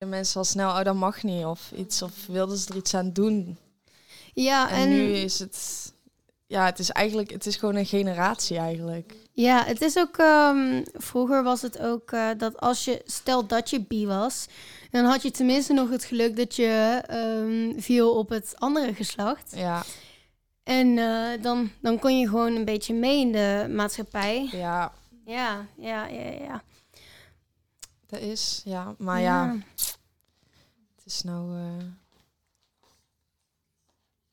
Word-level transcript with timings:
De 0.00 0.06
mensen 0.06 0.36
al 0.36 0.44
snel, 0.44 0.68
oh 0.68 0.82
dat 0.82 0.94
mag 0.94 1.22
niet 1.22 1.44
of 1.44 1.72
iets, 1.76 2.02
of 2.02 2.26
wilden 2.26 2.56
ze 2.56 2.70
er 2.70 2.76
iets 2.76 2.94
aan 2.94 3.12
doen. 3.12 3.58
Ja, 4.34 4.70
En, 4.70 4.76
en, 4.76 4.88
nu 4.88 5.02
is 5.12 5.38
het, 5.38 5.92
ja, 6.46 6.64
het 6.64 6.78
is 6.78 6.90
eigenlijk, 6.90 7.30
het 7.30 7.46
is 7.46 7.56
gewoon 7.56 7.74
een 7.74 7.86
generatie 7.86 8.58
eigenlijk. 8.58 9.14
ja, 9.32 9.64
het 9.64 9.80
is 9.80 9.98
ook, 9.98 10.16
ehm, 10.16 10.82
vroeger 10.92 11.42
was 11.42 11.62
het 11.62 11.78
ook 11.78 12.12
eh, 12.12 12.28
dat 12.36 12.60
als 12.60 12.84
je, 12.84 13.02
stel 13.04 13.46
dat 13.46 13.70
je 13.70 13.80
bi 13.80 14.06
was, 14.06 14.46
dan 14.90 15.04
had 15.04 15.22
je 15.22 15.30
tenminste 15.30 15.72
nog 15.72 15.90
het 15.90 16.04
geluk 16.04 16.36
dat 16.36 16.56
je 16.56 17.02
ehm, 17.06 17.80
viel 17.80 18.14
op 18.18 18.28
het 18.28 18.54
andere 18.58 18.94
geslacht. 18.94 19.52
Ja, 19.56 19.82
En 20.62 20.98
eh, 20.98 21.42
dan, 21.42 21.70
dan 21.80 21.98
kon 21.98 22.18
je 22.18 22.28
gewoon 22.28 22.56
een 22.56 22.64
beetje 22.64 22.94
mee 22.94 23.20
in 23.20 23.32
de 23.32 23.66
maatschappij. 23.70 24.48
ja, 24.52 24.92
Ja, 25.24 25.66
ja, 25.78 26.06
ja, 26.06 26.30
ja. 26.30 26.62
dat 28.06 28.20
is, 28.20 28.60
ja. 28.64 28.94
Maar 28.98 29.20
ja, 29.20 29.56
is 31.10 31.22
nou, 31.22 31.56
eh, 31.56 31.84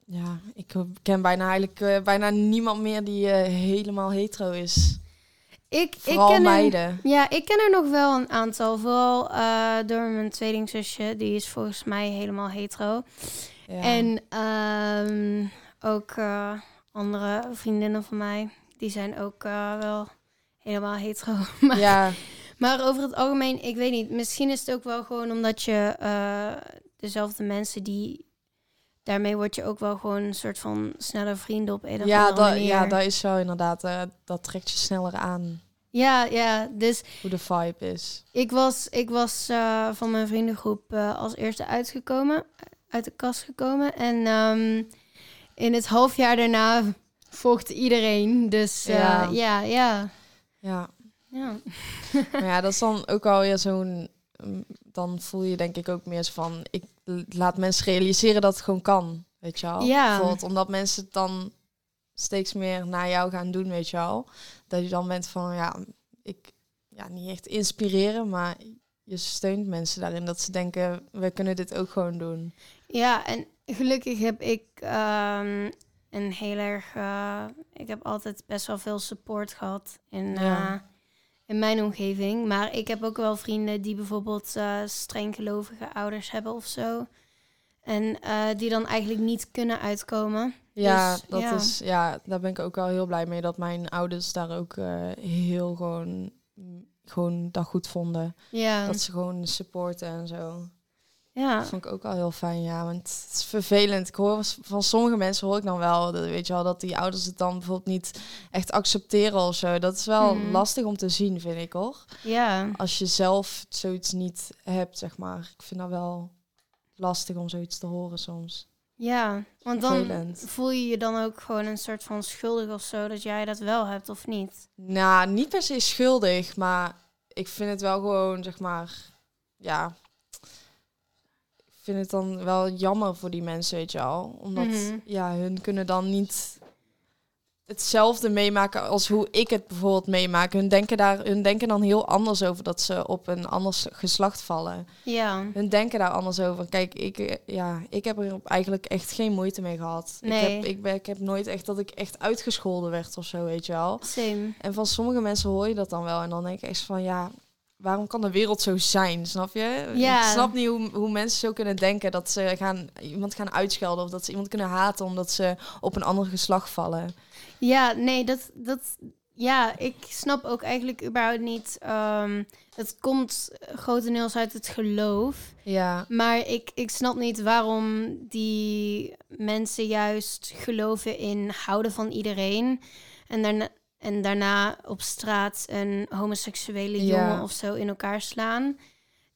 ja, 0.06 0.40
ik 0.54 0.74
ken 1.02 1.22
bijna 1.22 1.44
eigenlijk 1.50 1.80
eh, 1.80 2.02
bijna 2.02 2.30
niemand 2.30 2.82
meer 2.82 3.04
die 3.04 3.30
eh, 3.30 3.54
helemaal 3.54 4.12
hetero 4.12 4.52
is. 4.52 5.00
Ik, 5.70 5.96
ik 5.96 6.02
Vooral 6.02 6.28
ken 6.28 6.36
er, 6.36 6.42
meiden. 6.42 7.00
ja, 7.04 7.30
ik 7.30 7.46
ken 7.46 7.60
er 7.60 7.72
nog 7.72 7.90
wel 7.90 8.16
een 8.16 8.30
aantal. 8.30 8.78
Vooral 8.78 9.24
door 9.86 10.02
mijn 10.02 10.30
tweelingzusje. 10.30 11.16
Die 11.18 11.36
is 11.36 11.48
volgens 11.48 11.84
mij 11.84 12.10
helemaal 12.10 12.50
hetero. 12.50 13.04
Ja. 13.68 13.82
En 13.82 14.22
ehm, 14.30 15.46
ook 15.92 16.16
andere 16.92 17.44
vriendinnen 17.52 18.04
van 18.04 18.18
mij. 18.18 18.50
Die 18.78 18.90
zijn 18.90 19.20
ook 19.20 19.44
wel 19.80 20.08
helemaal 20.58 20.96
hetero. 20.96 21.34
maar, 21.68 21.80
ja, 21.80 22.12
maar 22.58 22.88
over 22.88 23.02
het 23.02 23.16
algemeen, 23.16 23.64
ik 23.64 23.76
weet 23.76 23.92
niet. 23.92 24.10
Misschien 24.10 24.50
is 24.50 24.60
het 24.60 24.72
ook 24.72 24.84
wel 24.84 25.04
gewoon 25.04 25.32
omdat 25.32 25.64
je 25.64 25.96
eh, 26.00 26.52
dezelfde 26.98 27.44
mensen 27.44 27.84
die... 27.84 28.26
Daarmee 29.04 29.36
word 29.36 29.56
je 29.56 29.64
ook 29.64 29.80
wel 29.80 29.98
gewoon 29.98 30.24
een 30.24 30.36
soort 30.36 30.60
van 30.60 30.94
sneller 30.98 31.38
vrienden 31.38 31.74
op 31.76 31.84
een 31.84 32.02
of 32.02 32.08
ja, 32.08 32.20
andere 32.28 32.42
dat, 32.42 32.50
manier. 32.50 32.68
ja, 32.68 32.86
dat 32.86 33.02
is 33.02 33.20
zo 33.20 33.38
inderdaad. 33.38 33.84
eh, 33.84 34.02
dat 34.24 34.44
trekt 34.44 34.72
je 34.72 34.78
sneller 34.78 35.14
aan, 35.14 35.62
ja, 35.90 36.24
ja, 36.24 36.70
dus 36.72 37.04
hoe 37.22 37.30
de 37.30 37.38
vibe 37.38 37.92
is. 37.92 38.24
Ik 38.32 38.52
was, 38.52 38.88
ik 38.90 39.10
was 39.10 39.50
eh, 39.50 39.90
van 39.94 40.12
mijn 40.12 40.28
vriendengroep 40.28 40.94
als 40.94 41.36
eerste 41.36 41.66
uitgekomen, 41.66 42.46
uit 42.90 43.04
de 43.04 43.12
kast 43.12 43.44
gekomen. 43.44 43.96
En 43.96 44.26
ehm, 44.26 44.84
in 45.56 45.74
het 45.74 45.88
halfjaar 45.88 46.36
daarna 46.36 46.84
volgde 47.30 47.74
iedereen. 47.74 48.50
Dus 48.50 48.84
Ja. 48.84 49.30
ja, 49.32 49.62
ja, 49.62 50.10
ja. 50.60 50.90
Ja, 51.30 51.60
maar 52.32 52.44
ja, 52.44 52.62
dat 52.62 52.72
is 52.72 52.80
dan 52.80 53.08
ook 53.08 53.26
alweer 53.26 53.58
zo'n... 53.58 54.10
mm, 54.44 54.66
Dan 54.84 55.22
voel 55.22 55.44
je 55.44 55.58
denk 55.58 55.76
ik 55.78 55.90
ook 55.90 56.06
meer 56.06 56.24
zo 56.24 56.32
van... 56.34 56.66
Ik 56.70 56.84
laat 57.30 57.58
mensen 57.58 57.86
realiseren 57.86 58.42
dat 58.42 58.54
het 58.54 58.64
gewoon 58.64 58.82
kan, 58.82 59.26
weet 59.40 59.60
je 59.60 59.68
wel. 59.68 59.82
Ja. 59.82 60.08
Bijvoorbeeld 60.08 60.44
omdat 60.44 60.70
mensen 60.70 61.04
het 61.04 61.14
dan 61.14 61.52
steeds 62.14 62.54
meer 62.54 62.88
naar 62.88 63.10
jou 63.10 63.32
gaan 63.32 63.52
doen, 63.52 63.70
weet 63.70 63.90
je 63.90 63.98
wel. 63.98 64.30
Dat 64.68 64.82
je 64.84 64.90
dan 64.90 65.08
bent 65.08 65.28
van, 65.28 65.56
ja, 65.56 65.76
ik... 66.24 66.52
Ja, 66.90 67.08
niet 67.08 67.30
echt 67.30 67.48
inspireren, 67.48 68.30
maar 68.30 68.56
je 69.04 69.18
steunt 69.18 69.68
mensen 69.68 70.02
daarin. 70.02 70.26
Dat 70.26 70.42
ze 70.42 70.52
denken, 70.52 71.08
we 71.12 71.32
kunnen 71.32 71.56
dit 71.56 71.74
ook 71.76 71.90
gewoon 71.90 72.18
doen. 72.18 72.54
Ja, 72.88 73.26
en 73.26 73.46
gelukkig 73.66 74.20
heb 74.20 74.42
ik 74.42 74.62
ehm, 74.76 75.72
een 76.10 76.32
heel 76.32 76.58
erg... 76.58 76.96
eh, 76.96 77.46
ik 77.74 77.88
heb 77.88 78.06
altijd 78.06 78.44
best 78.48 78.66
wel 78.68 78.78
veel 78.78 79.00
support 79.00 79.54
gehad 79.54 80.00
in, 80.10 80.26
Ja. 80.34 80.74
eh, 80.74 80.82
in 81.48 81.60
mijn 81.60 81.84
omgeving. 81.84 82.48
Maar 82.48 82.74
ik 82.76 82.88
heb 82.88 83.04
ook 83.04 83.18
wel 83.18 83.36
vrienden 83.36 83.82
die 83.82 83.96
bijvoorbeeld 83.96 84.56
eh 84.56 84.80
streng 84.86 85.36
gelovige 85.36 85.94
ouders 85.94 86.32
hebben 86.32 86.54
of 86.54 86.66
zo. 86.66 87.06
En 87.82 88.22
eh, 88.22 88.46
die 88.58 88.70
dan 88.70 88.86
eigenlijk 88.86 89.22
niet 89.22 89.52
kunnen 89.52 89.80
uitkomen. 89.80 90.54
Ja, 90.74 91.14
Dus, 91.14 91.24
dat 91.28 91.42
ja. 91.42 91.54
is, 91.56 91.80
ja, 91.80 92.20
daar 92.26 92.40
ben 92.40 92.50
ik 92.50 92.60
ook 92.60 92.76
wel 92.76 92.88
heel 92.88 93.06
blij 93.06 93.26
mee 93.26 93.42
dat 93.42 93.58
mijn 93.58 93.90
ouders 93.90 94.34
daar 94.34 94.58
ook 94.58 94.74
eh, 94.78 95.10
heel 95.20 95.76
gewoon, 95.76 96.32
mm, 96.54 96.86
gewoon 97.06 97.50
dat 97.52 97.66
goed 97.66 97.88
vonden. 97.88 98.36
Ja, 98.52 98.86
Dat 98.86 99.00
ze 99.00 99.12
gewoon 99.12 99.48
supporten 99.48 100.08
en 100.08 100.28
zo. 100.28 100.68
Ja. 101.40 101.60
Dat 101.60 101.68
vond 101.68 101.86
ik 101.86 101.92
ook 101.92 102.06
al 102.06 102.12
heel 102.14 102.32
fijn, 102.32 102.62
ja. 102.64 102.84
Want 102.86 102.98
het 102.98 103.30
is 103.34 103.44
vervelend. 103.44 104.08
Ik 104.08 104.16
hoor 104.16 104.44
van 104.62 104.84
sommige 104.84 105.18
mensen 105.18 105.48
hoor 105.48 105.58
ik 105.58 105.64
dan 105.64 105.78
wel, 105.78 106.12
dat, 106.12 106.24
weet 106.24 106.48
je 106.48 106.54
wel, 106.54 106.64
dat 106.64 106.80
die 106.80 106.98
ouders 106.98 107.26
het 107.26 107.38
dan 107.38 107.52
bijvoorbeeld 107.58 107.86
niet 107.88 108.20
echt 108.52 108.72
accepteren 108.72 109.40
of 109.40 109.56
zo. 109.56 109.80
Dat 109.80 109.96
is 109.96 110.06
wel 110.06 110.36
Mhm. 110.36 110.52
lastig 110.52 110.84
om 110.84 110.98
te 110.98 111.10
zien, 111.10 111.40
vind 111.42 111.58
ik 111.58 111.74
hoor. 111.74 112.06
ja. 112.24 112.70
Als 112.78 112.98
je 112.98 113.06
zelf 113.06 113.66
zoiets 113.70 114.12
niet 114.12 114.50
hebt, 114.64 114.98
zeg 114.98 115.18
maar. 115.18 115.40
Ik 115.58 115.64
vind 115.64 115.80
dat 115.80 115.90
wel 115.90 116.32
lastig 116.96 117.36
om 117.36 117.50
zoiets 117.50 117.78
te 117.78 117.86
horen 117.86 118.18
soms. 118.18 118.68
Ja, 119.00 119.44
want 119.62 119.82
dan 119.82 119.96
Vervelend. 119.96 120.44
voel 120.48 120.72
je 120.72 120.88
je 120.88 120.98
dan 120.98 121.24
ook 121.24 121.42
gewoon 121.42 121.66
een 121.66 121.78
soort 121.78 122.04
van 122.04 122.24
schuldig 122.24 122.70
of 122.70 122.82
zo 122.82 123.08
dat 123.08 123.22
jij 123.22 123.46
dat 123.46 123.58
wel 123.60 123.86
hebt 123.86 124.10
of 124.10 124.28
niet. 124.28 124.68
Nou, 124.76 125.30
niet 125.30 125.50
per 125.50 125.62
se 125.62 125.80
schuldig, 125.80 126.56
maar 126.56 126.96
ik 127.28 127.48
vind 127.48 127.70
het 127.70 127.82
wel 127.82 128.00
gewoon, 128.00 128.44
zeg 128.44 128.60
maar, 128.60 128.94
ja. 129.58 129.96
Vind 131.88 132.00
het 132.00 132.10
dan 132.10 132.44
wel 132.44 132.70
jammer 132.70 133.16
voor 133.16 133.30
die 133.30 133.44
mensen, 133.44 133.78
weet 133.78 133.92
je 133.92 133.98
wel. 133.98 134.38
Omdat, 134.42 134.66
Mhm. 134.66 134.98
ja, 135.06 135.34
hun 135.36 135.62
kunnen 135.62 135.86
dan 135.88 136.10
niet 136.10 136.60
hetzelfde 137.66 138.30
meemaken 138.30 138.88
als 138.90 139.08
hoe 139.08 139.28
ik 139.32 139.50
het 139.50 139.68
bijvoorbeeld 139.68 140.08
meemaak. 140.08 140.54
Hun 140.54 140.68
denken, 140.68 140.98
daar, 140.98 141.26
hun 141.26 141.42
denken 141.42 141.68
dan 141.68 141.82
heel 141.82 142.08
anders 142.08 142.44
over 142.44 142.64
dat 142.64 142.82
ze 142.82 143.08
op 143.08 143.28
een 143.28 143.48
ander 143.48 143.74
s- 143.74 143.88
geslacht 143.92 144.42
vallen. 144.42 144.88
Ja, 145.04 145.46
Hun 145.54 145.70
denken 145.70 146.00
daar 146.00 146.10
anders 146.12 146.40
over. 146.40 146.66
Kijk, 146.70 146.94
ik, 146.94 147.18
eh, 147.18 147.36
ja, 147.46 147.82
ik 147.90 148.04
heb 148.06 148.18
er 148.18 148.40
eigenlijk 148.44 148.86
echt 148.86 149.12
geen 149.12 149.32
moeite 149.34 149.62
mee 149.62 149.78
gehad. 149.78 150.18
Nee. 150.22 150.42
Ik, 150.58 150.64
heb, 150.64 150.64
ik, 150.72 150.82
ben, 150.82 150.94
ik 150.94 151.06
heb 151.06 151.20
nooit 151.20 151.48
echt 151.48 151.66
dat 151.66 151.80
ik 151.80 151.90
echt 151.90 152.20
uitgescholden 152.20 152.92
werd 152.92 153.18
of 153.18 153.26
zo, 153.26 153.44
weet 153.44 153.66
je 153.66 153.72
wel. 153.74 154.00
same. 154.04 154.54
En 154.62 154.74
van 154.74 154.86
sommige 154.86 155.22
mensen 155.22 155.50
hoor 155.50 155.68
je 155.68 155.76
dat 155.76 155.90
dan 155.90 156.04
wel. 156.04 156.22
En 156.22 156.30
dan 156.30 156.44
denk 156.44 156.62
ik 156.62 156.70
echt 156.70 156.82
van 156.82 157.04
ja, 157.04 157.32
waarom 157.78 158.08
kan 158.08 158.22
de 158.22 158.32
wereld 158.32 158.62
zo 158.62 158.78
zijn? 158.78 159.26
Snap 159.26 159.54
je? 159.54 159.92
Ja. 159.96 160.26
Ik 160.26 160.32
snap 160.32 160.54
niet 160.54 160.68
hoe, 160.68 160.90
hoe 160.90 161.12
mensen 161.12 161.40
zo 161.40 161.54
kunnen 161.54 161.76
denken 161.76 162.12
dat 162.12 162.30
ze 162.30 162.54
gaan, 162.58 162.90
iemand 163.02 163.36
gaan 163.36 163.52
uitschelden 163.52 164.04
of 164.04 164.10
dat 164.10 164.26
ze 164.26 164.30
iemand 164.32 164.48
kunnen 164.48 164.68
haten 164.68 165.06
omdat 165.06 165.32
ze 165.32 165.56
op 165.80 165.96
een 165.96 166.04
ander 166.04 166.26
geslacht 166.26 166.70
vallen. 166.70 167.16
Ja, 167.58 167.92
nee, 167.92 168.24
dat, 168.24 168.50
dat, 168.54 168.80
ja, 169.34 169.78
ik 169.78 169.96
snap 170.10 170.44
ook 170.44 170.62
eigenlijk 170.62 171.04
überhaupt 171.06 171.42
niet. 171.42 171.78
ehm, 171.80 172.44
het 172.76 172.96
komt 173.00 173.50
grotendeels 173.76 174.36
uit 174.36 174.54
het 174.54 174.68
geloof. 174.68 175.38
Ja, 175.64 176.06
Maar 176.10 176.38
ik, 176.48 176.72
ik 176.74 176.90
snap 176.90 177.16
niet 177.16 177.42
waarom 177.42 178.16
die 178.22 179.14
mensen 179.28 179.86
juist 179.86 180.54
geloven 180.56 181.18
in 181.18 181.52
houden 181.66 181.92
van 181.92 182.12
iedereen. 182.12 182.82
En 183.28 183.42
daarna, 183.42 183.68
en 183.98 184.22
daarna 184.22 184.78
op 184.86 185.02
straat 185.02 185.66
een 185.70 186.06
homoseksuele 186.10 187.06
Ja. 187.06 187.18
jongen 187.18 187.42
of 187.42 187.52
zo 187.52 187.74
in 187.74 187.88
elkaar 187.88 188.22
slaan. 188.22 188.80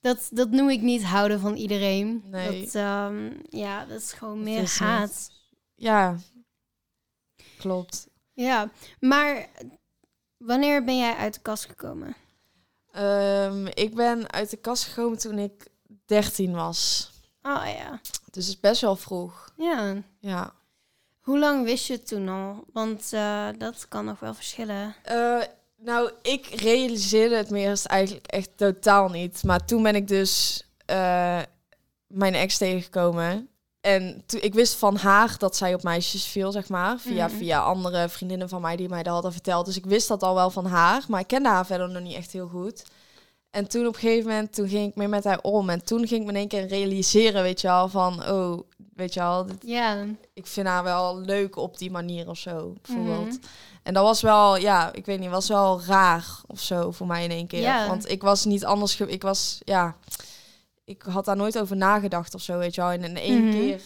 Dat, 0.02 0.30
dat 0.32 0.50
noem 0.50 0.70
ik 0.70 0.82
niet 0.82 1.04
houden 1.04 1.40
van 1.40 1.56
iedereen. 1.56 2.24
Nee. 2.26 2.62
Dat, 2.64 2.76
ehm, 2.76 3.32
ja, 3.50 3.86
dat 3.86 4.02
is 4.02 4.14
gewoon 4.14 4.44
meer 4.44 4.62
is 4.62 4.80
haat. 4.80 5.32
ja, 5.76 6.16
klopt. 7.58 8.08
Ja, 8.34 8.70
maar 9.00 9.50
wanneer 10.38 10.84
ben 10.84 10.98
jij 10.98 11.16
uit 11.16 11.34
de 11.34 11.40
kast 11.40 11.66
gekomen? 11.66 12.16
Ehm, 12.92 13.66
ik 13.66 13.96
ben 13.96 14.32
uit 14.32 14.50
de 14.50 14.58
kast 14.58 14.84
gekomen 14.84 15.18
toen 15.18 15.38
ik 15.40 15.68
13 16.06 16.52
was. 16.54 17.12
Oh 17.42 17.64
ja. 17.78 18.00
Dus 18.02 18.22
het 18.26 18.36
is 18.48 18.60
best 18.60 18.82
wel 18.82 18.96
vroeg. 18.96 19.54
Ja. 19.58 20.02
Ja. 20.20 20.54
Hoe 21.22 21.40
lang 21.40 21.64
wist 21.66 21.88
je 21.88 21.94
het 21.94 22.08
toen 22.08 22.30
al? 22.30 22.64
Want 22.74 23.08
eh, 23.14 23.48
dat 23.58 23.88
kan 23.88 24.06
nog 24.06 24.20
wel 24.20 24.34
verschillen. 24.34 24.96
Eh, 25.04 25.42
nou, 25.78 26.12
ik 26.22 26.46
realiseerde 26.46 27.36
het 27.36 27.50
me 27.50 27.59
eerst 27.59 27.86
eigenlijk 27.86 28.28
echt 28.28 28.50
totaal 28.56 29.09
niet. 29.09 29.44
Maar 29.44 29.66
toen 29.66 29.84
ben 29.84 29.96
ik 29.96 30.08
dus 30.08 30.64
eh, 30.86 31.40
mijn 32.08 32.34
ex 32.34 32.57
tegengekomen. 32.57 33.50
En 33.81 34.24
toen, 34.25 34.42
ik 34.42 34.54
wist 34.54 34.74
van 34.75 34.95
haar 34.95 35.36
dat 35.38 35.56
zij 35.56 35.74
op 35.74 35.84
meisjes 35.84 36.25
viel, 36.25 36.51
zeg 36.51 36.69
maar. 36.69 37.00
Via, 37.00 37.28
Mhm. 37.28 37.36
via 37.38 37.60
andere 37.63 38.10
vriendinnen 38.10 38.50
van 38.50 38.62
mij 38.62 38.75
die 38.75 38.90
mij 38.90 39.04
dat 39.04 39.13
hadden 39.13 39.31
verteld. 39.31 39.66
Dus 39.66 39.78
ik 39.78 39.86
wist 39.86 40.07
dat 40.07 40.24
al 40.24 40.36
wel 40.36 40.50
van 40.50 40.66
haar. 40.66 41.04
Maar 41.07 41.19
ik 41.19 41.28
kende 41.28 41.50
haar 41.50 41.66
verder 41.66 41.90
nog 41.90 42.01
niet 42.04 42.16
echt 42.16 42.31
heel 42.31 42.48
goed. 42.48 42.84
En 43.51 43.68
toen 43.68 43.88
op 43.88 43.94
een 43.94 44.00
gegeven 44.00 44.30
moment, 44.30 44.53
toen 44.53 44.68
ging 44.69 44.89
ik 44.89 44.95
meer 44.95 45.09
met 45.09 45.24
haar 45.24 45.42
om. 45.42 45.69
En 45.69 45.83
toen 45.86 46.07
ging 46.07 46.19
ik 46.19 46.25
me 46.25 46.31
in 46.31 46.38
één 46.39 46.48
keer 46.48 46.68
realiseren, 46.68 47.42
weet 47.44 47.62
je 47.62 47.68
wel, 47.68 47.89
van... 47.89 48.30
Oh, 48.30 48.59
weet 48.95 49.13
je 49.13 49.19
wel, 49.19 49.45
dit- 49.45 49.57
Ja. 49.65 50.06
ik 50.33 50.48
vind 50.48 50.68
haar 50.68 50.83
wel 50.83 51.19
leuk 51.19 51.56
op 51.56 51.77
die 51.77 51.92
manier 51.92 52.30
of 52.30 52.38
zo, 52.38 52.74
bijvoorbeeld. 52.81 53.27
Mhm. 53.27 53.45
En 53.83 53.94
dat 53.94 54.03
was 54.03 54.21
wel, 54.21 54.57
ja, 54.57 54.94
ik 54.94 55.06
weet 55.06 55.19
niet, 55.19 55.30
was 55.30 55.48
wel 55.48 55.81
raar 55.83 56.27
of 56.48 56.59
zo 56.59 56.92
voor 56.92 57.07
mij 57.07 57.24
in 57.24 57.31
één 57.31 57.48
keer. 57.48 57.88
Want 57.88 58.09
ik 58.09 58.21
was 58.21 58.45
niet 58.45 58.65
anders, 58.65 58.95
ge- 58.95 59.09
ik 59.09 59.21
was, 59.21 59.59
ja, 59.65 59.95
ik 60.83 61.01
had 61.01 61.25
daar 61.25 61.36
nooit 61.36 61.59
over 61.59 61.75
nagedacht 61.75 62.33
of 62.33 62.42
zo, 62.42 62.57
weet 62.57 62.75
je 62.75 62.81
wel. 62.81 62.89
En 62.89 63.04
in 63.04 63.18
één 63.18 63.44
Mhm. 63.44 63.51
keer 63.51 63.81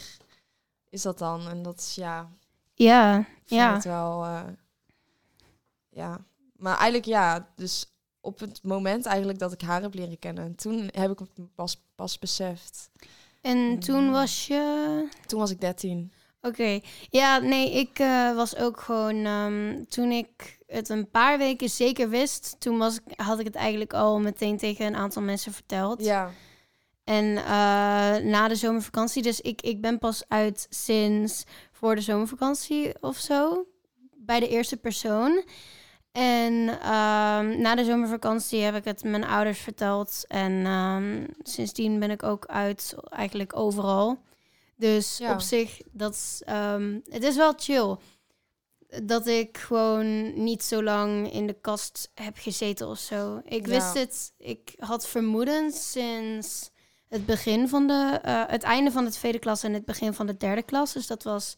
is 0.90 1.02
dat 1.02 1.18
dan. 1.18 1.48
En 1.50 1.64
dat 1.64 1.78
is, 1.80 1.96
ja, 1.96 2.30
Ja. 2.74 3.26
Ja. 3.46 3.80
wel, 3.82 4.24
eh, 4.24 4.42
ja. 5.90 6.20
Maar 6.58 6.76
eigenlijk, 6.76 7.06
ja, 7.06 7.48
dus 7.56 7.86
op 8.26 8.40
het 8.40 8.60
moment 8.64 9.06
eigenlijk 9.06 9.40
dat 9.40 9.52
ik 9.54 9.62
haar 9.62 9.82
heb 9.82 9.94
leren 9.94 10.20
kennen. 10.20 10.44
En 10.44 10.56
toen 10.56 10.90
heb 10.92 11.12
ik 11.12 11.20
het 11.20 11.30
pas, 11.56 11.82
pas 11.96 12.20
beseft. 12.20 12.90
En 13.42 13.80
toen 13.80 14.04
Mm. 14.06 14.12
was 14.12 14.48
je... 14.48 15.08
Toen 15.26 15.40
was 15.40 15.52
ik 15.52 15.62
13. 15.62 16.12
Oké. 16.42 16.80
Ja, 17.10 17.38
nee, 17.38 17.72
ik 17.72 18.00
eh, 18.00 18.36
was 18.36 18.56
ook 18.56 18.80
gewoon... 18.80 19.26
ehm, 19.26 19.84
toen 19.90 20.12
ik 20.12 20.58
het 20.68 20.90
een 20.90 21.10
paar 21.10 21.38
weken 21.38 21.70
zeker 21.70 22.10
wist... 22.10 22.56
toen 22.60 22.78
was 22.78 22.96
ik, 22.96 23.20
had 23.20 23.40
ik 23.40 23.46
het 23.46 23.56
eigenlijk 23.56 23.94
al 23.94 24.20
meteen 24.20 24.58
tegen 24.58 24.86
een 24.86 24.96
aantal 24.96 25.22
mensen 25.22 25.54
verteld. 25.54 26.04
Ja. 26.04 26.32
En 27.04 27.38
eh, 27.38 27.46
na 28.32 28.48
de 28.48 28.56
zomervakantie. 28.56 29.22
Dus 29.22 29.42
ik, 29.42 29.62
ik 29.62 29.82
ben 29.82 30.00
pas 30.00 30.24
uit 30.28 30.68
sinds 30.70 31.44
voor 31.72 31.96
de 31.96 32.02
zomervakantie 32.02 33.02
of 33.02 33.18
zo. 33.18 33.66
Bij 34.16 34.40
de 34.40 34.48
eerste 34.48 34.78
persoon. 34.78 35.44
En 36.16 36.80
ehm, 36.82 37.62
na 37.62 37.76
de 37.76 37.84
zomervakantie 37.84 38.62
heb 38.62 38.76
ik 38.76 38.84
het 38.84 39.04
mijn 39.04 39.24
ouders 39.24 39.60
verteld. 39.60 40.24
En 40.28 40.66
ehm, 40.66 41.24
sindsdien 41.44 42.00
ben 42.00 42.12
ik 42.12 42.24
ook 42.24 42.46
uit 42.46 42.96
eigenlijk 43.10 43.56
overal. 43.56 44.20
Dus 44.76 45.18
Ja. 45.18 45.34
op 45.34 45.40
zich, 45.42 45.82
dat 45.92 46.14
is, 46.14 46.42
ehm, 46.46 47.00
het 47.10 47.24
is 47.24 47.36
wel 47.36 47.54
chill. 47.58 47.96
Dat 49.04 49.28
ik 49.28 49.58
gewoon 49.58 50.44
niet 50.44 50.64
zo 50.64 50.84
lang 50.84 51.32
in 51.34 51.48
de 51.48 51.58
kast 51.62 52.12
heb 52.14 52.38
gezeten 52.38 52.88
of 52.88 52.98
zo. 52.98 53.42
Ik 53.46 53.66
Ja. 53.68 53.72
wist 53.72 53.94
het, 53.94 54.34
ik 54.38 54.74
had 54.80 55.08
vermoedens 55.08 55.92
sinds 55.92 56.72
het 57.08 57.26
begin 57.26 57.68
van 57.70 57.88
de, 57.88 58.20
eh, 58.22 58.44
het 58.48 58.64
einde 58.64 58.92
van 58.92 59.06
de 59.06 59.12
tweede 59.12 59.40
klas 59.40 59.64
en 59.64 59.74
het 59.74 59.86
begin 59.86 60.14
van 60.14 60.26
de 60.26 60.38
derde 60.38 60.64
klas. 60.64 60.94
Dus 60.94 61.08
dat 61.08 61.24
was 61.24 61.58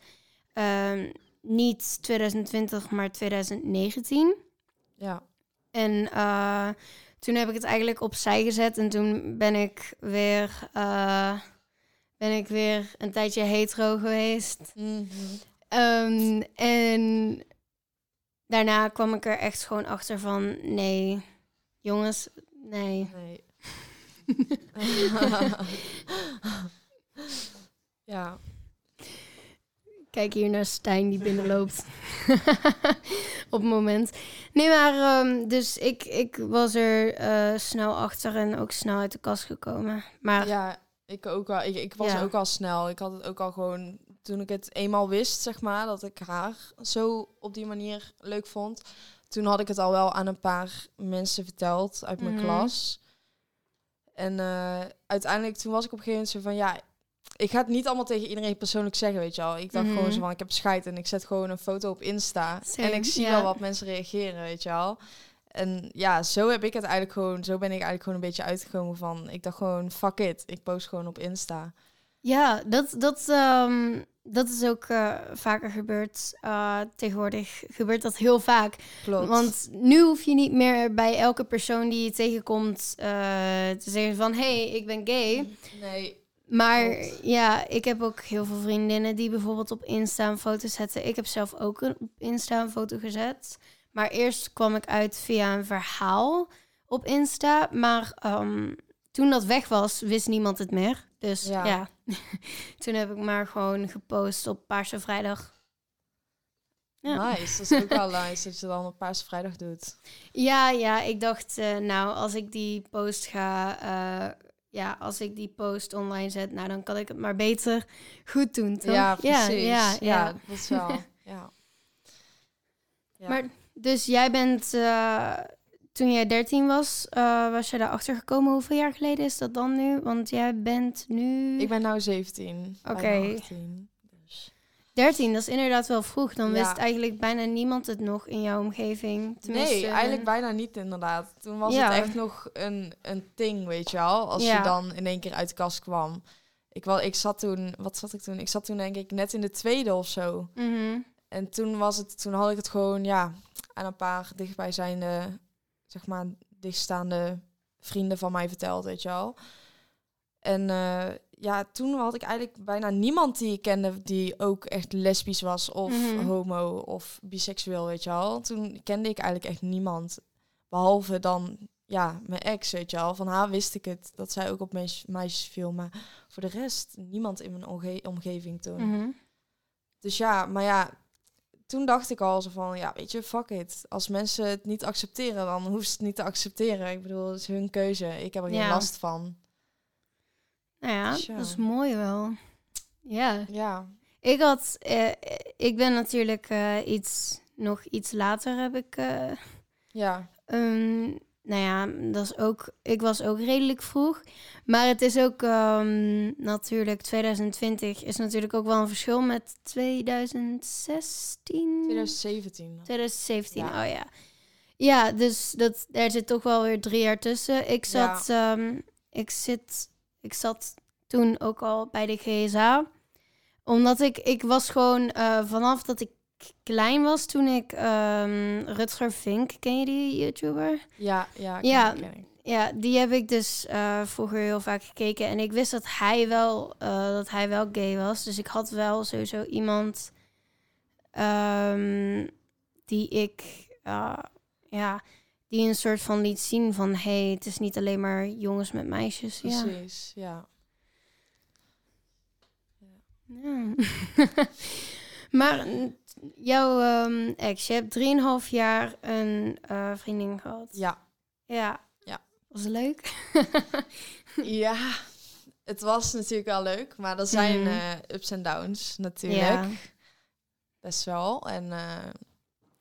niet 1.42 2.02
2020, 2.04 2.90
maar 2.90 3.12
2019. 3.12 4.36
Ja. 4.98 5.24
En 5.72 6.12
eh, 6.12 6.70
toen 7.20 7.36
heb 7.36 7.48
ik 7.48 7.54
het 7.54 7.64
eigenlijk 7.64 8.02
opzij 8.02 8.44
gezet 8.44 8.78
en 8.78 8.90
toen 8.90 9.38
ben 9.38 9.56
ik 9.56 9.94
weer, 10.00 10.70
eh, 10.74 11.42
ben 12.18 12.32
ik 12.32 12.48
weer 12.48 12.92
een 12.98 13.12
tijdje 13.12 13.44
hetero 13.44 13.98
geweest. 13.98 14.60
Mhm. 14.76 15.06
Ehm, 15.68 16.42
en 16.56 17.44
daarna 18.48 18.88
kwam 18.88 19.14
ik 19.14 19.26
er 19.26 19.38
echt 19.38 19.64
gewoon 19.64 19.86
achter 19.86 20.20
van, 20.20 20.74
nee, 20.74 21.22
jongens, 21.80 22.30
nee. 22.64 23.10
Nee. 23.14 23.44
ja. 28.14 28.40
Kijk 30.18 30.34
hier 30.34 30.50
naar 30.50 30.66
Stijn 30.66 31.10
die 31.10 31.20
binnenloopt. 31.20 31.84
Op 33.50 33.62
het 33.62 33.70
moment. 33.70 34.12
Nee, 34.54 34.70
maar 34.70 34.94
ehm, 34.94 35.48
dus 35.48 35.78
ik, 35.78 36.04
ik 36.04 36.36
was 36.36 36.76
er 36.76 37.14
eh, 37.14 37.58
snel 37.60 37.96
achter 37.98 38.36
en 38.36 38.60
ook 38.60 38.72
snel 38.72 38.98
uit 38.98 39.12
de 39.12 39.18
kast 39.18 39.44
gekomen. 39.44 40.04
Maar 40.22 40.48
Ja, 40.48 40.78
ik 41.06 41.26
ook 41.26 41.48
wel. 41.48 41.62
Ik, 41.62 41.76
ik 41.76 41.94
was 41.94 42.12
Ja. 42.12 42.22
ook 42.22 42.34
al 42.34 42.46
snel. 42.46 42.90
Ik 42.90 43.00
had 43.00 43.12
het 43.12 43.24
ook 43.24 43.40
al 43.40 43.52
gewoon 43.52 43.98
toen 44.22 44.40
ik 44.40 44.50
het 44.50 44.76
eenmaal 44.76 45.10
wist, 45.10 45.42
zeg 45.42 45.62
maar, 45.62 45.86
dat 45.86 46.04
ik 46.04 46.20
haar 46.26 46.56
zo 46.82 47.30
op 47.40 47.54
die 47.54 47.66
manier 47.66 48.14
leuk 48.20 48.48
vond. 48.48 48.82
Toen 49.28 49.46
had 49.46 49.60
ik 49.60 49.68
het 49.68 49.78
al 49.78 49.92
wel 49.92 50.14
aan 50.14 50.28
een 50.28 50.40
paar 50.40 50.86
mensen 50.96 51.44
verteld 51.44 52.02
uit 52.06 52.22
mijn 52.22 52.34
Mhm. 52.36 52.44
klas. 52.44 53.00
En 54.14 54.40
eh, 54.40 54.80
uiteindelijk 55.08 55.58
toen 55.58 55.72
was 55.72 55.86
ik 55.86 55.92
op 55.92 55.98
een 55.98 56.04
gegeven 56.04 56.12
moment 56.26 56.30
zo 56.30 56.40
van 56.50 56.56
ja, 56.56 56.80
ik 57.38 57.52
ga 57.52 57.58
het 57.58 57.68
niet 57.68 57.88
allemaal 57.88 58.06
tegen 58.06 58.28
iedereen 58.28 58.58
persoonlijk 58.58 58.96
zeggen, 58.96 59.20
weet 59.20 59.36
je 59.36 59.42
wel. 59.42 59.58
Ik 59.58 59.72
dacht 59.72 59.86
Mhm. 59.86 59.96
gewoon 59.96 60.12
zo 60.12 60.20
van 60.20 60.30
ik 60.32 60.40
heb 60.40 60.52
scheid 60.52 60.86
en 60.86 60.98
ik 60.98 61.08
zet 61.08 61.26
gewoon 61.26 61.50
een 61.50 61.58
foto 61.58 61.90
op 61.90 62.02
Insta 62.02 62.60
Same, 62.66 62.90
en 62.90 62.94
ik 62.98 63.06
zie 63.06 63.28
wel 63.28 63.44
wat 63.44 63.60
mensen 63.60 63.88
reageren, 63.88 64.42
weet 64.42 64.64
je 64.64 64.70
wel. 64.70 64.98
En 65.48 65.90
ja, 65.94 66.24
zo 66.24 66.50
heb 66.50 66.64
ik 66.64 66.74
het 66.74 66.84
eigenlijk 66.84 67.14
gewoon, 67.14 67.44
zo 67.44 67.58
ben 67.58 67.68
ik 67.68 67.72
eigenlijk 67.72 68.04
gewoon 68.04 68.20
een 68.20 68.28
beetje 68.28 68.44
uitgekomen 68.44 68.98
van, 68.98 69.30
ik 69.30 69.44
dacht 69.44 69.58
gewoon, 69.58 69.92
fuck 69.92 70.20
it, 70.20 70.44
ik 70.46 70.64
post 70.64 70.88
gewoon 70.88 71.08
op 71.08 71.20
Insta. 71.20 71.74
ja, 72.20 72.62
dat, 72.68 72.96
dat, 72.98 73.26
ehm, 73.30 74.02
dat 74.24 74.50
is 74.50 74.64
ook 74.64 74.84
eh, 74.84 75.16
vaker 75.34 75.70
gebeurd. 75.72 76.38
Eh, 76.42 76.80
tegenwoordig 76.96 77.64
gebeurt 77.68 78.02
dat 78.02 78.18
heel 78.18 78.40
vaak. 78.40 78.76
Klopt. 79.04 79.28
Want 79.28 79.68
nu 79.72 80.02
hoef 80.02 80.22
je 80.24 80.34
niet 80.34 80.52
meer 80.52 80.94
bij 80.94 81.18
elke 81.18 81.44
persoon 81.44 81.90
die 81.90 82.04
je 82.04 82.12
tegenkomt 82.12 82.94
eh, 82.98 83.08
te 83.70 83.90
zeggen 83.90 84.16
van... 84.16 84.34
hé, 84.34 84.40
hey, 84.40 84.70
ik 84.70 84.86
ben 84.86 85.02
gay. 85.08 85.50
nee, 85.82 86.26
Maar 86.48 87.06
ja, 87.22 87.68
ik 87.68 87.86
heb 87.86 88.02
ook 88.02 88.22
heel 88.22 88.46
veel 88.46 88.60
vriendinnen 88.62 89.16
die 89.16 89.30
bijvoorbeeld 89.30 89.72
op 89.72 89.84
Insta 89.84 90.30
een 90.30 90.38
foto 90.38 90.68
zetten. 90.68 91.08
Ik 91.08 91.16
heb 91.16 91.26
zelf 91.26 91.54
ook 91.54 91.82
een, 91.82 91.96
op 92.00 92.10
Insta 92.18 92.62
een 92.62 92.72
foto 92.72 92.98
gezet. 92.98 93.58
Maar 93.92 94.08
eerst 94.08 94.54
kwam 94.54 94.76
ik 94.76 94.86
uit 94.86 95.18
via 95.18 95.54
een 95.58 95.66
verhaal 95.66 96.50
op 96.86 97.06
Insta. 97.06 97.70
Maar 97.72 98.12
ehm, 98.16 98.74
toen 99.12 99.30
dat 99.30 99.44
weg 99.44 99.68
was, 99.68 100.02
wist 100.02 100.28
niemand 100.28 100.58
het 100.58 100.72
meer. 100.72 101.08
Dus 101.20 101.44
ja, 101.44 101.66
Ja. 101.66 101.90
toen 102.78 102.94
heb 102.94 103.12
ik 103.12 103.18
maar 103.18 103.48
gewoon 103.48 103.90
gepost 103.90 104.48
op 104.48 104.68
Paarse 104.68 105.00
Vrijdag. 105.00 105.56
Ja. 107.00 107.30
nice. 107.30 107.58
Dat 107.58 107.72
is 107.72 107.84
ook 107.84 107.90
wel 107.90 108.10
nice 108.22 108.44
dat 108.50 108.60
je 108.60 108.68
dan 108.68 108.86
op 108.86 108.98
Paarse 108.98 109.26
Vrijdag 109.26 109.56
doet. 109.56 109.98
Ja, 110.32 110.70
ja, 110.70 111.02
ik 111.02 111.20
dacht, 111.20 111.58
eh, 111.58 111.78
nou, 111.78 112.16
als 112.16 112.36
ik 112.36 112.52
die 112.52 112.82
post 112.90 113.26
ga, 113.26 113.80
eh, 113.80 114.47
ja, 114.70 114.98
als 115.00 115.22
ik 115.22 115.36
die 115.36 115.48
post 115.48 115.94
online 115.94 116.30
zet, 116.30 116.52
nou, 116.52 116.68
dan 116.68 116.84
kan 116.84 116.98
ik 116.98 117.08
het 117.08 117.18
maar 117.18 117.36
beter 117.36 117.86
goed 118.26 118.54
doen, 118.54 118.78
toch? 118.78 118.94
Ja, 118.94 119.16
precies. 119.16 119.66
Ja, 119.66 119.92
ja, 119.92 119.98
ja. 120.00 120.26
dat 120.32 120.58
is 120.58 120.70
wel. 120.70 120.90
ja. 121.24 121.52
Maar 123.28 123.44
dus 123.74 124.06
jij 124.06 124.32
bent, 124.32 124.74
eh, 124.74 125.38
toen 125.92 126.12
jij 126.12 126.28
13 126.28 126.68
was, 126.68 127.08
eh, 127.10 127.52
was 127.52 127.70
je 127.70 127.78
daarachter 127.78 128.16
gekomen. 128.16 128.54
Hoeveel 128.54 128.78
jaar 128.78 128.94
geleden 128.94 129.26
is 129.26 129.38
dat 129.38 129.54
dan 129.54 129.76
nu? 129.76 130.00
Want 130.00 130.30
jij 130.30 130.62
bent 130.62 131.06
nu 131.08 131.60
ik 131.60 131.70
ben 131.70 131.82
nou 131.82 132.02
17. 132.02 132.78
Oké. 132.84 133.02
bijna 133.02 133.34
18. 133.36 133.90
Dus. 133.92 133.97
13, 134.98 135.34
dat 135.34 135.42
is 135.42 135.48
inderdaad 135.48 135.88
wel 135.88 136.02
vroeg. 136.02 136.34
Dan 136.34 136.48
Ja. 136.48 136.54
wist 136.54 136.78
eigenlijk 136.78 137.20
bijna 137.20 137.44
niemand 137.46 137.86
het 137.88 138.00
nog 138.00 138.28
in 138.28 138.42
jouw 138.42 138.60
omgeving. 138.60 139.42
Tenminste, 139.42 139.76
Nee, 139.76 139.88
eigenlijk 139.88 140.24
bijna 140.24 140.52
niet 140.52 140.78
inderdaad. 140.78 141.34
Toen 141.40 141.58
was 141.60 141.74
Ja. 141.74 141.92
het 141.92 142.04
echt 142.04 142.16
nog 142.16 142.50
een, 142.54 142.94
een 143.02 143.32
ding, 143.36 143.66
weet 143.68 143.92
je 143.92 143.98
wel. 143.98 144.30
Als 144.32 144.44
Ja. 144.44 144.58
je 144.58 144.64
dan 144.64 144.94
in 144.94 145.06
één 145.06 145.20
keer 145.20 145.34
uit 145.34 145.50
de 145.50 145.56
kast 145.56 145.80
kwam. 145.80 146.24
Ik, 146.72 146.86
wel, 146.86 147.02
ik 147.02 147.16
zat 147.16 147.40
toen, 147.40 147.74
wat 147.78 147.98
zat 147.98 148.14
ik 148.14 148.22
toen? 148.22 148.40
Ik 148.40 148.48
zat 148.50 148.66
toen 148.66 148.78
denk 148.78 148.96
ik 148.96 149.12
net 149.12 149.34
in 149.34 149.42
de 149.42 149.52
tweede 149.52 149.94
of 149.96 150.08
zo. 150.08 150.50
Mhm. 150.56 151.00
En 151.28 151.50
toen 151.50 151.78
was 151.78 151.98
het, 151.98 152.22
toen 152.22 152.34
had 152.34 152.50
ik 152.52 152.58
het 152.58 152.68
gewoon, 152.70 153.04
ja, 153.04 153.34
aan 153.74 153.86
een 153.86 153.96
paar 153.96 154.32
dichtbijzijnde, 154.36 155.40
zeg 155.86 156.08
maar, 156.08 156.26
dichtstaande 156.50 157.40
vrienden 157.80 158.18
van 158.18 158.32
mij 158.32 158.48
verteld, 158.48 158.86
weet 158.86 159.02
je 159.02 159.10
wel. 159.10 159.36
En 160.40 160.70
eh, 160.70 161.06
ja, 161.40 161.64
toen 161.72 161.94
had 161.94 162.16
ik 162.16 162.22
eigenlijk 162.22 162.66
bijna 162.66 162.90
niemand 162.90 163.38
die 163.38 163.52
ik 163.54 163.62
kende 163.62 164.02
die 164.02 164.40
ook 164.40 164.66
echt 164.66 164.94
lesbisch 164.94 165.42
was 165.42 165.72
of 165.72 165.92
Mhm. 165.92 166.26
homo 166.26 166.78
of 166.78 167.20
biseksueel, 167.24 167.86
weet 167.86 168.04
je 168.04 168.10
wel. 168.10 168.42
Toen 168.42 168.82
kende 168.84 169.10
ik 169.10 169.18
eigenlijk 169.18 169.52
echt 169.54 169.62
niemand, 169.62 170.18
behalve 170.70 171.20
dan, 171.20 171.58
ja, 171.86 172.22
mijn 172.26 172.42
ex, 172.42 172.72
weet 172.72 172.92
je 172.92 172.98
wel. 172.98 173.16
Van 173.16 173.28
haar 173.28 173.50
wist 173.50 173.76
ik 173.76 173.86
het, 173.86 174.12
dat 174.16 174.32
zij 174.32 174.52
ook 174.52 174.60
op 174.60 174.74
meis- 174.74 175.04
meisjes 175.08 175.48
viel, 175.48 175.72
maar 175.72 175.92
voor 176.28 176.42
de 176.44 176.50
rest 176.50 176.96
niemand 176.98 177.42
in 177.42 177.52
mijn 177.52 177.68
omge- 177.68 178.02
omgeving 178.08 178.62
toen. 178.62 178.90
Mhm. 178.90 179.08
Dus 180.00 180.18
ja, 180.18 180.46
maar 180.46 180.64
ja, 180.64 180.90
toen 181.66 181.86
dacht 181.86 182.10
ik 182.10 182.22
al 182.22 182.42
zo 182.42 182.50
van, 182.50 182.78
ja, 182.78 182.94
weet 182.96 183.12
je, 183.12 183.24
fuck 183.24 183.50
it. 183.50 183.86
Als 183.90 184.08
mensen 184.08 184.46
het 184.50 184.66
niet 184.66 184.86
accepteren, 184.86 185.46
dan 185.46 185.62
hoeven 185.68 185.86
ze 185.86 185.92
het 185.92 186.02
niet 186.02 186.16
te 186.16 186.24
accepteren. 186.24 186.92
Ik 186.92 187.02
bedoel, 187.02 187.28
het 187.28 187.40
is 187.40 187.48
hun 187.48 187.70
keuze. 187.70 188.24
Ik 188.24 188.34
heb 188.34 188.44
er 188.44 188.50
geen 188.50 188.60
Ja. 188.60 188.70
last 188.70 188.98
van. 188.98 189.36
Nou 190.80 190.94
ja, 190.94 191.12
dat 191.36 191.46
is 191.46 191.56
mooi 191.56 191.96
wel. 191.96 192.32
Ja. 193.02 193.46
Ja, 193.52 193.88
Ik 194.20 194.42
had, 194.42 194.76
eh, 194.80 195.12
ik 195.58 195.78
ben 195.78 195.94
natuurlijk 195.94 196.46
eh, 196.50 196.88
iets, 196.88 197.40
nog 197.56 197.84
iets 197.86 198.12
later 198.12 198.58
heb 198.62 198.76
ik, 198.76 198.96
eh, 198.96 199.32
ja, 199.88 200.30
ehm, 200.46 201.02
nou 201.44 201.62
ja, 201.62 201.86
dat 202.12 202.24
is 202.24 202.38
ook, 202.38 202.70
ik 202.82 203.02
was 203.02 203.22
ook 203.22 203.40
redelijk 203.40 203.82
vroeg. 203.82 204.22
Maar 204.66 204.88
het 204.88 205.02
is 205.02 205.18
ook 205.18 205.42
ehm, 205.44 206.32
natuurlijk, 206.44 207.02
2020 207.02 208.04
is 208.04 208.16
natuurlijk 208.16 208.54
ook 208.54 208.66
wel 208.66 208.82
een 208.82 208.88
verschil 208.88 209.22
met 209.22 209.56
2016. 209.64 211.82
2017. 211.84 212.80
2017, 212.84 213.66
Ja. 213.66 213.84
oh 213.84 213.90
ja. 213.92 214.06
Ja, 214.78 215.12
dus 215.12 215.52
dat, 215.52 215.88
er 215.92 216.12
zit 216.12 216.28
toch 216.28 216.44
wel 216.44 216.64
weer 216.64 216.82
drie 216.82 217.02
jaar 217.02 217.20
tussen. 217.20 217.72
Ik 217.72 217.86
Ja. 217.86 218.18
zat, 218.20 218.30
ehm, 218.30 218.80
ik 219.12 219.30
zit, 219.30 219.90
ik 220.22 220.34
zat 220.34 220.74
toen 221.08 221.40
ook 221.40 221.62
al 221.62 221.88
bij 221.92 222.06
de 222.06 222.18
GSA. 222.18 222.86
Omdat 223.64 224.00
ik, 224.00 224.18
ik 224.18 224.42
was 224.44 224.70
gewoon 224.70 225.10
eh, 225.10 225.46
vanaf 225.46 225.84
dat 225.84 226.00
ik 226.00 226.10
klein 226.64 227.04
was, 227.04 227.26
toen 227.26 227.48
ik 227.48 227.72
ehm, 227.72 228.64
Rutger 228.66 229.12
Vink, 229.12 229.52
ken 229.60 229.80
je 229.80 229.86
die 229.86 230.18
YouTuber? 230.18 230.80
Ja, 230.96 231.28
ja, 231.36 231.60
Ja. 231.62 231.92
ken 231.92 232.04
ik, 232.04 232.10
ken 232.12 232.20
ik. 232.20 232.26
Ja, 232.44 232.72
die 232.76 232.98
heb 233.00 233.12
ik 233.12 233.28
dus 233.28 233.66
eh, 233.66 234.02
vroeger 234.06 234.38
heel 234.40 234.60
vaak 234.60 234.84
gekeken. 234.84 235.28
En 235.28 235.40
ik 235.40 235.52
wist 235.52 235.72
dat 235.72 235.84
hij 235.88 236.28
wel, 236.28 236.76
eh, 236.78 237.08
dat 237.08 237.30
hij 237.30 237.50
wel 237.50 237.70
gay 237.72 237.98
was. 237.98 238.24
Dus 238.24 238.38
ik 238.38 238.48
had 238.48 238.70
wel 238.70 239.04
sowieso 239.04 239.44
iemand 239.44 240.12
ehm, 241.12 242.28
die 242.86 243.08
ik... 243.08 243.44
eh, 243.84 244.18
ja, 244.70 245.02
die 245.48 245.68
een 245.68 245.76
soort 245.76 246.02
van 246.02 246.22
liet 246.22 246.40
zien 246.40 246.74
van... 246.74 246.96
hé, 246.96 247.24
hey, 247.24 247.34
het 247.34 247.46
is 247.46 247.58
niet 247.58 247.78
alleen 247.78 248.00
maar 248.00 248.28
jongens 248.28 248.72
met 248.72 248.88
meisjes. 248.88 249.42
Ja. 249.42 249.64
Precies, 249.64 250.12
ja. 250.16 250.48
Ja. 253.26 253.74
maar 255.40 255.68
jouw 256.36 256.82
ehm, 256.82 257.34
ex, 257.38 257.68
je 257.68 257.74
hebt 257.74 257.92
drieënhalf 257.92 258.48
jaar 258.48 258.96
een 259.02 259.58
eh, 259.62 259.92
vriendin 259.96 260.40
gehad. 260.40 260.68
Ja. 260.72 260.98
Ja. 261.46 261.80
Ja. 262.00 262.22
Was 262.48 262.64
het 262.64 262.72
leuk? 262.72 263.14
ja, 264.64 264.76
het 265.64 265.82
was 265.82 266.14
natuurlijk 266.14 266.48
wel 266.48 266.64
leuk, 266.64 266.98
maar 266.98 267.20
er 267.20 267.28
zijn 267.28 267.60
Mhm. 267.62 267.68
eh, 267.68 267.92
ups 268.08 268.32
en 268.32 268.44
downs 268.44 268.98
natuurlijk. 268.98 269.42
Ja. 269.42 269.70
Best 270.80 271.04
wel. 271.04 271.48
En, 271.50 271.72
eh, 271.72 272.10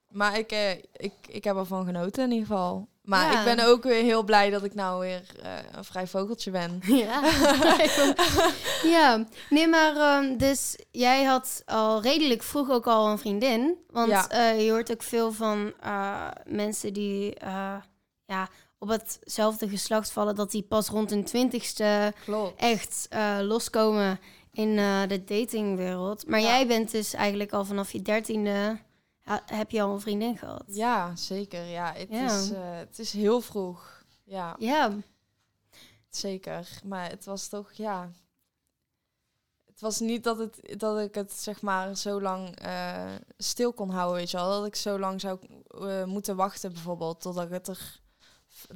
maar 0.08 0.38
ik, 0.38 0.50
eh, 0.52 0.70
ik, 0.92 1.12
ik 1.26 1.44
heb 1.44 1.56
ervan 1.56 1.84
genoten 1.84 2.24
in 2.24 2.30
ieder 2.30 2.46
geval. 2.46 2.88
Maar 3.02 3.32
Ja. 3.32 3.38
ik 3.38 3.56
ben 3.56 3.66
ook 3.66 3.82
weer 3.82 4.02
heel 4.02 4.22
blij 4.22 4.50
dat 4.50 4.64
ik 4.64 4.74
nou 4.74 5.00
weer 5.00 5.22
eh, 5.42 5.50
een 5.72 5.84
vrij 5.84 6.06
vogeltje 6.06 6.50
ben. 6.50 6.80
Ja. 6.86 7.22
ja. 8.96 9.24
Nee, 9.50 9.68
maar 9.68 9.96
ehm, 9.96 10.36
dus 10.36 10.76
jij 10.90 11.24
had 11.24 11.62
al 11.66 12.02
redelijk 12.02 12.42
vroeg 12.42 12.70
ook 12.70 12.86
al 12.86 13.08
een 13.08 13.18
vriendin. 13.18 13.74
Want 13.90 14.08
Ja. 14.10 14.28
eh, 14.30 14.64
je 14.64 14.70
hoort 14.70 14.92
ook 14.92 15.02
veel 15.02 15.32
van 15.32 15.72
eh, 15.80 16.28
mensen 16.46 16.92
die 16.92 17.34
ja, 18.26 18.48
op 18.78 18.88
hetzelfde 18.88 19.68
geslacht 19.68 20.10
vallen... 20.12 20.34
dat 20.34 20.50
die 20.50 20.62
pas 20.62 20.88
rond 20.88 21.10
hun 21.10 21.24
twintigste 21.24 22.12
Klopt. 22.24 22.60
echt 22.60 23.08
loskomen 23.40 24.18
in 24.52 24.76
de 25.08 25.22
datingwereld. 25.24 26.26
Maar 26.26 26.40
Ja. 26.40 26.46
jij 26.46 26.66
bent 26.66 26.90
dus 26.90 27.14
eigenlijk 27.14 27.52
al 27.52 27.64
vanaf 27.64 27.92
je 27.92 28.02
dertiende... 28.02 28.78
ha- 29.26 29.42
heb 29.46 29.70
je 29.70 29.82
al 29.82 29.92
een 29.94 30.00
vriendin 30.00 30.38
gehad? 30.38 30.64
Ja, 30.66 31.16
zeker. 31.16 31.64
Ja, 31.64 31.92
het, 31.92 32.08
Ja. 32.10 32.24
Is, 32.38 32.50
eh, 32.50 32.76
het 32.78 32.98
is 32.98 33.12
heel 33.12 33.40
vroeg. 33.40 34.04
Ja, 34.24 34.56
Ja. 34.58 34.92
zeker. 36.08 36.68
Maar 36.84 37.10
het 37.10 37.24
was 37.24 37.48
toch, 37.48 37.72
ja... 37.72 38.10
Het 39.64 39.80
was 39.84 40.00
niet 40.00 40.24
dat, 40.24 40.38
het, 40.38 40.74
dat 40.78 40.98
ik 41.00 41.14
het 41.14 41.32
zeg 41.32 41.62
maar 41.62 41.96
zo 41.96 42.20
lang 42.20 42.56
eh, 42.58 43.14
stil 43.36 43.72
kon 43.72 43.90
houden, 43.90 44.16
weet 44.16 44.30
je 44.30 44.36
wel. 44.36 44.48
Dat 44.50 44.66
ik 44.66 44.76
zo 44.76 44.98
lang 44.98 45.20
zou 45.20 45.38
eh, 45.68 46.04
moeten 46.04 46.36
wachten 46.36 46.72
bijvoorbeeld, 46.72 47.20
totdat 47.20 47.44
ik 47.44 47.50
het 47.50 47.68
er... 47.68 48.00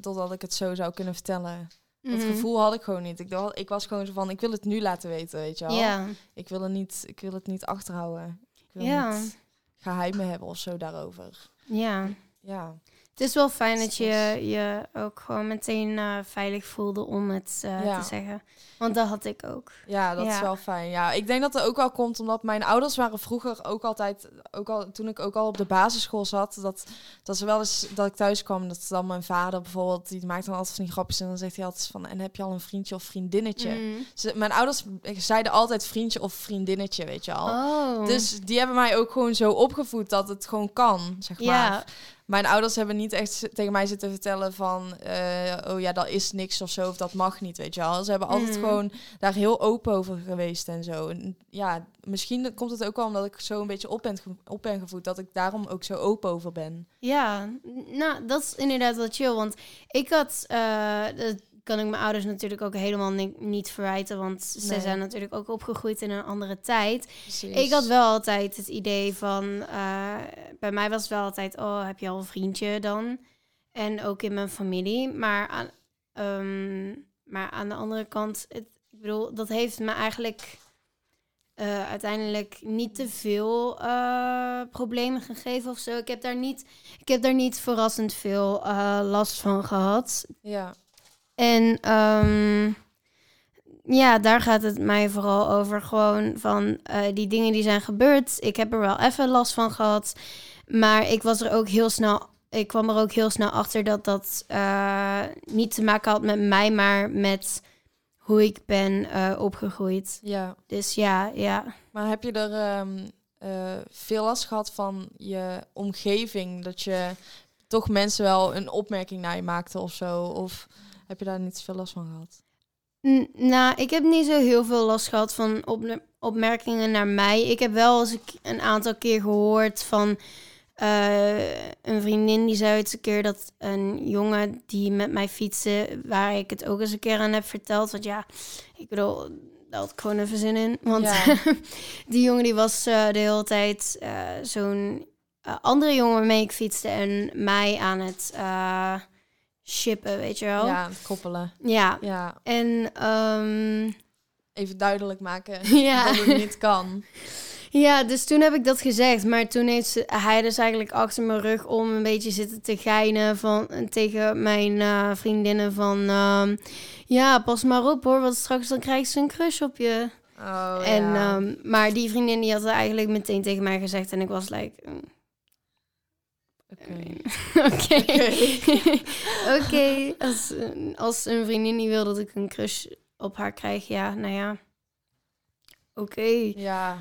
Totdat 0.00 0.32
ik 0.32 0.40
het 0.42 0.54
zo 0.54 0.74
zou 0.74 0.92
kunnen 0.92 1.14
vertellen. 1.14 1.68
Dat 2.00 2.12
Mhm. 2.18 2.26
gevoel 2.26 2.60
had 2.60 2.74
ik 2.74 2.82
gewoon 2.82 3.02
niet. 3.02 3.20
Ik, 3.20 3.30
dacht, 3.30 3.58
ik 3.58 3.68
was 3.68 3.86
gewoon 3.86 4.06
zo 4.06 4.12
van, 4.12 4.30
ik 4.30 4.40
wil 4.40 4.50
het 4.50 4.64
nu 4.64 4.80
laten 4.80 5.10
weten, 5.10 5.38
weet 5.38 5.58
je 5.58 5.66
wel. 5.66 5.76
Ja. 5.76 6.06
Ik, 6.34 6.48
wil 6.48 6.60
het 6.60 6.72
niet, 6.72 7.02
ik 7.06 7.20
wil 7.20 7.32
het 7.32 7.46
niet 7.46 7.64
achterhouden. 7.64 8.40
Ik 8.54 8.66
wil 8.72 8.84
Ja. 8.84 9.18
niet 9.18 9.38
geheimen 9.80 10.28
hebben 10.28 10.48
of 10.48 10.56
zo 10.56 10.76
daarover. 10.76 11.50
Ja. 11.64 12.08
Ja, 12.40 12.74
Het 13.20 13.28
is 13.28 13.34
wel 13.34 13.48
fijn 13.48 13.78
dat 13.78 13.96
je 13.96 14.32
dat- 14.34 14.44
je 14.50 14.82
ook 14.94 15.20
gewoon 15.24 15.46
meteen 15.46 15.98
eh, 15.98 16.16
veilig 16.24 16.64
voelde 16.64 17.06
om 17.06 17.30
het 17.30 17.60
eh, 17.64 17.84
Ja. 17.84 18.00
te 18.00 18.06
zeggen. 18.06 18.42
Want 18.78 18.94
dat 18.94 19.08
had 19.08 19.24
ik 19.24 19.44
ook. 19.46 19.72
ja 19.86 20.14
dat 20.14 20.26
is 20.26 20.40
wel 20.40 20.56
fijn. 20.56 20.90
Ja, 20.90 21.12
ik 21.12 21.26
denk 21.26 21.40
dat 21.40 21.54
er 21.54 21.64
ook 21.64 21.76
wel 21.76 21.90
komt 21.90 22.20
omdat 22.20 22.42
mijn 22.42 22.62
ouders 22.64 22.96
waren 22.96 23.18
vroeger 23.18 23.64
ook 23.64 23.82
altijd, 23.84 24.28
ook 24.50 24.68
al, 24.68 24.90
toen 24.92 25.08
ik 25.08 25.18
ook 25.18 25.36
al 25.36 25.46
op 25.46 25.56
de 25.56 25.64
basisschool 25.64 26.24
zat, 26.24 26.58
dat, 26.62 26.84
dat 27.22 27.36
ze 27.36 27.44
wel 27.44 27.58
eens 27.58 27.86
dat 27.94 28.06
ik 28.06 28.14
thuis 28.14 28.42
kwam, 28.42 28.68
dat 28.68 28.86
dan 28.88 29.06
mijn 29.06 29.22
vader 29.22 29.60
bijvoorbeeld, 29.60 30.08
die 30.08 30.26
maakt 30.26 30.46
dan 30.46 30.54
altijd 30.54 30.74
van 30.76 30.84
die 30.84 30.92
grapjes 30.92 31.20
en 31.20 31.26
dan 31.26 31.38
zegt 31.38 31.56
hij 31.56 31.64
altijd 31.64 31.86
van, 31.86 32.06
en 32.06 32.18
heb 32.20 32.36
je 32.36 32.42
al 32.42 32.52
een 32.52 32.60
vriendje 32.60 32.94
of 32.94 33.02
vriendinnetje? 33.02 33.98
Ze, 34.14 34.32
mijn 34.34 34.52
ouders 34.52 34.84
zeiden 35.16 35.52
altijd 35.52 35.86
vriendje 35.86 36.22
of 36.22 36.32
vriendinnetje, 36.32 37.04
weet 37.04 37.24
je 37.24 37.32
al. 37.34 37.48
Oh. 37.48 38.06
Dus 38.06 38.40
die 38.40 38.58
hebben 38.58 38.76
mij 38.76 38.96
ook 38.96 39.10
gewoon 39.10 39.34
zo 39.34 39.50
opgevoed 39.50 40.10
dat 40.10 40.28
het 40.28 40.46
gewoon 40.46 40.72
kan, 40.72 41.16
zeg 41.18 41.38
maar. 41.38 41.46
ja. 41.72 41.84
Mijn 42.30 42.46
ouders 42.46 42.76
hebben 42.76 42.96
niet 42.96 43.12
echt 43.12 43.48
tegen 43.54 43.72
mij 43.72 43.86
zitten 43.86 44.10
vertellen 44.10 44.52
van... 44.52 44.96
eh, 44.96 45.56
oh 45.68 45.80
ja, 45.80 45.92
dat 45.92 46.08
is 46.08 46.32
niks 46.32 46.60
of 46.62 46.70
zo, 46.70 46.88
of 46.88 46.96
dat 46.96 47.12
mag 47.12 47.40
niet, 47.40 47.56
weet 47.56 47.74
je 47.74 47.80
wel. 47.80 48.04
Ze 48.04 48.10
hebben 48.10 48.28
altijd 48.28 48.50
Mhm. 48.50 48.58
gewoon 48.60 48.92
daar 49.18 49.32
heel 49.32 49.60
open 49.60 49.92
over 49.92 50.18
geweest 50.26 50.68
en 50.68 50.84
zo. 50.84 51.08
En 51.08 51.36
ja, 51.48 51.86
misschien 52.04 52.54
komt 52.54 52.70
het 52.70 52.84
ook 52.84 52.96
wel 52.96 53.06
omdat 53.06 53.24
ik 53.24 53.40
zo 53.40 53.60
een 53.60 53.66
beetje 53.66 53.88
op 53.88 54.02
ben, 54.02 54.16
op 54.46 54.62
ben 54.62 54.80
gevoed... 54.80 55.04
dat 55.04 55.18
ik 55.18 55.26
daarom 55.32 55.66
ook 55.66 55.84
zo 55.84 55.94
open 55.94 56.30
over 56.30 56.52
ben. 56.52 56.86
Ja, 56.98 57.50
nou, 57.86 58.26
dat 58.26 58.42
is 58.42 58.54
inderdaad 58.54 58.96
wel 58.96 59.08
chill. 59.10 59.32
Want 59.34 59.54
ik 59.88 60.08
had, 60.10 60.44
dat 61.16 61.36
kan 61.70 61.78
ik 61.78 61.86
mijn 61.90 62.02
ouders 62.02 62.24
natuurlijk 62.24 62.62
ook 62.62 62.74
helemaal 62.74 63.10
ni- 63.10 63.34
niet 63.38 63.70
verwijten. 63.70 64.18
Want 64.18 64.42
ze 64.42 64.80
zijn 64.80 64.98
natuurlijk 64.98 65.34
ook 65.34 65.48
opgegroeid 65.48 66.02
in 66.02 66.10
een 66.10 66.24
andere 66.24 66.60
tijd. 66.60 67.08
Precies. 67.22 67.56
Ik 67.56 67.70
had 67.70 67.86
wel 67.86 68.02
altijd 68.02 68.56
het 68.56 68.68
idee 68.68 69.14
van, 69.14 69.62
eh, 69.62 70.16
bij 70.60 70.72
mij 70.72 70.90
was 70.90 71.00
het 71.00 71.10
wel 71.10 71.22
altijd, 71.22 71.56
oh, 71.56 71.86
heb 71.86 71.98
je 71.98 72.08
al 72.08 72.16
een 72.18 72.24
vriendje 72.24 72.80
dan? 72.80 73.18
En 73.72 74.02
ook 74.02 74.22
in 74.22 74.34
mijn 74.34 74.48
familie. 74.48 75.12
Maar 75.12 75.48
aan, 75.48 75.70
ehm, 76.12 76.88
maar 77.24 77.50
aan 77.50 77.68
de 77.68 77.74
andere 77.74 78.04
kant, 78.04 78.44
het, 78.48 78.66
ik 78.90 79.00
bedoel, 79.00 79.34
dat 79.34 79.48
heeft 79.48 79.78
me 79.78 79.90
eigenlijk 79.90 80.58
eh, 81.54 81.88
uiteindelijk 81.88 82.58
niet 82.60 82.94
te 82.94 83.08
veel 83.08 83.80
eh, 83.80 84.60
problemen 84.70 85.20
gegeven 85.20 85.70
of 85.70 85.78
zo. 85.78 85.96
Ik 85.96 86.08
heb 86.08 86.20
daar 86.20 86.36
niet, 86.36 86.64
ik 86.98 87.08
heb 87.08 87.22
daar 87.22 87.34
niet 87.34 87.58
verrassend 87.60 88.12
veel 88.12 88.62
last 89.02 89.40
van 89.40 89.64
gehad. 89.64 90.26
Ja, 90.40 90.74
En 91.40 91.80
ehm, 91.80 92.72
ja, 93.84 94.18
daar 94.18 94.40
gaat 94.40 94.62
het 94.62 94.78
mij 94.78 95.08
vooral 95.08 95.50
over. 95.50 95.82
Gewoon 95.82 96.32
van 96.38 96.78
eh, 96.82 97.02
die 97.14 97.26
dingen 97.26 97.52
die 97.52 97.62
zijn 97.62 97.80
gebeurd. 97.80 98.36
Ik 98.38 98.56
heb 98.56 98.72
er 98.72 98.80
wel 98.80 98.98
even 98.98 99.28
last 99.28 99.52
van 99.54 99.70
gehad. 99.70 100.14
Maar 100.66 101.08
ik 101.08 101.22
was 101.22 101.40
er 101.40 101.52
ook 101.52 101.68
heel 101.68 101.90
snel. 101.90 102.28
Ik 102.50 102.66
kwam 102.68 102.88
er 102.88 102.96
ook 102.96 103.12
heel 103.12 103.30
snel 103.30 103.50
achter 103.50 103.84
dat 103.84 104.04
dat 104.04 104.44
eh, 104.46 105.20
niet 105.44 105.74
te 105.74 105.82
maken 105.82 106.10
had 106.10 106.22
met 106.22 106.40
mij, 106.40 106.70
maar 106.70 107.10
met 107.10 107.62
hoe 108.16 108.44
ik 108.44 108.58
ben 108.66 109.10
eh, 109.10 109.36
opgegroeid. 109.38 110.20
ja. 110.22 110.56
Dus 110.66 110.94
ja, 110.94 111.30
ja. 111.34 111.64
Maar 111.90 112.08
heb 112.08 112.22
je 112.22 112.32
er 112.32 112.52
ehm, 112.52 112.98
eh, 113.38 113.80
veel 113.90 114.24
last 114.24 114.46
gehad 114.46 114.72
van 114.72 115.08
je 115.16 115.60
omgeving? 115.72 116.64
Dat 116.64 116.82
je 116.82 117.10
toch 117.66 117.88
mensen 117.88 118.24
wel 118.24 118.56
een 118.56 118.70
opmerking 118.70 119.20
naar 119.20 119.36
je 119.36 119.42
maakte 119.42 119.78
of 119.78 119.92
zo? 119.92 120.22
Of 120.24 120.68
heb 121.10 121.18
je 121.18 121.24
daar 121.24 121.40
niet 121.40 121.60
veel 121.62 121.74
last 121.74 121.92
van 121.92 122.06
gehad? 122.06 122.42
N- 123.06 123.30
nou, 123.48 123.74
ik 123.76 123.90
heb 123.90 124.02
niet 124.02 124.26
zo 124.26 124.38
heel 124.38 124.64
veel 124.64 124.86
last 124.86 125.08
gehad 125.08 125.34
van 125.34 125.66
op 125.66 126.00
opmerkingen 126.18 126.90
naar 126.90 127.06
mij. 127.06 127.42
Ik 127.46 127.58
heb 127.58 127.72
wel 127.72 128.00
eens 128.00 128.16
een 128.42 128.60
aantal 128.60 128.94
keer 128.96 129.20
gehoord 129.20 129.82
van 129.82 130.18
eh, 130.74 131.62
een 131.82 132.00
vriendin 132.00 132.46
die 132.46 132.54
zei 132.56 132.78
eens 132.78 132.92
een 132.92 133.00
keer 133.00 133.22
dat 133.22 133.52
een 133.58 134.08
jongen 134.08 134.62
die 134.66 134.90
met 134.92 135.12
mij 135.12 135.28
fietste, 135.28 136.00
waar 136.04 136.36
ik 136.36 136.50
het 136.50 136.64
ook 136.66 136.80
eens 136.80 136.92
een 136.92 136.98
keer 136.98 137.18
aan 137.18 137.32
heb 137.32 137.44
verteld. 137.44 137.90
Want 137.90 138.04
ja, 138.04 138.26
ik 138.76 138.88
bedoel, 138.88 139.28
daar 139.70 139.80
had 139.80 139.90
ik 139.90 140.00
gewoon 140.00 140.18
even 140.18 140.38
zin 140.38 140.56
in. 140.56 140.78
Want 140.82 141.04
Ja. 141.04 141.36
die 142.08 142.22
jongen 142.22 142.44
die 142.44 142.54
was 142.54 142.86
eh, 142.86 143.08
de 143.08 143.18
hele 143.18 143.44
tijd 143.44 143.96
eh, 144.00 144.28
zo'n 144.42 145.06
andere 145.60 145.94
jongen 145.94 146.14
waarmee 146.14 146.42
ik 146.42 146.52
fietste 146.52 146.88
en 146.88 147.30
mij 147.34 147.76
aan 147.78 148.00
het 148.00 148.32
shippen, 149.70 150.18
weet 150.18 150.38
je 150.38 150.44
wel. 150.44 150.66
Ja, 150.66 150.88
koppelen. 151.02 151.52
ja. 151.62 151.98
Ja, 152.00 152.34
En 152.42 152.90
ehm, 152.94 153.90
even 154.52 154.78
duidelijk 154.78 155.20
maken 155.20 155.60
Ja. 155.88 156.04
dat 156.04 156.16
het 156.16 156.36
niet 156.36 156.58
kan. 156.58 157.04
ja, 157.70 158.02
dus 158.04 158.24
toen 158.24 158.40
heb 158.40 158.54
ik 158.54 158.64
dat 158.64 158.80
gezegd. 158.80 159.24
Maar 159.24 159.48
toen 159.48 159.66
heeft 159.66 160.04
hij 160.06 160.42
dus 160.42 160.58
eigenlijk 160.58 160.90
achter 160.92 161.22
mijn 161.22 161.40
rug 161.40 161.66
om 161.66 161.90
een 161.90 162.02
beetje 162.02 162.30
zitten 162.30 162.62
te 162.62 162.76
geinen 162.76 163.36
van, 163.36 163.68
tegen 163.88 164.42
mijn 164.42 164.80
eh, 164.80 165.10
vriendinnen 165.14 165.72
van... 165.72 166.08
ehm, 166.08 166.56
ja, 167.06 167.38
pas 167.38 167.64
maar 167.64 167.84
op 167.84 168.04
hoor, 168.04 168.20
want 168.20 168.34
straks 168.36 168.68
dan 168.68 168.78
krijgt 168.80 169.10
ze 169.10 169.20
een 169.20 169.28
crush 169.28 169.60
op 169.60 169.76
je. 169.76 170.08
Oh, 170.38 170.78
en, 170.84 171.02
ja. 171.02 171.34
ehm, 171.36 171.54
maar 171.62 171.92
die 171.92 172.10
vriendin 172.10 172.40
die 172.40 172.52
had 172.52 172.64
eigenlijk 172.64 173.08
meteen 173.08 173.42
tegen 173.42 173.62
mij 173.62 173.80
gezegd. 173.80 174.12
En 174.12 174.20
ik 174.20 174.28
was 174.28 174.48
like... 174.48 174.72
Oké. 176.72 177.02
Oké. 177.72 177.94
Oké. 179.58 180.14
Als, 180.18 180.52
als 180.96 181.24
een 181.24 181.44
vriendin 181.44 181.76
niet 181.76 181.88
wil 181.88 182.04
dat 182.04 182.18
ik 182.18 182.34
een 182.34 182.48
crush 182.48 182.86
op 183.16 183.36
haar 183.36 183.52
krijg, 183.52 183.88
ja, 183.88 184.14
nou 184.14 184.32
ja. 184.34 184.56
Oké. 185.94 186.52
Ja, 186.56 186.98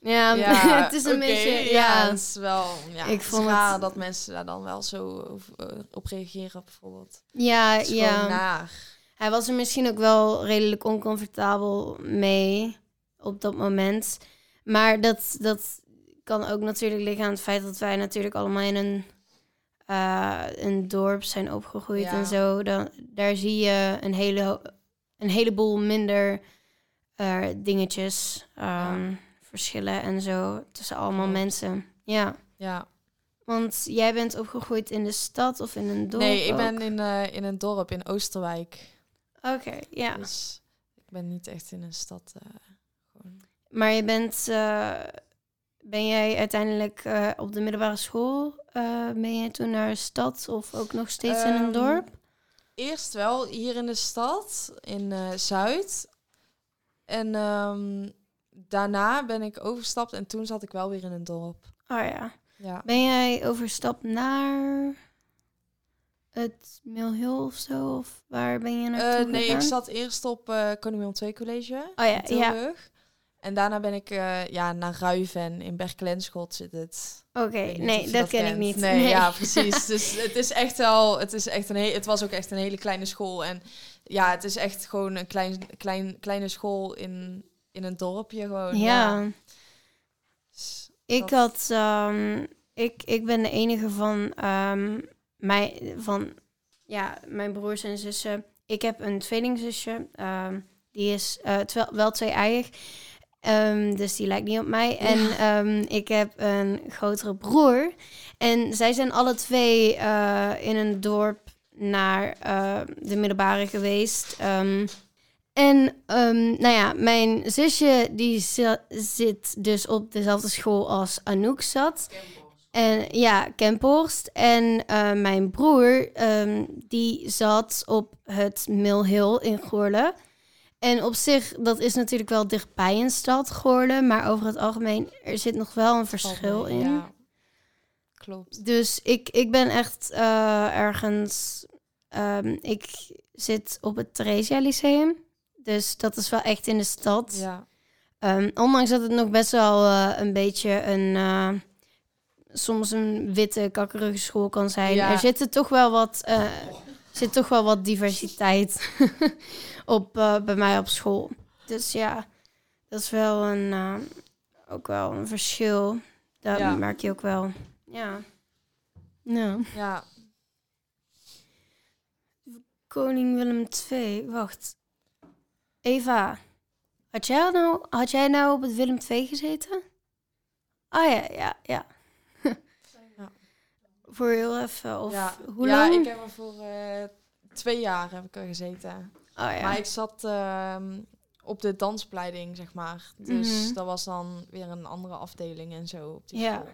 Ja, 0.00 0.34
ja 0.34 0.82
het 0.84 0.92
is 0.92 1.04
een 1.04 1.18
beetje... 1.18 1.50
Ja, 1.50 2.02
Ja, 2.02 2.08
het 2.10 2.18
is 2.18 2.34
wel... 2.34 2.66
Ja, 2.94 3.04
Ik 3.06 3.22
vond 3.22 3.48
het- 3.50 3.80
dat 3.80 3.96
mensen 3.96 4.32
daar 4.32 4.44
dan 4.46 4.62
wel 4.62 4.82
zo 4.82 5.06
op, 5.08 5.42
eh, 5.56 5.78
op 5.90 6.06
reageren, 6.06 6.62
bijvoorbeeld. 6.64 7.22
ja, 7.32 7.74
ja. 7.74 8.28
naar. 8.28 8.70
Hij 9.14 9.30
was 9.30 9.48
er 9.48 9.54
misschien 9.54 9.88
ook 9.88 9.98
wel 9.98 10.46
redelijk 10.46 10.84
oncomfortabel 10.84 11.96
mee 12.00 12.76
op 13.20 13.40
dat 13.40 13.54
moment. 13.54 14.18
Maar 14.64 15.00
dat, 15.00 15.36
dat 15.40 15.80
kan 16.28 16.44
ook 16.44 16.60
natuurlijk 16.60 17.02
liggen 17.02 17.24
aan 17.24 17.30
het 17.30 17.40
feit 17.40 17.62
dat 17.62 17.78
wij 17.78 17.96
natuurlijk 17.96 18.34
allemaal 18.34 18.62
in 18.62 18.76
een, 18.76 19.04
eh, 19.86 20.44
een 20.54 20.88
dorp 20.88 21.22
zijn 21.22 21.52
opgegroeid 21.52 22.02
Ja. 22.02 22.12
en 22.12 22.26
zo. 22.26 22.62
Dan, 22.62 22.88
daar 23.02 23.36
zie 23.36 23.58
je 23.64 23.98
een, 24.00 24.14
hele, 24.14 24.74
een 25.18 25.30
heleboel 25.30 25.78
minder 25.78 26.40
eh, 27.14 27.46
dingetjes, 27.56 28.46
ehm, 28.54 29.12
verschillen 29.40 30.02
en 30.02 30.20
zo 30.20 30.64
tussen 30.72 30.96
allemaal 30.96 31.26
mensen. 31.26 31.84
Ja. 32.04 32.36
Ja, 32.56 32.86
Want 33.44 33.82
jij 33.86 34.14
bent 34.14 34.38
opgegroeid 34.38 34.90
in 34.90 35.04
de 35.04 35.12
stad 35.12 35.60
of 35.60 35.76
in 35.76 35.88
een 35.88 36.10
dorp? 36.10 36.22
nee, 36.22 36.44
ik 36.44 36.50
ook? 36.50 36.56
ben 36.56 36.80
in, 36.80 36.98
eh, 36.98 37.34
in 37.34 37.44
een 37.44 37.58
dorp 37.58 37.90
in 37.90 38.06
Oosterwijk. 38.06 38.88
Oké, 39.42 39.78
ja. 39.90 40.16
Dus 40.16 40.62
ik 40.94 41.04
ben 41.08 41.26
niet 41.26 41.46
echt 41.46 41.72
in 41.72 41.82
een 41.82 41.92
stad. 41.92 42.32
gewoon. 43.12 43.40
Maar 43.68 43.92
je 43.92 44.04
bent... 44.04 44.48
ben 45.80 46.06
jij 46.06 46.36
uiteindelijk 46.36 47.00
eh, 47.04 47.30
op 47.36 47.52
de 47.52 47.60
middelbare 47.60 47.96
school... 47.96 48.54
eh, 48.72 49.10
ben 49.10 49.38
je 49.42 49.50
toen 49.50 49.70
naar 49.70 49.88
de 49.88 49.94
stad 49.94 50.48
of 50.48 50.74
ook 50.74 50.92
nog 50.92 51.10
steeds 51.10 51.42
in 51.44 51.52
een 51.52 51.62
Ehm, 51.62 51.72
dorp? 51.72 52.08
Eerst 52.74 53.12
wel 53.14 53.46
hier 53.46 53.76
in 53.76 53.86
de 53.86 53.94
stad, 53.94 54.72
in 54.80 55.12
eh, 55.12 55.30
Zuid. 55.36 56.08
En 57.04 57.34
ehm, 57.34 58.08
daarna 58.50 59.24
ben 59.26 59.42
ik 59.42 59.64
overgestapt 59.64 60.12
en 60.12 60.26
toen 60.26 60.46
zat 60.46 60.62
ik 60.62 60.72
wel 60.72 60.90
weer 60.90 61.04
in 61.04 61.12
een 61.12 61.24
dorp. 61.24 61.64
Oh 61.88 61.98
ja. 61.98 62.32
Ja. 62.56 62.82
Ben 62.84 63.04
jij 63.04 63.48
overstapt 63.48 64.02
naar 64.02 64.94
het 66.30 66.80
Mill 66.82 67.12
Hill 67.12 67.28
of 67.36 67.54
zo? 67.54 67.96
Of 67.96 68.22
waar 68.26 68.58
ben 68.58 68.82
je 68.82 68.88
naartoe 68.88 69.24
Eh, 69.24 69.30
nee, 69.32 69.46
ik 69.48 69.60
zat 69.60 69.86
eerst 69.86 70.24
op 70.24 70.48
eh 70.48 70.70
Koning 70.80 71.00
Willem 71.02 71.14
II 71.22 71.32
College 71.32 71.92
Oh 71.96 72.04
ja, 72.04 72.24
in 72.24 72.36
ja. 72.36 72.72
En 73.40 73.54
daarna 73.54 73.80
ben 73.80 73.94
ik 73.94 74.10
eh, 74.10 74.46
ja, 74.46 74.72
naar 74.72 74.96
Ruiven 75.00 75.60
in 75.60 75.76
Berkelenschot 75.76 76.54
zit 76.54 76.72
het. 76.72 77.24
Oké, 77.32 77.58
nee, 77.76 78.10
dat 78.10 78.28
ken 78.28 78.46
ik 78.46 78.56
niet. 78.56 78.76
Nee, 78.76 79.08
ja, 79.08 79.30
precies. 79.30 79.86
Dus 79.92 80.22
het 80.22 80.36
is 80.36 80.50
echt 80.52 80.76
wel, 80.78 81.18
het 81.18 81.32
is 81.32 81.46
echt 81.46 81.68
een 81.68 81.76
he- 81.76 81.92
het 81.92 82.06
was 82.06 82.22
ook 82.22 82.30
echt 82.30 82.50
een 82.50 82.58
hele 82.58 82.78
kleine 82.78 83.04
school. 83.04 83.44
En 83.44 83.62
ja, 84.04 84.30
het 84.30 84.44
is 84.44 84.56
echt 84.56 84.86
gewoon 84.86 85.16
een 85.16 85.26
klein, 85.26 85.58
klein, 85.76 86.16
kleine 86.20 86.48
school 86.48 86.94
in, 86.94 87.44
in 87.70 87.84
een 87.84 87.96
dorpje 87.96 88.40
gewoon. 88.42 88.78
Ja, 88.78 89.30
Dus 90.50 90.90
ik 91.06 91.28
dat- 91.28 91.30
had, 91.30 91.68
ehm, 91.70 92.44
ik, 92.74 93.02
ik 93.04 93.24
ben 93.24 93.42
de 93.42 93.50
enige 93.50 93.90
van, 93.90 94.32
ehm 94.34 95.00
mijn, 95.36 95.72
van 95.96 96.32
ja, 96.84 97.18
mijn 97.26 97.52
broers 97.52 97.84
en 97.84 97.98
zussen. 97.98 98.44
Ik 98.66 98.82
heb 98.82 99.00
een 99.00 99.18
tweelingzusje, 99.18 100.06
ehm, 100.14 100.60
die 100.90 101.12
is 101.14 101.38
twe- 101.66 101.88
wel 101.92 102.10
twee-eiig. 102.10 102.68
Ehm, 103.40 103.94
dus 103.94 104.16
die 104.16 104.26
lijkt 104.26 104.46
niet 104.48 104.58
op 104.58 104.66
mij. 104.66 104.98
En 104.98 105.30
ehm, 105.38 105.84
ik 105.88 106.08
heb 106.08 106.32
een 106.36 106.80
grotere 106.88 107.34
broer. 107.34 107.92
En 108.38 108.74
zij 108.74 108.92
zijn 108.92 109.12
alle 109.12 109.34
twee 109.34 109.96
eh, 109.96 110.50
in 110.60 110.76
een 110.76 111.00
dorp 111.00 111.40
naar 111.74 112.36
eh, 112.40 112.80
de 113.00 113.16
middelbare 113.16 113.66
geweest. 113.66 114.36
Ehm, 114.38 114.86
en 115.52 115.94
nou 116.58 116.68
ja, 116.68 116.92
mijn 116.96 117.50
zusje 117.50 118.08
die 118.10 118.40
zi- 118.40 118.76
zit 118.88 119.64
dus 119.64 119.86
op 119.86 120.12
dezelfde 120.12 120.48
school 120.48 120.90
als 120.90 121.20
Anouk 121.24 121.60
zat. 121.62 122.08
En 122.70 123.04
ja, 123.10 123.48
Kemphorst. 123.56 124.30
En 124.32 124.86
eh, 124.86 125.12
mijn 125.12 125.50
broer, 125.50 126.08
die 126.88 127.30
zat 127.30 127.82
op 127.86 128.12
het 128.24 128.66
Mill 128.70 129.04
Hill 129.04 129.38
in 129.40 129.60
Goorlen. 129.62 130.12
En 130.78 131.04
op 131.04 131.14
zich, 131.14 131.54
dat 131.58 131.78
is 131.78 131.94
natuurlijk 131.94 132.30
wel 132.30 132.46
dichtbij 132.48 133.00
een 133.00 133.10
stad, 133.10 133.50
Goorlen. 133.50 134.06
Maar 134.06 134.30
over 134.30 134.46
het 134.46 134.56
algemeen, 134.56 135.10
er 135.24 135.38
zit 135.38 135.54
nog 135.54 135.74
wel 135.74 135.98
een 135.98 136.06
verschil 136.06 136.64
in. 136.64 136.80
Ja. 136.80 137.10
Klopt. 138.14 138.64
Dus 138.64 139.00
ik, 139.02 139.28
ik 139.28 139.50
ben 139.50 139.68
echt 139.68 140.10
eh, 140.10 140.76
ergens... 140.78 141.66
ehm, 142.08 142.56
ik 142.60 142.84
zit 143.32 143.78
op 143.80 143.96
het 143.96 144.14
Theresia 144.14 144.60
Lyceum. 144.60 145.16
Dus 145.62 145.96
dat 145.96 146.16
is 146.16 146.28
wel 146.28 146.40
echt 146.40 146.66
in 146.66 146.78
de 146.78 146.84
stad. 146.84 147.36
Ja. 147.38 147.66
Ehm, 148.18 148.50
ondanks 148.54 148.90
dat 148.90 149.02
het 149.02 149.10
nog 149.10 149.30
best 149.30 149.50
wel 149.50 149.84
eh, 149.84 150.12
een 150.16 150.32
beetje 150.32 150.82
een... 150.82 151.16
eh, 151.16 151.50
soms 152.52 152.90
een 152.90 153.34
witte, 153.34 153.68
kakkerige 153.72 154.18
school 154.18 154.48
kan 154.48 154.70
zijn. 154.70 154.94
Ja. 154.94 155.10
Er 155.10 155.18
zitten 155.18 155.50
toch 155.50 155.68
wel 155.68 155.90
wat... 155.90 156.24
zit 157.12 157.32
toch 157.32 157.48
wel 157.48 157.64
wat 157.64 157.84
diversiteit 157.84 158.90
op, 159.88 160.16
eh, 160.16 160.40
bij 160.40 160.56
mij 160.56 160.78
op 160.78 160.88
school. 160.88 161.30
Dus 161.66 161.92
ja, 161.92 162.26
dat 162.88 163.00
is 163.00 163.10
wel 163.10 163.44
een... 163.44 163.72
eh, 163.72 163.94
ook 164.68 164.86
wel 164.86 165.12
een 165.12 165.26
verschil. 165.28 165.98
Dat 166.40 166.58
Ja. 166.58 166.74
merk 166.76 167.00
je 167.00 167.10
ook 167.10 167.20
wel. 167.20 167.52
Ja. 167.84 168.20
Ja. 169.22 169.58
ja. 169.74 170.04
Koning 172.86 173.34
Willem 173.34 173.66
II. 173.90 174.30
Wacht. 174.30 174.76
Eva. 175.80 176.38
Had 177.10 177.26
jij 177.26 177.50
nou, 177.50 177.86
had 177.90 178.10
jij 178.10 178.28
nou 178.28 178.52
op 178.52 178.62
het 178.62 178.74
Willem 178.74 178.98
II 179.08 179.26
gezeten? 179.26 179.80
Ah 180.88 181.10
ja, 181.12 181.24
ja, 181.32 181.56
ja. 181.62 181.86
Ja. 183.16 183.32
Voor 184.04 184.28
heel 184.28 184.60
even. 184.60 185.00
Of 185.00 185.12
ja. 185.12 185.34
hoe 185.54 185.66
ja, 185.66 185.76
lang? 185.88 185.94
ik 186.00 186.06
heb 186.06 186.22
er 186.22 186.30
voor 186.30 186.58
eh, 186.60 187.04
twee 187.54 187.80
jaar 187.80 188.10
heb 188.12 188.24
ik 188.24 188.36
er 188.36 188.46
gezeten. 188.46 189.12
Oh 189.40 189.52
ja. 189.56 189.60
Maar 189.62 189.78
ik 189.78 189.84
zat 189.86 190.24
ehm, 190.24 191.00
op 191.42 191.60
de 191.62 191.76
dansopleiding, 191.76 192.56
zeg 192.56 192.74
maar. 192.74 193.12
Dus 193.16 193.64
Mhm. 193.64 193.74
dat 193.74 193.86
was 193.86 194.04
dan 194.04 194.46
weer 194.50 194.68
een 194.68 194.86
andere 194.86 195.14
afdeling 195.14 195.72
en 195.72 195.88
zo 195.88 196.10
op 196.10 196.28
die 196.28 196.38
Ja. 196.40 196.54
school. 196.54 196.68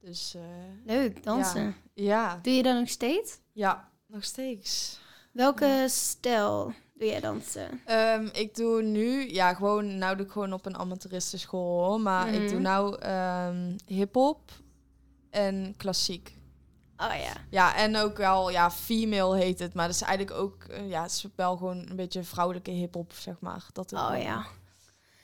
Dus 0.00 0.34
eh, 0.34 0.42
Leuk, 0.84 1.22
dansen. 1.22 1.74
ja, 1.94 2.38
Doe 2.42 2.52
je 2.54 2.62
dat 2.62 2.78
nog 2.78 2.88
steeds? 2.88 3.38
ja, 3.52 3.88
nog 4.06 4.24
steeds. 4.24 5.00
Welke 5.32 5.84
stijl 5.88 6.72
doe 6.94 7.08
jij 7.08 7.20
dansen? 7.20 7.80
Ehm, 7.84 8.28
ik 8.32 8.54
doe 8.54 8.82
nu, 8.82 9.32
ja, 9.32 9.54
gewoon, 9.54 9.98
nou 9.98 10.16
doe 10.16 10.26
ik 10.26 10.32
gewoon 10.32 10.52
op 10.52 10.66
een 10.66 10.76
amateuristenschool 10.78 11.84
hoor. 11.84 12.00
Maar 12.00 12.28
ik 12.28 12.40
doe 12.48 12.52
Mhm. 12.52 12.62
nou 12.62 12.98
ehm 13.00 13.76
hip-hop 13.86 14.50
en 15.30 15.74
klassiek. 15.76 16.36
Oh 16.98 17.14
ja. 17.22 17.32
Ja, 17.50 17.76
en 17.76 17.96
ook 17.96 18.16
wel, 18.16 18.50
ja, 18.50 18.70
female 18.70 19.36
heet 19.36 19.58
het. 19.58 19.74
Maar 19.74 19.86
dat 19.86 19.94
is 19.94 20.02
eigenlijk 20.02 20.38
ook, 20.40 20.62
eh, 20.64 20.88
ja, 20.88 21.02
het 21.02 21.10
is 21.10 21.26
wel 21.36 21.56
gewoon 21.56 21.86
een 21.90 21.96
beetje 21.96 22.22
vrouwelijke 22.22 22.70
hip-hop, 22.70 23.12
zeg 23.12 23.34
maar. 23.40 23.64
Dat 23.72 23.92
Oh 23.92 24.10
wel. 24.10 24.20
ja. 24.20 24.46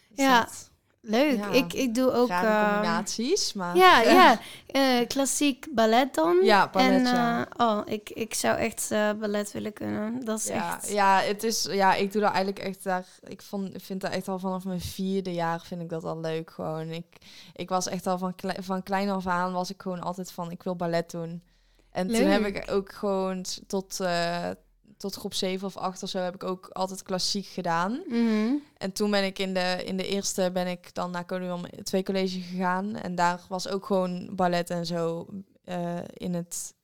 Dus 0.09 0.25
Ja. 0.25 0.41
dat- 0.41 0.73
Leuk. 1.07 1.37
Ja. 1.37 1.49
Ik, 1.51 1.73
ik 1.73 1.95
doe 1.95 2.13
ook... 2.13 2.29
Ehm, 2.29 2.41
combinaties, 2.73 3.53
maar... 3.53 3.77
Ja, 3.77 4.01
ja. 4.21 4.39
Eh, 4.67 5.07
klassiek 5.07 5.67
ballet 5.75 6.15
dan. 6.15 6.37
Ja, 6.43 6.69
ballet, 6.73 6.91
en, 6.91 7.05
ja. 7.05 7.47
eh, 7.57 7.67
oh, 7.67 7.81
ik, 7.85 8.11
ik 8.11 8.35
zou 8.35 8.57
echt 8.59 8.89
ballet 9.19 9.53
willen 9.53 9.73
kunnen. 9.73 10.25
Dat 10.25 10.39
is 10.39 10.47
Ja, 10.47 10.77
echt... 10.77 10.91
ja, 10.91 11.21
het 11.21 11.43
is, 11.43 11.63
ja, 11.71 11.95
ik 11.95 12.13
doe 12.13 12.21
dat 12.23 12.33
eigenlijk 12.33 12.65
echt 12.67 12.85
daar. 12.85 13.05
Ik 13.23 13.43
vond, 13.43 13.83
vind 13.83 14.01
dat 14.01 14.11
echt 14.13 14.29
al 14.29 14.39
vanaf 14.39 14.65
mijn 14.65 14.81
vierde 14.81 15.33
jaar 15.35 15.61
vind 15.61 15.81
ik 15.81 15.89
dat 15.89 16.05
al 16.05 16.21
leuk. 16.21 16.51
Gewoon, 16.51 16.89
ik, 16.91 17.07
ik 17.55 17.69
was 17.69 17.87
echt 17.89 18.07
al 18.07 18.19
van, 18.19 18.35
van 18.61 18.83
klein 18.83 19.11
af 19.11 19.27
aan 19.27 19.53
was 19.53 19.71
ik 19.71 19.83
gewoon 19.83 20.01
altijd 20.03 20.33
van, 20.33 20.51
ik 20.51 20.63
wil 20.63 20.77
ballet 20.77 21.11
doen. 21.11 21.43
En 21.95 22.09
toen 22.09 22.27
heb 22.27 22.45
ik 22.47 22.71
ook 22.71 22.93
gewoon 22.93 23.45
tot, 23.67 24.01
eh, 24.01 24.51
tot 24.97 25.15
groep 25.15 25.35
7 25.35 25.67
of 25.67 25.77
8 25.77 26.03
of 26.03 26.09
zo 26.09 26.19
heb 26.19 26.35
ik 26.35 26.45
ook 26.45 26.69
altijd 26.69 27.03
klassiek 27.03 27.47
gedaan. 27.47 28.03
Mhm. 28.09 28.55
En 28.77 28.93
toen 28.93 29.11
ben 29.11 29.25
ik 29.25 29.39
in 29.39 29.55
de, 29.55 29.83
in 29.85 29.97
de 29.97 30.07
eerste 30.07 30.51
ben 30.53 30.67
ik 30.67 30.95
dan 30.95 31.11
naar 31.11 31.25
Willem 31.27 31.65
II 31.93 32.03
college 32.03 32.41
gegaan. 32.41 32.97
En 32.97 33.15
daar 33.15 33.41
was 33.49 33.69
ook 33.69 33.87
gewoon 33.87 34.31
ballet 34.33 34.71
en 34.71 34.87
zo 34.87 35.27
eh, 35.65 35.99
in 36.15 36.35
het 36.35 36.75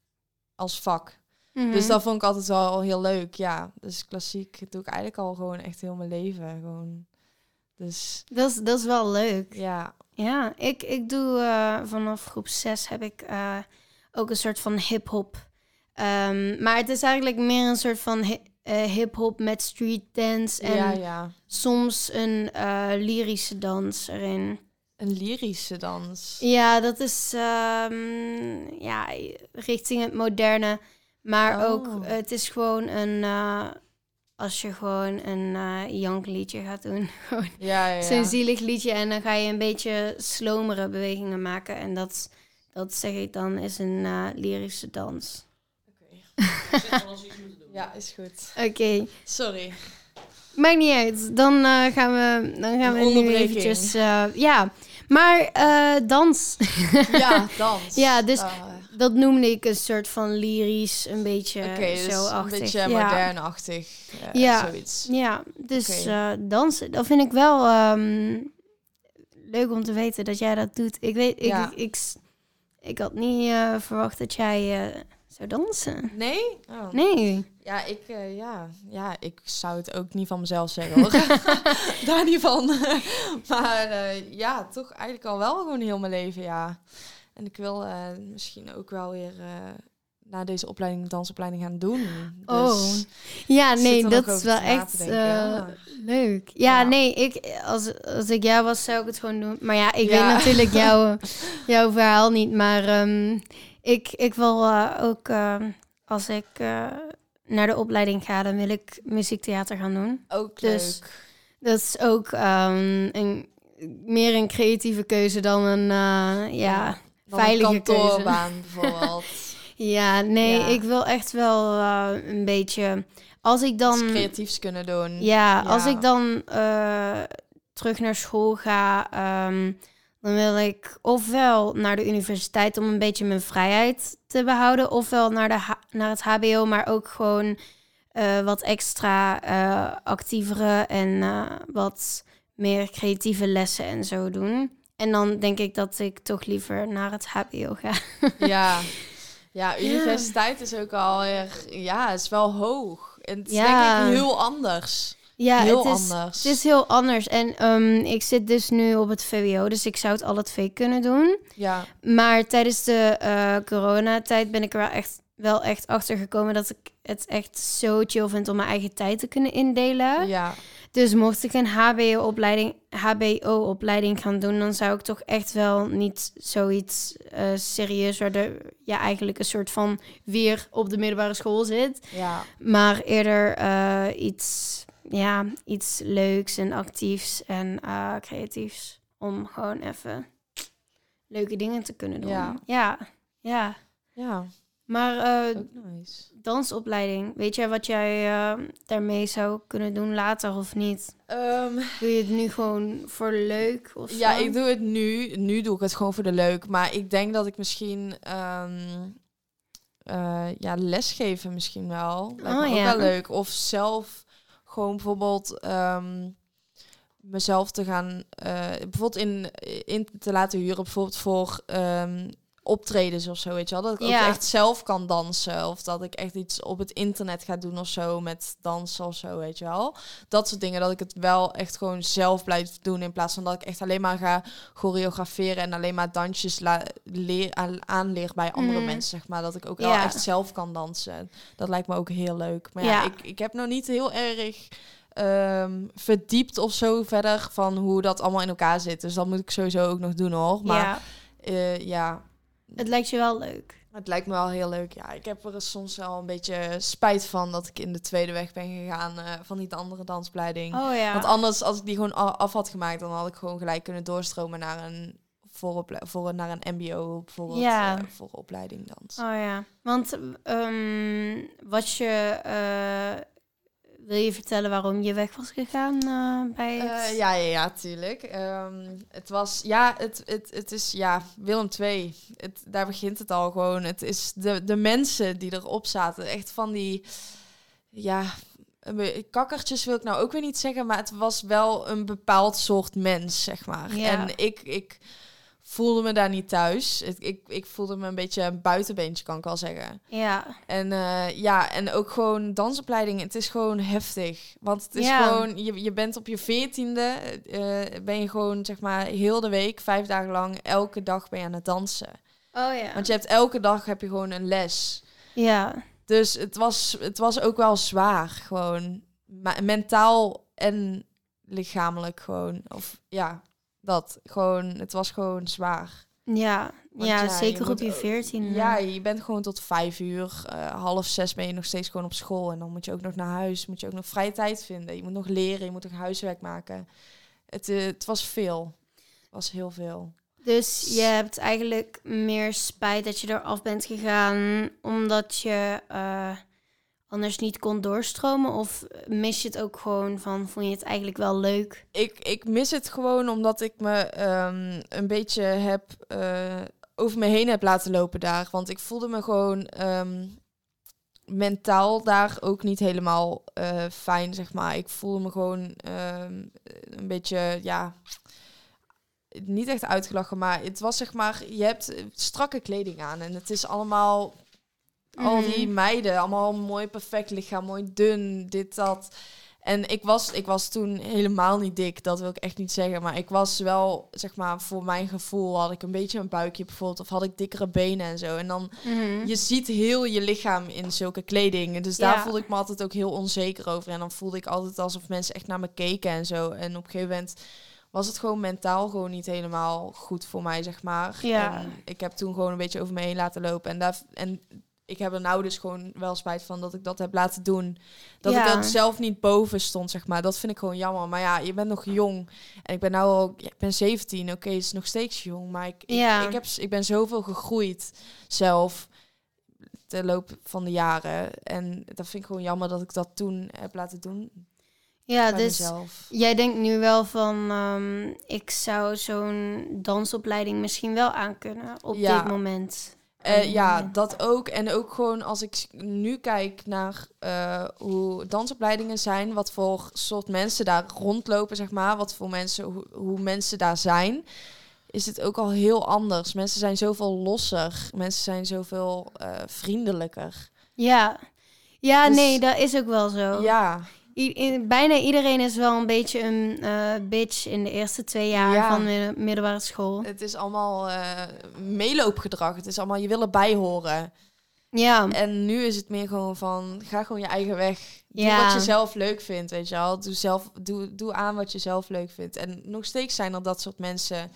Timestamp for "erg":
151.25-151.65, 244.13-244.69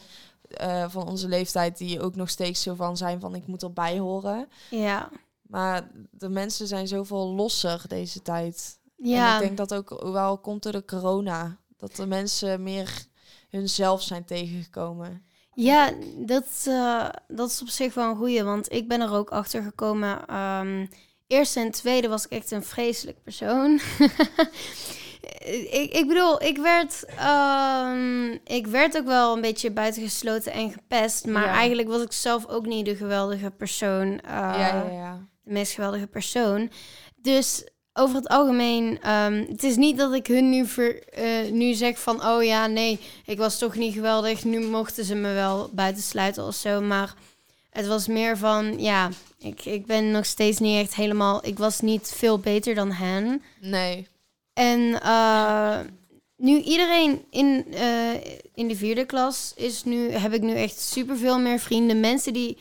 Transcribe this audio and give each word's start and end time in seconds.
eh, 0.50 0.84
van 0.88 1.08
onze 1.08 1.28
leeftijd... 1.28 1.78
die 1.78 2.00
ook 2.00 2.16
nog 2.16 2.30
steeds 2.30 2.62
zo 2.62 2.74
van 2.74 2.96
zijn 2.96 3.20
van, 3.20 3.34
ik 3.34 3.46
moet 3.46 3.62
erbij 3.62 3.98
horen. 3.98 4.48
ja, 4.70 5.08
Maar 5.42 5.90
de 6.10 6.28
mensen 6.28 6.66
zijn 6.66 6.88
zoveel 6.88 7.26
losser 7.34 7.82
deze 7.88 8.22
tijd. 8.22 8.78
Ja. 9.08 9.28
En 9.28 9.34
ik 9.42 9.46
denk 9.56 9.68
dat 9.68 9.74
ook 9.74 10.02
wel 10.12 10.38
komt 10.38 10.62
door 10.62 10.72
de 10.72 10.84
corona. 10.84 11.58
Dat 11.76 11.96
de 11.96 12.06
mensen 12.06 12.62
meer 12.62 13.06
hunzelf 13.50 14.02
zijn 14.02 14.24
tegengekomen. 14.24 15.24
Ja, 15.54 15.92
dat, 16.16 16.64
eh, 16.64 17.08
dat 17.28 17.50
is 17.50 17.62
op 17.62 17.68
zich 17.68 17.94
wel 17.94 18.10
een 18.10 18.16
goeie, 18.16 18.42
want 18.42 18.72
ik 18.72 18.88
ben 18.88 19.00
er 19.00 19.12
ook 19.12 19.30
achter 19.30 19.62
gekomen. 19.62 20.18
eerst 21.26 21.56
en 21.56 21.70
tweede 21.70 22.08
was 22.08 22.24
ik 22.24 22.30
echt 22.30 22.50
een 22.50 22.62
vreselijk 22.64 23.22
persoon. 23.22 23.80
ik, 25.70 25.92
ik 25.92 26.08
bedoel, 26.08 26.42
ik 26.42 26.58
werd, 26.58 27.04
ehm, 27.04 28.30
ik 28.44 28.66
werd 28.66 28.96
ook 28.96 29.06
wel 29.06 29.34
een 29.34 29.40
beetje 29.40 29.70
buitengesloten 29.70 30.52
en 30.52 30.72
gepest, 30.72 31.26
maar 31.26 31.44
Ja. 31.46 31.52
eigenlijk 31.52 31.88
was 31.88 32.02
ik 32.02 32.12
zelf 32.12 32.46
ook 32.46 32.66
niet 32.66 32.84
de 32.86 32.96
geweldige 32.96 33.50
persoon, 33.50 34.20
eh, 34.20 34.30
ja, 34.30 34.56
ja, 34.56 34.90
ja. 34.90 35.28
de 35.42 35.52
meest 35.52 35.72
geweldige 35.72 36.06
persoon. 36.06 36.70
Dus 37.16 37.68
over 37.94 38.16
het 38.16 38.28
algemeen, 38.28 38.98
ehm, 39.02 39.44
het 39.48 39.62
is 39.62 39.76
niet 39.76 39.96
dat 39.98 40.12
ik 40.12 40.26
hun 40.26 40.50
nu, 40.50 40.66
ver, 40.66 41.08
eh, 41.08 41.50
nu 41.50 41.74
zeg 41.74 41.98
van, 41.98 42.26
oh 42.26 42.44
ja, 42.44 42.66
nee, 42.66 43.00
ik 43.24 43.38
was 43.38 43.58
toch 43.58 43.74
niet 43.74 43.94
geweldig. 43.94 44.44
Nu 44.44 44.60
mochten 44.66 45.04
ze 45.04 45.14
me 45.14 45.32
wel 45.32 45.70
buitensluiten 45.72 46.46
of 46.46 46.54
zo. 46.54 46.80
Maar 46.80 47.14
het 47.70 47.86
was 47.86 48.06
meer 48.06 48.38
van, 48.38 48.80
ja, 48.80 49.10
ik, 49.38 49.64
ik 49.64 49.86
ben 49.86 50.10
nog 50.10 50.26
steeds 50.26 50.58
niet 50.58 50.80
echt 50.80 50.94
helemaal, 50.94 51.46
ik 51.46 51.58
was 51.58 51.80
niet 51.80 52.12
veel 52.16 52.38
beter 52.38 52.74
dan 52.74 52.92
hen. 52.92 53.42
Nee. 53.60 54.06
En 54.52 55.00
eh, 55.02 55.78
nu 56.36 56.60
iedereen 56.60 57.24
in, 57.30 57.66
eh, 57.72 58.14
in 58.54 58.68
de 58.68 58.76
vierde 58.76 59.04
klas 59.04 59.52
is 59.56 59.84
nu, 59.84 60.10
heb 60.10 60.32
ik 60.32 60.42
nu 60.42 60.54
echt 60.54 60.80
superveel 60.80 61.38
meer 61.38 61.58
vrienden. 61.58 62.00
Mensen 62.00 62.32
die 62.32 62.58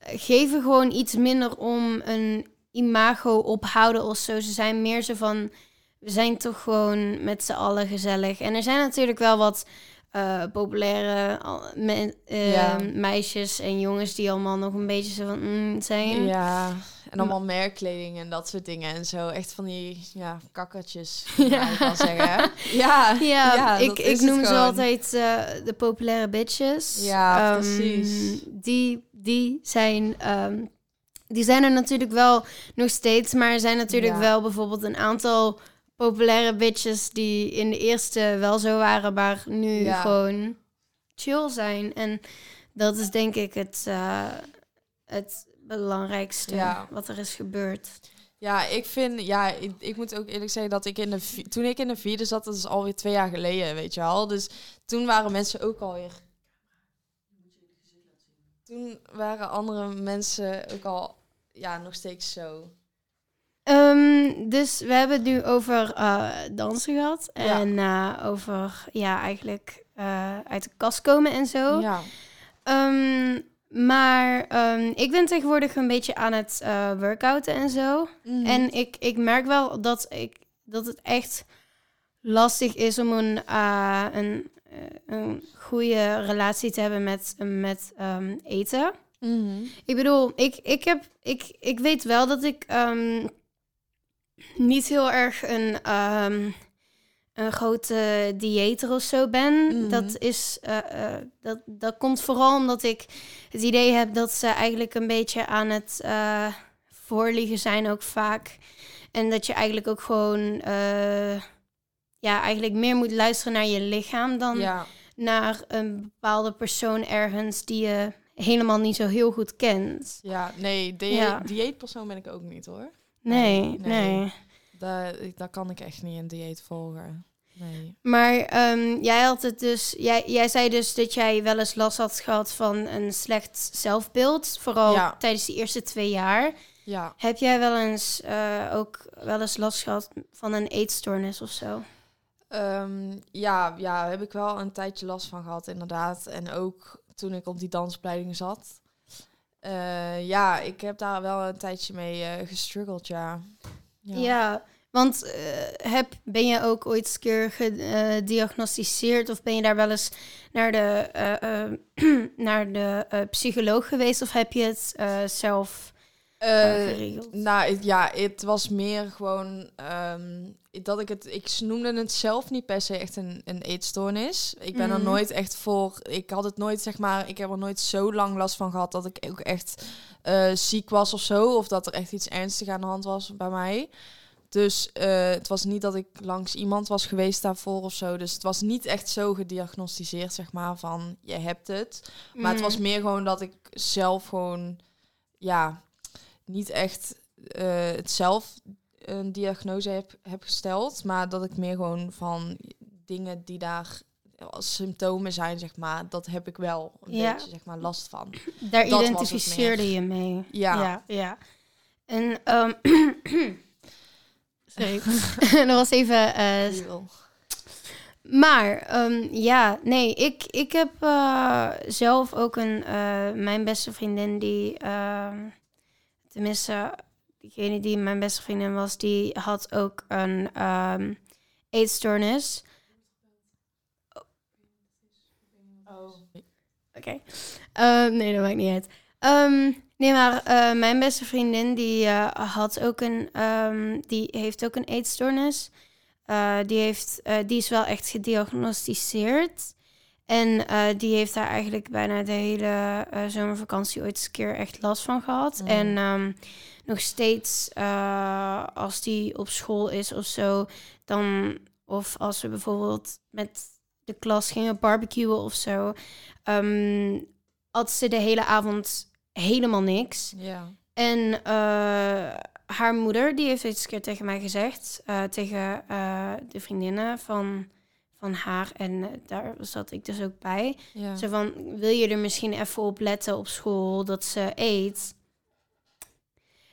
geven 0.00 0.62
gewoon 0.62 0.90
iets 0.90 1.14
minder 1.14 1.56
om 1.56 2.00
een 2.04 2.46
imago 2.72 3.36
ophouden 3.36 4.04
of 4.04 4.16
zo. 4.16 4.40
Ze 4.40 4.52
zijn 4.52 4.82
meer 4.82 5.02
zo 5.02 5.14
van, 5.14 5.50
we 5.98 6.10
zijn 6.10 6.36
toch 6.38 6.62
gewoon 6.62 7.24
met 7.24 7.44
z'n 7.44 7.52
allen 7.52 7.86
gezellig. 7.86 8.40
En 8.40 8.54
er 8.54 8.62
zijn 8.62 8.78
natuurlijk 8.78 9.18
wel 9.18 9.38
wat 9.38 9.66
eh, 10.10 10.42
populaire 10.52 11.40
me- 11.74 12.14
eh, 12.26 12.52
Ja. 12.52 12.76
meisjes 12.94 13.60
en 13.60 13.80
jongens 13.80 14.14
die 14.14 14.30
allemaal 14.30 14.56
nog 14.56 14.74
een 14.74 14.86
beetje 14.86 15.12
zo 15.12 15.26
van 15.26 15.40
mm, 15.72 15.80
zijn. 15.80 16.26
Ja, 16.26 16.72
en 17.10 17.18
allemaal 17.18 17.42
merkkleding 17.42 18.18
en 18.18 18.30
dat 18.30 18.48
soort 18.48 18.64
dingen 18.64 18.94
en 18.94 19.04
zo. 19.06 19.28
Echt 19.28 19.52
van 19.52 19.64
die 19.64 20.06
ja, 20.14 20.38
kakkertjes, 20.52 21.24
Ja. 21.36 21.44
ja. 21.46 21.70
ik 21.70 21.78
kan 21.78 21.96
zeggen. 21.96 22.50
Ja, 22.72 23.16
Ja, 23.20 23.76
ik, 23.78 23.98
ik 23.98 24.20
noem 24.20 24.44
ze 24.44 24.54
altijd 24.56 25.04
eh, 25.14 25.38
de 25.64 25.72
populaire 25.76 26.28
bitches. 26.28 26.98
Ja, 27.04 27.50
Ehm, 27.52 27.60
precies. 27.60 28.40
Die, 28.46 29.08
die, 29.12 29.58
zijn, 29.62 30.14
ehm, 30.18 30.64
die 31.32 31.44
zijn 31.44 31.62
er 31.62 31.72
natuurlijk 31.72 32.10
wel 32.12 32.44
nog 32.74 32.90
steeds, 32.90 33.32
maar 33.32 33.52
er 33.52 33.60
zijn 33.60 33.76
natuurlijk 33.76 34.12
Ja. 34.12 34.18
wel 34.18 34.42
bijvoorbeeld 34.42 34.82
een 34.82 34.96
aantal 34.96 35.60
populaire 35.96 36.56
bitches 36.56 37.10
die 37.10 37.50
in 37.50 37.70
de 37.70 37.78
eerste 37.78 38.36
wel 38.38 38.58
zo 38.58 38.78
waren, 38.78 39.14
maar 39.14 39.42
nu 39.46 39.84
Ja. 39.84 40.00
gewoon 40.00 40.56
chill 41.14 41.48
zijn. 41.48 41.94
En 41.94 42.20
dat 42.72 42.96
is 42.96 43.10
denk 43.10 43.34
ik 43.34 43.54
het, 43.54 43.82
eh, 43.86 44.28
het 45.04 45.46
belangrijkste 45.66 46.54
Ja. 46.54 46.86
wat 46.90 47.08
er 47.08 47.18
is 47.18 47.34
gebeurd. 47.34 47.88
Ja, 48.38 48.66
ik 48.66 48.86
vind, 48.86 49.20
ja, 49.20 49.48
ik, 49.52 49.72
ik 49.78 49.96
moet 49.96 50.14
ook 50.18 50.28
eerlijk 50.28 50.50
zeggen 50.50 50.70
dat 50.70 50.84
ik 50.84 50.98
in 50.98 51.10
de, 51.10 51.42
toen 51.48 51.64
ik 51.64 51.78
in 51.78 51.88
de 51.88 51.96
vierde 51.96 52.24
zat, 52.24 52.44
dat 52.44 52.54
is 52.54 52.66
alweer 52.66 52.94
twee 52.94 53.12
jaar 53.12 53.28
geleden, 53.28 53.74
weet 53.74 53.94
je 53.94 54.00
wel. 54.00 54.26
Dus 54.26 54.48
toen 54.86 55.06
waren 55.06 55.32
mensen 55.32 55.60
ook 55.60 55.80
alweer, 55.80 56.12
toen 58.64 58.98
waren 59.12 59.50
andere 59.50 59.94
mensen 59.94 60.70
ook 60.72 60.84
al, 60.84 61.14
ja, 61.62 61.78
nog 61.78 61.94
steeds 61.94 62.32
zo. 62.32 62.70
Ehm, 63.62 64.48
dus 64.48 64.80
we 64.80 64.92
hebben 64.92 65.16
het 65.16 65.26
nu 65.26 65.42
over 65.44 65.92
eh, 65.92 66.30
dansen 66.52 66.94
gehad. 66.94 67.30
Ja. 67.34 67.60
En 67.60 67.78
eh, 67.78 68.26
over, 68.26 68.84
ja, 68.92 69.20
eigenlijk 69.20 69.84
eh, 69.94 70.38
uit 70.40 70.62
de 70.62 70.70
kast 70.76 71.00
komen 71.00 71.32
en 71.32 71.46
zo. 71.46 71.80
Ja, 71.80 72.00
Ehm, 72.62 73.40
maar 73.68 74.46
ehm, 74.48 74.92
ik 74.94 75.10
ben 75.10 75.26
tegenwoordig 75.26 75.76
een 75.76 75.88
beetje 75.88 76.14
aan 76.14 76.32
het 76.32 76.62
workouten 76.98 77.54
en 77.54 77.70
zo. 77.70 78.08
Mhm. 78.24 78.46
En 78.46 78.70
ik, 78.70 78.96
ik 78.98 79.16
merk 79.16 79.46
wel 79.46 79.80
dat, 79.80 80.06
ik, 80.08 80.36
dat 80.64 80.86
het 80.86 81.00
echt 81.02 81.44
lastig 82.20 82.74
is 82.74 82.98
om 82.98 83.12
een, 83.12 83.54
een, 84.16 84.50
een 85.06 85.44
goede 85.54 86.20
relatie 86.20 86.70
te 86.70 86.80
hebben 86.80 87.02
met, 87.02 87.34
met 87.38 87.92
ehm, 87.96 88.38
Mhm. 89.22 89.62
Ik 89.84 89.96
bedoel, 89.96 90.32
ik, 90.34 90.56
ik, 90.62 90.84
heb, 90.84 91.04
ik, 91.22 91.56
ik 91.60 91.80
weet 91.80 92.04
wel 92.04 92.26
dat 92.26 92.42
ik 92.42 92.64
ehm, 92.66 93.26
niet 94.56 94.86
heel 94.86 95.10
erg 95.10 95.48
een, 95.48 95.82
ehm, 95.82 96.50
een 97.34 97.52
grote 97.52 98.32
dieeter 98.36 98.90
of 98.90 99.02
zo 99.02 99.28
ben. 99.28 99.54
Mhm. 99.66 99.88
Dat, 99.88 100.18
is, 100.18 100.58
eh, 100.60 101.14
eh, 101.14 101.20
dat, 101.40 101.58
dat 101.66 101.96
komt 101.96 102.20
vooral 102.20 102.56
omdat 102.56 102.82
ik 102.82 103.04
het 103.50 103.62
idee 103.62 103.92
heb 103.92 104.14
dat 104.14 104.32
ze 104.32 104.46
eigenlijk 104.46 104.94
een 104.94 105.06
beetje 105.06 105.46
aan 105.46 105.68
het 105.68 106.00
eh, 106.02 106.54
voorliegen 106.84 107.58
zijn 107.58 107.88
ook 107.88 108.02
vaak. 108.02 108.58
En 109.10 109.30
dat 109.30 109.46
je 109.46 109.52
eigenlijk 109.52 109.88
ook 109.88 110.00
gewoon 110.00 110.60
ja, 112.18 112.42
eigenlijk 112.42 112.72
meer 112.72 112.96
moet 112.96 113.12
luisteren 113.12 113.52
naar 113.52 113.66
je 113.66 113.80
lichaam 113.80 114.38
dan 114.38 114.58
ja. 114.58 114.86
naar 115.16 115.64
een 115.68 116.02
bepaalde 116.02 116.52
persoon 116.52 117.06
ergens 117.06 117.64
die 117.64 117.86
je 117.86 118.12
helemaal 118.44 118.78
niet 118.78 118.96
zo 118.96 119.06
heel 119.06 119.32
goed 119.32 119.56
kent. 119.56 120.18
Ja, 120.22 120.52
nee, 120.56 120.96
die, 120.96 121.12
Ja. 121.14 121.40
dieetpersoon 121.40 122.08
ben 122.08 122.16
ik 122.16 122.26
ook 122.26 122.42
niet 122.42 122.66
hoor. 122.66 122.90
Nee, 123.20 123.78
Nee. 123.80 124.32
Daar, 124.78 125.14
daar 125.36 125.48
kan 125.48 125.70
ik 125.70 125.80
echt 125.80 126.02
niet 126.02 126.18
een 126.18 126.28
dieet 126.28 126.62
volgen. 126.62 127.24
Nee. 127.54 127.96
Maar 128.02 128.34
ehm, 128.38 128.96
jij 129.02 129.22
had 129.22 129.42
het 129.42 129.58
dus, 129.58 129.94
jij, 129.98 130.22
jij 130.26 130.48
zei 130.48 130.68
dus 130.68 130.94
dat 130.94 131.14
jij 131.14 131.42
wel 131.42 131.58
eens 131.58 131.74
last 131.74 131.96
had 131.98 132.20
gehad 132.20 132.52
van 132.52 132.76
een 132.76 133.12
slecht 133.12 133.70
zelfbeeld, 133.72 134.58
vooral 134.60 134.92
Ja. 134.92 135.16
tijdens 135.18 135.44
die 135.44 135.56
eerste 135.56 135.82
twee 135.82 136.10
jaar. 136.10 136.52
Ja. 136.84 137.14
Heb 137.16 137.36
jij 137.36 137.58
wel 137.58 137.78
eens 137.78 138.20
eh, 138.20 138.70
ook 138.74 139.04
wel 139.24 139.40
eens 139.40 139.56
last 139.56 139.82
gehad 139.82 140.08
van 140.32 140.52
een 140.52 140.66
eetstoornis 140.66 141.42
of 141.42 141.50
zo? 141.50 141.82
Ehm, 142.48 143.10
ja, 143.30 143.74
ja, 143.76 144.02
daar 144.02 144.10
heb 144.10 144.22
ik 144.22 144.32
wel 144.32 144.60
een 144.60 144.72
tijdje 144.72 145.06
last 145.06 145.26
van 145.26 145.42
gehad, 145.42 145.66
inderdaad. 145.68 146.26
En 146.26 146.50
ook 146.50 147.01
toen 147.22 147.34
ik 147.34 147.46
op 147.46 147.58
die 147.58 147.68
dansopleiding 147.68 148.36
zat. 148.36 148.80
Eh, 149.60 150.26
ja, 150.26 150.60
ik 150.60 150.80
heb 150.80 150.98
daar 150.98 151.22
wel 151.22 151.40
een 151.40 151.56
tijdje 151.56 151.94
mee 151.94 152.22
eh 152.22 152.48
gestruggeld, 152.48 153.06
ja. 153.06 153.40
Ja, 154.00 154.64
want 154.90 155.24
eh, 155.24 155.32
heb, 155.92 156.12
ben 156.24 156.46
je 156.46 156.62
ook 156.62 156.86
ooit 156.86 157.04
eens 157.04 157.14
een 157.14 157.20
keer 157.20 157.50
gediagnosticeerd 157.50 159.28
of 159.28 159.42
ben 159.42 159.56
je 159.56 159.62
daar 159.62 159.76
wel 159.76 159.90
eens 159.90 160.10
naar 160.52 160.72
de, 160.72 161.78
naar 162.36 162.72
de 162.72 163.06
psycholoog 163.30 163.88
geweest 163.88 164.22
of 164.22 164.32
heb 164.32 164.52
je 164.52 164.62
het 164.62 164.94
zelf 165.32 165.92
geregeld? 166.38 167.32
nou, 167.32 167.78
ja, 167.80 168.10
het 168.14 168.42
was 168.42 168.68
meer 168.68 169.10
gewoon 169.10 169.70
ehm, 169.76 170.50
dat 170.82 171.00
ik 171.00 171.08
het... 171.08 171.26
Ik 171.26 171.60
noemde 171.60 171.94
het 171.94 172.12
zelf 172.12 172.50
niet 172.50 172.66
per 172.66 172.80
se 172.80 172.96
echt 172.96 173.16
een, 173.16 173.42
een 173.44 173.62
eetstoornis. 173.62 174.54
Ik 174.60 174.76
ben 174.76 174.90
er 174.90 174.96
Mhm. 174.96 175.04
nooit 175.04 175.30
echt 175.30 175.56
voor... 175.56 175.98
Ik 176.02 176.30
had 176.30 176.44
het 176.44 176.56
nooit, 176.56 176.80
zeg 176.80 176.98
maar... 176.98 177.28
Ik 177.28 177.38
heb 177.38 177.50
er 177.50 177.58
nooit 177.58 177.80
zo 177.80 178.12
lang 178.14 178.36
last 178.36 178.56
van 178.56 178.70
gehad 178.70 178.92
dat 178.92 179.06
ik 179.06 179.24
ook 179.30 179.40
echt 179.40 179.84
eh, 180.22 180.50
ziek 180.54 180.90
was 180.90 181.14
of 181.14 181.20
zo. 181.20 181.56
Of 181.56 181.68
dat 181.68 181.86
er 181.86 181.92
echt 181.92 182.12
iets 182.12 182.28
ernstigs 182.28 182.70
aan 182.70 182.80
de 182.80 182.86
hand 182.86 183.04
was 183.04 183.36
bij 183.36 183.50
mij. 183.50 183.90
Dus 184.48 184.92
eh, 184.92 185.28
het 185.30 185.48
was 185.48 185.64
niet 185.64 185.82
dat 185.82 185.94
ik 185.94 186.06
langs 186.20 186.54
iemand 186.54 186.88
was 186.88 187.06
geweest 187.06 187.42
daarvoor 187.42 187.82
of 187.82 187.92
zo. 187.92 188.16
Dus 188.16 188.32
het 188.32 188.42
was 188.42 188.60
niet 188.60 188.84
echt 188.86 189.08
zo 189.08 189.34
gediagnosticeerd, 189.34 190.32
zeg 190.32 190.52
maar, 190.52 190.78
van 190.78 191.16
je 191.20 191.38
hebt 191.38 191.66
het. 191.68 192.10
Maar 192.34 192.52
het 192.52 192.60
was 192.60 192.76
Mm. 192.76 192.82
meer 192.82 193.00
gewoon 193.00 193.24
dat 193.24 193.40
ik 193.40 193.52
zelf 193.70 194.26
gewoon, 194.26 194.78
ja, 195.38 195.82
niet 196.44 196.70
echt 196.70 197.14
eh, 197.46 197.90
het 197.90 198.10
zelf 198.10 198.54
een 199.10 199.32
diagnose 199.32 199.90
heb, 199.90 200.14
heb 200.22 200.42
gesteld. 200.42 201.04
Maar 201.04 201.28
dat 201.28 201.44
ik 201.44 201.56
meer 201.56 201.74
gewoon 201.74 202.12
van 202.12 202.56
dingen 203.04 203.42
die 203.44 203.58
daar 203.58 204.00
als 204.50 204.74
symptomen 204.74 205.32
zijn, 205.32 205.58
zeg 205.58 205.76
maar, 205.76 206.08
dat 206.08 206.26
heb 206.26 206.48
ik 206.48 206.56
wel 206.56 206.92
een 207.02 207.14
Ja. 207.16 207.32
beetje, 207.34 207.50
zeg 207.50 207.64
maar, 207.64 207.78
last 207.78 208.08
van. 208.08 208.34
Daar 208.60 208.88
dat 208.88 209.02
identificeerde 209.02 209.92
je 209.92 210.00
mee. 210.00 210.44
Ja. 210.50 210.82
ja, 210.82 211.02
ja. 211.06 211.38
En 212.06 212.38
sorry, 214.66 215.00
dat 215.66 215.76
was 215.76 215.90
even. 215.90 216.34
eh, 216.34 216.68
maar 218.22 218.76
ehm, 218.76 219.28
ja, 219.30 219.78
nee, 219.82 220.14
ik, 220.14 220.44
ik 220.46 220.72
heb 220.72 220.90
eh, 221.00 221.70
zelf 221.86 222.34
ook 222.34 222.56
een 222.56 222.84
eh, 222.84 223.32
mijn 223.32 223.64
beste 223.64 223.92
vriendin 223.92 224.38
die, 224.38 224.78
ehm, 224.78 225.38
tenminste, 226.28 226.94
diegene 227.42 227.80
die 227.80 227.96
mijn 227.96 228.20
beste 228.20 228.42
vriendin 228.42 228.74
was, 228.74 228.96
die 228.96 229.38
had 229.38 229.74
ook 229.74 230.04
een 230.08 230.50
ehm 230.54 231.14
eetstoornis. 231.70 232.64
Oké. 236.94 237.20
Ehm, 237.72 238.16
nee, 238.16 238.32
dat 238.34 238.42
maakt 238.42 238.56
niet 238.56 238.72
uit. 238.72 238.86
Ehm, 239.18 239.72
nee, 239.96 240.12
maar 240.12 240.42
eh, 240.44 240.72
mijn 240.78 240.98
beste 240.98 241.24
vriendin 241.24 241.74
die 241.74 242.06
eh, 242.06 242.30
had 242.30 242.80
ook 242.80 243.00
een, 243.00 243.28
die 244.06 244.28
heeft 244.30 244.64
ook 244.64 244.76
een 244.76 244.84
eetstoornis. 244.84 245.70
Eh, 246.24 246.58
die, 246.66 246.78
heeft, 246.78 247.22
die 247.46 247.58
is 247.58 247.68
wel 247.68 247.84
echt 247.84 248.08
gediagnosticeerd. 248.08 249.74
En 250.32 250.66
eh, 250.66 250.84
die 250.96 251.14
heeft 251.16 251.34
daar 251.34 251.46
eigenlijk 251.46 251.90
bijna 251.90 252.22
de 252.22 252.32
hele 252.32 253.06
eh, 253.10 253.26
zomervakantie 253.26 254.02
ooit 254.02 254.16
eens 254.16 254.24
een 254.24 254.30
keer 254.30 254.54
echt 254.54 254.82
last 254.82 255.02
van 255.02 255.22
gehad. 255.22 255.60
Mm. 255.60 255.66
En 255.66 255.96
ehm, 255.96 256.32
nog 256.84 257.00
steeds 257.00 257.68
eh, 257.68 258.66
als 258.74 259.00
die 259.00 259.38
op 259.38 259.48
school 259.48 259.88
is 259.88 260.12
of 260.12 260.24
zo, 260.24 260.66
dan 261.04 261.58
of 261.84 262.16
als 262.18 262.42
we 262.42 262.48
bijvoorbeeld 262.48 263.18
met 263.30 263.60
de 264.04 264.12
klas 264.12 264.50
gingen 264.50 264.78
barbecuen 264.78 265.38
of 265.38 265.54
zo, 265.54 265.92
ehm 266.42 267.20
had 267.70 267.90
ze 267.90 268.08
de 268.08 268.20
hele 268.20 268.44
avond 268.44 269.10
helemaal 269.32 269.82
niks. 269.82 270.34
Ja. 270.36 270.72
En 270.92 271.40
haar 272.66 272.94
moeder, 272.94 273.36
die 273.36 273.46
heeft 273.46 273.64
eens 273.64 273.82
een 273.82 273.88
keer 273.88 274.02
tegen 274.02 274.24
mij 274.24 274.40
gezegd, 274.40 275.02
tegen 275.30 275.84
de 276.48 276.60
vriendinnen 276.60 277.18
van, 277.18 277.66
van 278.22 278.32
haar, 278.32 278.70
en 278.76 279.02
eh, 279.02 279.08
daar 279.26 279.54
zat 279.60 279.90
ik 279.90 280.04
dus 280.04 280.20
ook 280.22 280.38
bij. 280.38 280.76
Ja. 280.92 281.16
Zo 281.16 281.28
van, 281.28 281.52
wil 281.78 281.90
je 281.90 282.08
er 282.08 282.18
misschien 282.18 282.52
even 282.52 282.82
op 282.82 283.00
letten 283.00 283.36
op 283.36 283.48
school 283.48 284.04
dat 284.04 284.24
ze 284.24 284.52
eet? 284.54 285.14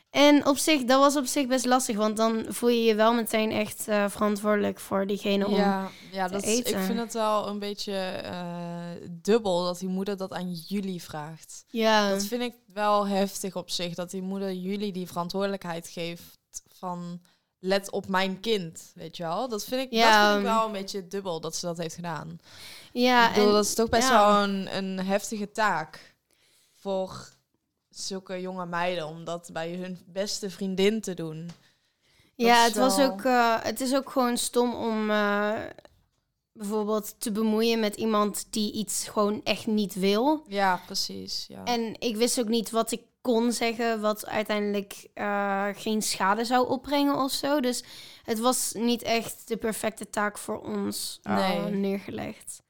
En 0.09 0.45
op 0.45 0.57
zich, 0.57 0.83
dat 0.83 0.99
was 0.99 1.15
op 1.15 1.25
zich 1.25 1.47
best 1.47 1.65
lastig, 1.65 1.95
want 1.95 2.17
dan 2.17 2.45
voel 2.47 2.69
je 2.69 2.83
je 2.83 2.95
wel 2.95 3.13
meteen 3.13 3.51
echt 3.51 3.87
eh, 3.87 4.09
verantwoordelijk 4.09 4.79
voor 4.79 5.07
diegene 5.07 5.47
om... 5.47 5.55
Ja, 5.55 5.89
ja 6.11 6.25
te 6.25 6.33
dat 6.33 6.43
is, 6.43 6.59
ik 6.59 6.77
vind 6.77 6.99
het 6.99 7.13
wel 7.13 7.47
een 7.47 7.59
beetje 7.59 7.93
eh, 7.93 9.09
dubbel 9.09 9.63
dat 9.63 9.79
die 9.79 9.89
moeder 9.89 10.17
dat 10.17 10.33
aan 10.33 10.53
jullie 10.53 11.01
vraagt. 11.01 11.63
Ja, 11.67 12.09
Dat 12.09 12.25
vind 12.25 12.41
ik 12.41 12.53
wel 12.73 13.07
heftig 13.07 13.55
op 13.55 13.69
zich, 13.69 13.95
dat 13.95 14.11
die 14.11 14.21
moeder 14.21 14.53
jullie 14.53 14.91
die 14.91 15.07
verantwoordelijkheid 15.07 15.87
geeft 15.87 16.63
van 16.67 17.21
let 17.59 17.91
op 17.91 18.07
mijn 18.07 18.39
kind, 18.39 18.91
weet 18.95 19.17
je 19.17 19.23
wel. 19.23 19.47
Dat 19.47 19.63
vind 19.63 19.81
ik, 19.81 19.91
Ja, 19.91 20.21
dat 20.21 20.31
vind 20.31 20.45
ik 20.45 20.51
um, 20.51 20.57
wel 20.57 20.65
een 20.65 20.81
beetje 20.81 21.07
dubbel 21.07 21.39
dat 21.39 21.55
ze 21.55 21.65
dat 21.65 21.77
heeft 21.77 21.95
gedaan. 21.95 22.39
ja 22.93 23.27
ik 23.27 23.33
bedoel, 23.33 23.47
en, 23.47 23.53
dat 23.53 23.65
is 23.65 23.73
toch 23.73 23.89
best 23.89 24.09
ja. 24.09 24.27
wel 24.27 24.43
een, 24.43 24.75
een 24.75 25.05
heftige 25.05 25.51
taak 25.51 26.15
voor 26.75 27.29
zulke 27.89 28.41
jonge 28.41 28.65
meiden 28.65 29.07
om 29.07 29.23
dat 29.23 29.49
bij 29.53 29.75
hun 29.75 29.99
beste 30.05 30.49
vriendin 30.49 31.01
te 31.01 31.13
doen. 31.13 31.49
ja 32.35 32.63
het, 32.63 32.75
was 32.75 32.99
ook, 32.99 33.23
eh, 33.23 33.55
het 33.61 33.81
is 33.81 33.95
ook 33.95 34.09
gewoon 34.09 34.37
stom 34.37 34.73
om 34.73 35.09
eh, 35.09 35.59
bijvoorbeeld 36.51 37.15
te 37.17 37.31
bemoeien 37.31 37.79
met 37.79 37.95
iemand 37.95 38.47
die 38.49 38.71
iets 38.71 39.07
gewoon 39.07 39.43
echt 39.43 39.67
niet 39.67 39.93
wil. 39.93 40.43
Ja, 40.47 40.81
precies. 40.85 41.45
Ja. 41.47 41.63
En 41.63 41.95
ik 41.99 42.15
wist 42.15 42.39
ook 42.39 42.47
niet 42.47 42.69
wat 42.69 42.91
ik 42.91 43.01
kon 43.21 43.51
zeggen, 43.51 44.01
wat 44.01 44.27
uiteindelijk 44.27 45.07
eh, 45.13 45.67
geen 45.73 46.01
schade 46.01 46.45
zou 46.45 46.67
opbrengen 46.69 47.15
of 47.15 47.31
zo. 47.31 47.59
Dus 47.59 47.83
het 48.23 48.39
was 48.39 48.71
niet 48.73 49.01
echt 49.01 49.47
de 49.47 49.57
perfecte 49.57 50.09
taak 50.09 50.37
voor 50.37 50.59
ons 50.61 51.19
eh, 51.23 51.35
Nee. 51.35 51.71
neergelegd. 51.71 52.61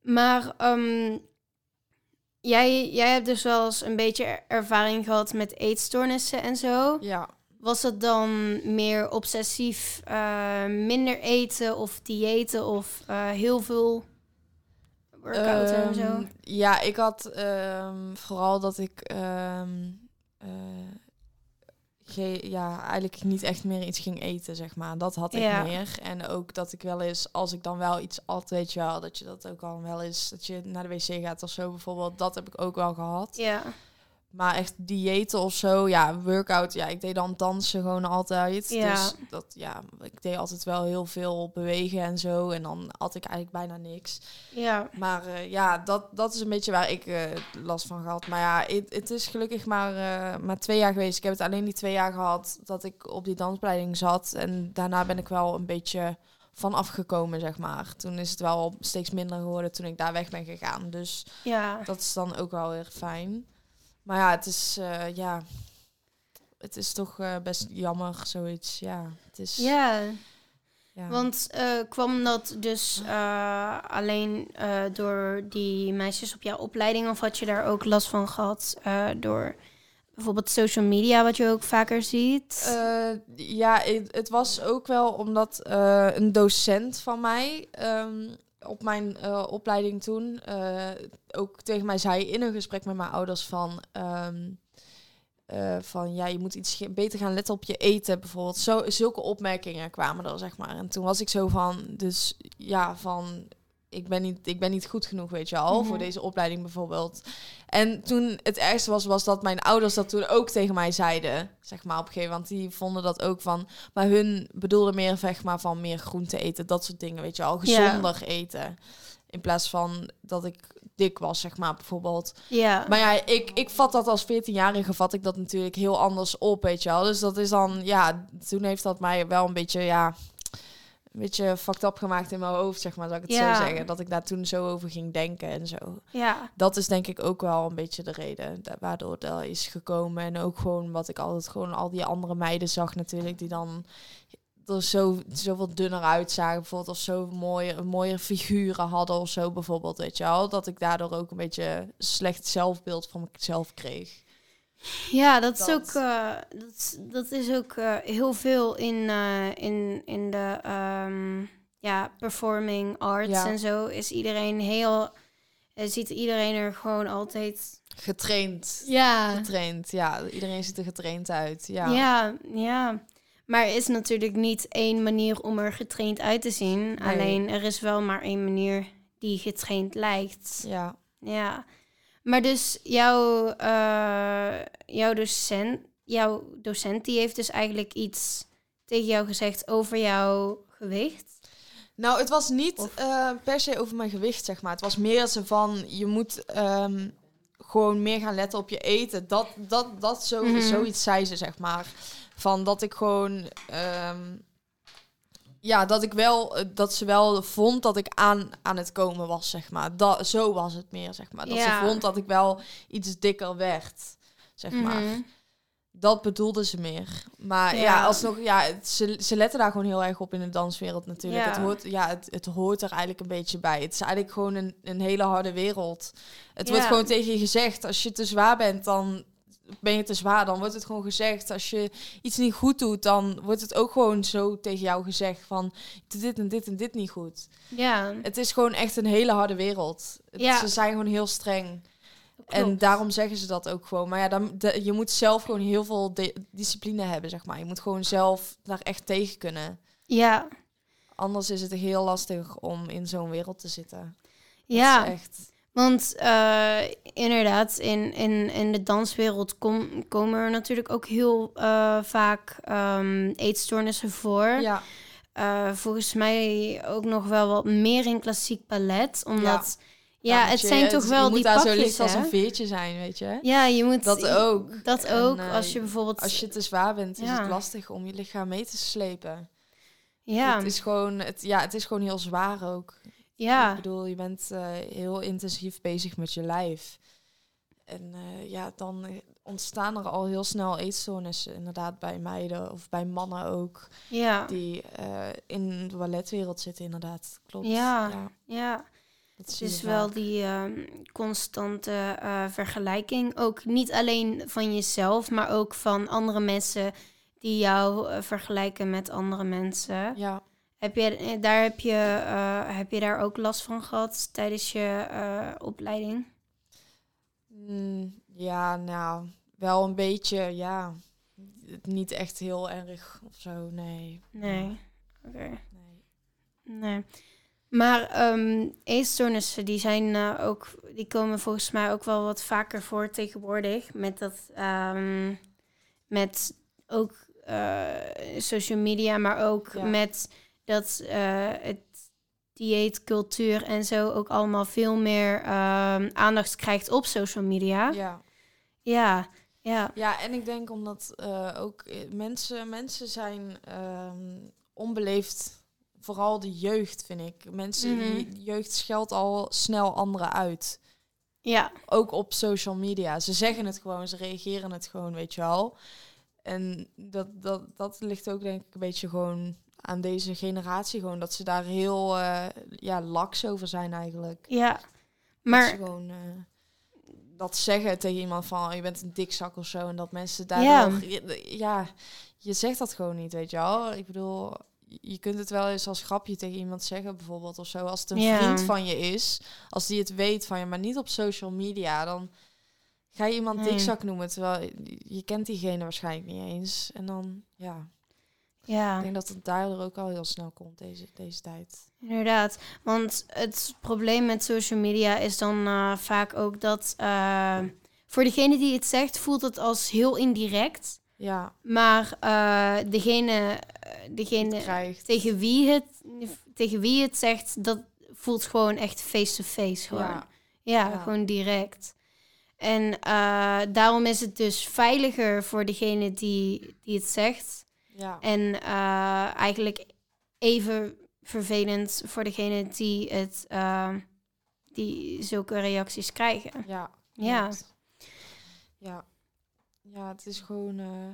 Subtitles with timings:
[0.00, 1.18] Maar ehm,
[2.40, 6.96] jij, jij hebt dus wel eens een beetje er- ervaring gehad met eetstoornissen en zo.
[7.00, 7.28] ja.
[7.58, 14.04] Was het dan meer obsessief eh, minder eten of diëten of heel veel
[15.24, 16.00] workouten en zo?
[16.02, 19.02] Ehm, Ja, ik had ehm, vooral dat ik
[22.04, 24.98] ge- ja, eigenlijk niet echt meer iets ging eten, zeg maar.
[24.98, 25.62] Dat had ik Ja.
[25.62, 25.88] meer.
[26.02, 29.00] En ook dat ik wel eens, als ik dan wel iets at, weet je wel,
[29.00, 31.70] dat je dat ook al wel eens, dat je naar de wc gaat of zo
[31.70, 32.18] bijvoorbeeld.
[32.18, 33.36] Dat heb ik ook wel gehad.
[33.36, 33.62] Ja,
[34.36, 38.68] Maar echt diëten of zo, ja, workout, ja, ik deed dan dansen gewoon altijd.
[38.68, 38.90] Ja.
[38.90, 42.50] Dus dat, ja, ik deed altijd wel heel veel bewegen en zo.
[42.50, 44.20] En dan had ik eigenlijk bijna niks.
[44.50, 44.88] ja.
[44.98, 47.22] Maar eh, ja, dat, dat is een beetje waar ik eh,
[47.62, 48.26] last van gehad.
[48.26, 51.16] Maar ja, het, is gelukkig maar, eh, maar twee jaar geweest.
[51.16, 54.32] Ik heb het alleen die twee jaar gehad dat ik op die dansopleiding zat.
[54.32, 56.16] En daarna ben ik wel een beetje
[56.52, 57.96] van afgekomen, zeg maar.
[57.96, 60.90] Toen is het wel steeds minder geworden toen ik daar weg ben gegaan.
[60.90, 61.80] Dus ja.
[61.84, 63.46] dat is dan ook wel weer fijn.
[64.04, 65.42] Maar ja, het is, eh, ja,
[66.64, 68.78] het is toch eh, best jammer, zoiets.
[68.78, 69.56] Ja, het is...
[69.56, 70.00] Ja,
[70.92, 71.08] ja.
[71.08, 73.02] want eh, kwam dat dus
[73.88, 74.48] alleen
[74.92, 79.08] door die meisjes op jouw opleiding of had je daar ook last van gehad eh,
[79.16, 79.54] door
[80.14, 82.78] bijvoorbeeld social media, wat je ook vaker ziet?
[83.36, 85.60] Ja, het, het was ook wel omdat
[86.14, 88.28] een docent van mij ehm,
[88.66, 90.90] op mijn eh, opleiding toen eh,
[91.32, 93.82] ook tegen mij zei in een gesprek met mijn ouders van...
[93.92, 94.50] ehm,
[95.46, 98.56] eh, van ja, je moet iets beter gaan letten op je eten bijvoorbeeld.
[98.56, 100.76] Zo, zulke opmerkingen kwamen er, zeg maar.
[100.76, 103.48] En toen was ik zo van, dus ja, van
[103.88, 105.88] ik ben niet, ik ben niet goed genoeg, weet je al, Mhm.
[105.88, 107.22] voor deze opleiding bijvoorbeeld.
[107.74, 111.50] En toen het ergste was, was dat mijn ouders dat toen ook tegen mij zeiden,
[111.60, 112.48] zeg maar op een gegeven moment.
[112.50, 116.38] Want die vonden dat ook van, maar hun bedoelden meer, zeg maar, van meer groente
[116.38, 117.86] eten, dat soort dingen, weet je al, Ja.
[117.86, 118.76] gezonder eten.
[119.30, 120.56] In plaats van dat ik
[120.96, 122.32] dik was, zeg maar, bijvoorbeeld.
[122.48, 122.84] ja.
[122.88, 126.62] Maar ja, ik, ik vat dat als 14-jarige, vat ik dat natuurlijk heel anders op,
[126.62, 127.02] weet je wel.
[127.02, 130.14] Dus dat is dan, ja, toen heeft dat mij wel een beetje, ja,
[131.14, 133.54] een beetje fucked up gemaakt in mijn hoofd, zeg maar, zou ik het Ja.
[133.56, 133.86] zo zeggen.
[133.86, 135.76] Dat ik daar toen zo over ging denken en zo.
[136.10, 136.50] ja.
[136.54, 140.24] Dat is denk ik ook wel een beetje de reden waardoor dat is gekomen.
[140.24, 143.84] En ook gewoon wat ik altijd gewoon al die andere meiden zag natuurlijk, die dan
[144.66, 146.96] er zo, zoveel dunner uitzagen bijvoorbeeld.
[146.96, 150.48] Of zo mooie, mooie figuren hadden of zo bijvoorbeeld, weet je wel.
[150.48, 154.22] Dat ik daardoor ook een beetje slecht zelfbeeld van mezelf kreeg.
[155.10, 160.02] Ja, dat is ook, eh, dat, dat is ook eh, heel veel in, eh, in,
[160.04, 161.40] in de ehm,
[161.78, 163.46] ja, performing arts Ja.
[163.46, 163.86] en zo.
[163.86, 165.10] Is iedereen heel.
[165.74, 167.80] ziet iedereen er gewoon altijd.
[167.96, 168.82] Getraind.
[168.86, 169.34] Ja.
[169.34, 170.28] Getraind, ja.
[170.28, 171.66] Iedereen ziet er getraind uit.
[171.66, 171.86] Ja.
[171.90, 172.34] Ja.
[172.54, 173.04] ja,
[173.46, 176.98] Maar er is natuurlijk niet één manier om er getraind uit te zien.
[177.02, 178.86] Alleen er is wel maar één manier
[179.18, 180.64] die getraind lijkt.
[180.66, 180.96] ja.
[181.20, 181.64] Ja,
[182.24, 184.54] maar dus jouw, eh,
[184.86, 188.44] jouw docent, jouw docent, die heeft dus eigenlijk iets
[188.84, 191.32] tegen jou gezegd over jouw gewicht.
[191.94, 194.72] Nou, het was niet Of- eh, per se over mijn gewicht, zeg maar.
[194.72, 197.08] Het was meer zo van, je moet ehm,
[197.58, 199.28] gewoon meer gaan letten op je eten.
[199.28, 200.60] Dat, dat, dat zo, Mhm.
[200.60, 201.86] zoiets zei ze, zeg maar.
[202.36, 203.50] Van dat ik gewoon...
[203.68, 204.36] ehm,
[205.66, 209.26] ja, dat ik wel, eh, dat ze wel vond dat ik aan, aan het komen
[209.26, 209.96] was, zeg maar.
[209.96, 211.46] Dat, zo was het meer, zeg maar.
[211.46, 211.80] Dat Ja.
[211.80, 214.02] ze vond dat ik wel iets dikker werd,
[214.54, 215.00] zeg maar.
[215.02, 215.20] Mhm.
[215.96, 217.24] Dat bedoelde ze meer.
[217.36, 218.04] Maar ja, Ja.
[218.04, 221.44] alsnog, ja, het- ze, ze letten daar gewoon heel erg op in de danswereld natuurlijk.
[221.44, 221.50] Ja.
[221.50, 223.80] Het, hoort, ja, het, het hoort er eigenlijk een beetje bij.
[223.82, 226.12] Het is eigenlijk gewoon een, een hele harde wereld.
[226.54, 229.24] Het wordt gewoon tegen je gezegd, als je te zwaar bent, dan
[229.80, 230.44] ben je te zwaar.
[230.46, 231.90] Dan wordt het gewoon gezegd, als je
[232.22, 235.72] iets niet goed doet, dan wordt het ook gewoon zo tegen jou gezegd van,
[236.08, 237.48] dit en dit en dit niet goed.
[237.68, 240.18] Ja, Het is gewoon echt een hele harde wereld.
[240.30, 240.58] Het- Ja.
[240.58, 241.80] Ze zijn gewoon heel streng.
[242.48, 244.08] En daarom zeggen ze dat ook gewoon.
[244.08, 246.12] Maar ja, dan, de- je moet zelf gewoon heel veel
[246.50, 247.58] discipline hebben, zeg maar.
[247.58, 249.78] Je moet gewoon zelf daar echt tegen kunnen.
[250.06, 250.48] Ja,
[251.16, 254.16] Anders is het heel lastig om in zo'n wereld te zitten.
[254.22, 255.04] Dat ja.
[255.04, 255.52] is echt.
[255.74, 256.78] Want eh,
[257.12, 263.32] inderdaad, in, in, in de danswereld kom, komen er natuurlijk ook heel eh, vaak ehm,
[263.36, 264.46] eetstoornissen voor.
[264.46, 264.82] Ja,
[265.32, 269.78] Eh, volgens mij ook nog wel wat meer in klassiek ballet, omdat...
[270.20, 272.26] Ja, het je- zijn toch wel je die moet daar zo pakjes, licht als een
[272.28, 273.38] veertje zijn, weet je.
[273.42, 274.04] Ja, je moet...
[274.04, 274.84] Dat ook.
[274.84, 276.20] Dat ook, als je bijvoorbeeld...
[276.20, 279.48] Als je te zwaar bent, is het lastig om je lichaam mee te slepen.
[280.22, 282.94] ja, Het is gewoon, het, ja, het is gewoon heel zwaar ook.
[283.34, 286.98] Ja, Ik bedoel, je bent eh, heel intensief bezig met je lijf.
[287.84, 289.10] En eh, ja, dan eh,
[289.42, 294.82] ontstaan er al heel snel eetstoornissen, inderdaad, bij meiden of bij mannen ook, ja, die
[295.46, 297.40] in de balletwereld zitten, inderdaad.
[297.46, 297.66] Klopt.
[297.66, 298.08] Ja.
[298.08, 298.84] ja ja.
[299.36, 300.14] dat is wel vaak.
[300.14, 302.18] die ehm, constante
[302.50, 303.38] vergelijking.
[303.38, 306.92] Ook niet alleen van jezelf, maar ook van andere mensen
[307.38, 310.16] die jou vergelijken met andere mensen.
[310.16, 310.42] Ja.
[310.84, 314.72] Heb je, eh, daar heb, je, eh, heb je daar ook last van gehad tijdens
[314.72, 316.26] je eh, opleiding?
[317.46, 319.28] Mm, ja, nou,
[319.58, 320.94] wel een beetje, ja.
[321.82, 324.20] Niet echt heel erg of zo, nee.
[324.30, 324.78] Nee.
[325.26, 325.38] Oké.
[325.38, 325.60] nee.
[326.80, 327.04] Nee.
[327.68, 328.34] Maar
[328.84, 333.94] eetstoornissen, die zijn ook, die komen volgens mij ook wel wat vaker voor tegenwoordig.
[333.94, 335.34] Met dat, ehm,
[336.06, 336.54] met
[336.86, 337.26] ook
[338.38, 339.84] social media, maar ook Ja.
[339.84, 340.28] met
[340.64, 341.78] dat eh, het
[342.52, 347.90] dieetcultuur en zo ook allemaal veel meer ehm, aandacht krijgt op social media.
[347.90, 348.22] Ja.
[348.82, 349.28] Ja,
[349.60, 354.38] ja, Ja, en ik denk omdat eh, ook eh, mensen, mensen zijn ehm,
[354.72, 355.62] onbeleefd.
[356.00, 357.50] Vooral de jeugd, vind ik.
[357.50, 358.14] Mensen, Mhm.
[358.14, 360.80] die jeugd scheldt al snel anderen uit.
[361.40, 363.20] ja, Ook op social media.
[363.20, 365.76] Ze zeggen het gewoon, ze reageren het gewoon, weet je wel.
[366.42, 369.56] En dat, dat, dat ligt ook denk ik een beetje gewoon
[369.86, 371.00] aan deze generatie.
[371.00, 374.44] Gewoon dat ze daar heel eh, ja, laks over zijn eigenlijk.
[374.48, 374.72] ja.
[374.72, 374.82] Dat
[375.52, 376.16] Maar ze gewoon, eh,
[377.36, 379.88] dat zeggen tegen iemand van oh, je bent een dikzak of zo.
[379.88, 380.90] En dat mensen daar Ja.
[381.44, 381.88] ja,
[382.38, 383.92] je zegt dat gewoon niet, weet je wel.
[383.92, 384.52] Ik bedoel,
[385.00, 387.78] je kunt het wel eens als grapje tegen iemand zeggen, bijvoorbeeld of zo.
[387.84, 388.36] Als het een Ja.
[388.36, 392.04] vriend van je is, als die het weet van je, maar niet op social media,
[392.04, 392.30] dan
[393.10, 393.68] ga je iemand Nee.
[393.70, 396.90] dikzak noemen, terwijl je, je kent diegene waarschijnlijk niet eens.
[396.92, 397.88] En dan, ja,
[398.64, 398.96] Ja.
[398.96, 401.88] ik denk dat het daardoor ook al heel snel komt deze, deze tijd.
[402.00, 407.58] Inderdaad, want het probleem met social media is dan eh, vaak ook dat eh,
[408.06, 411.00] voor degene die het zegt, voelt het als heel indirect.
[411.16, 413.58] Ja, Maar eh, degene,
[414.10, 415.04] degene krijgt.
[415.04, 415.84] tegen, wie het,
[416.54, 417.78] tegen wie het zegt, dat
[418.12, 419.88] voelt gewoon echt face-to-face.
[419.88, 420.02] gewoon.
[420.02, 420.26] Ja,
[420.62, 420.98] Ja, Ja.
[421.02, 421.94] gewoon direct.
[422.56, 422.98] En
[423.72, 427.63] daarom is het dus veiliger voor degene die, die het zegt.
[427.96, 429.86] Ja, En eh, eigenlijk
[430.38, 433.94] even vervelend voor degene die, het, eh,
[434.72, 436.64] die zulke reacties krijgen.
[436.66, 436.90] ja.
[437.12, 437.50] Ja.
[438.78, 439.04] Ja.
[439.80, 440.78] Ja, het is gewoon...
[440.78, 441.08] eh,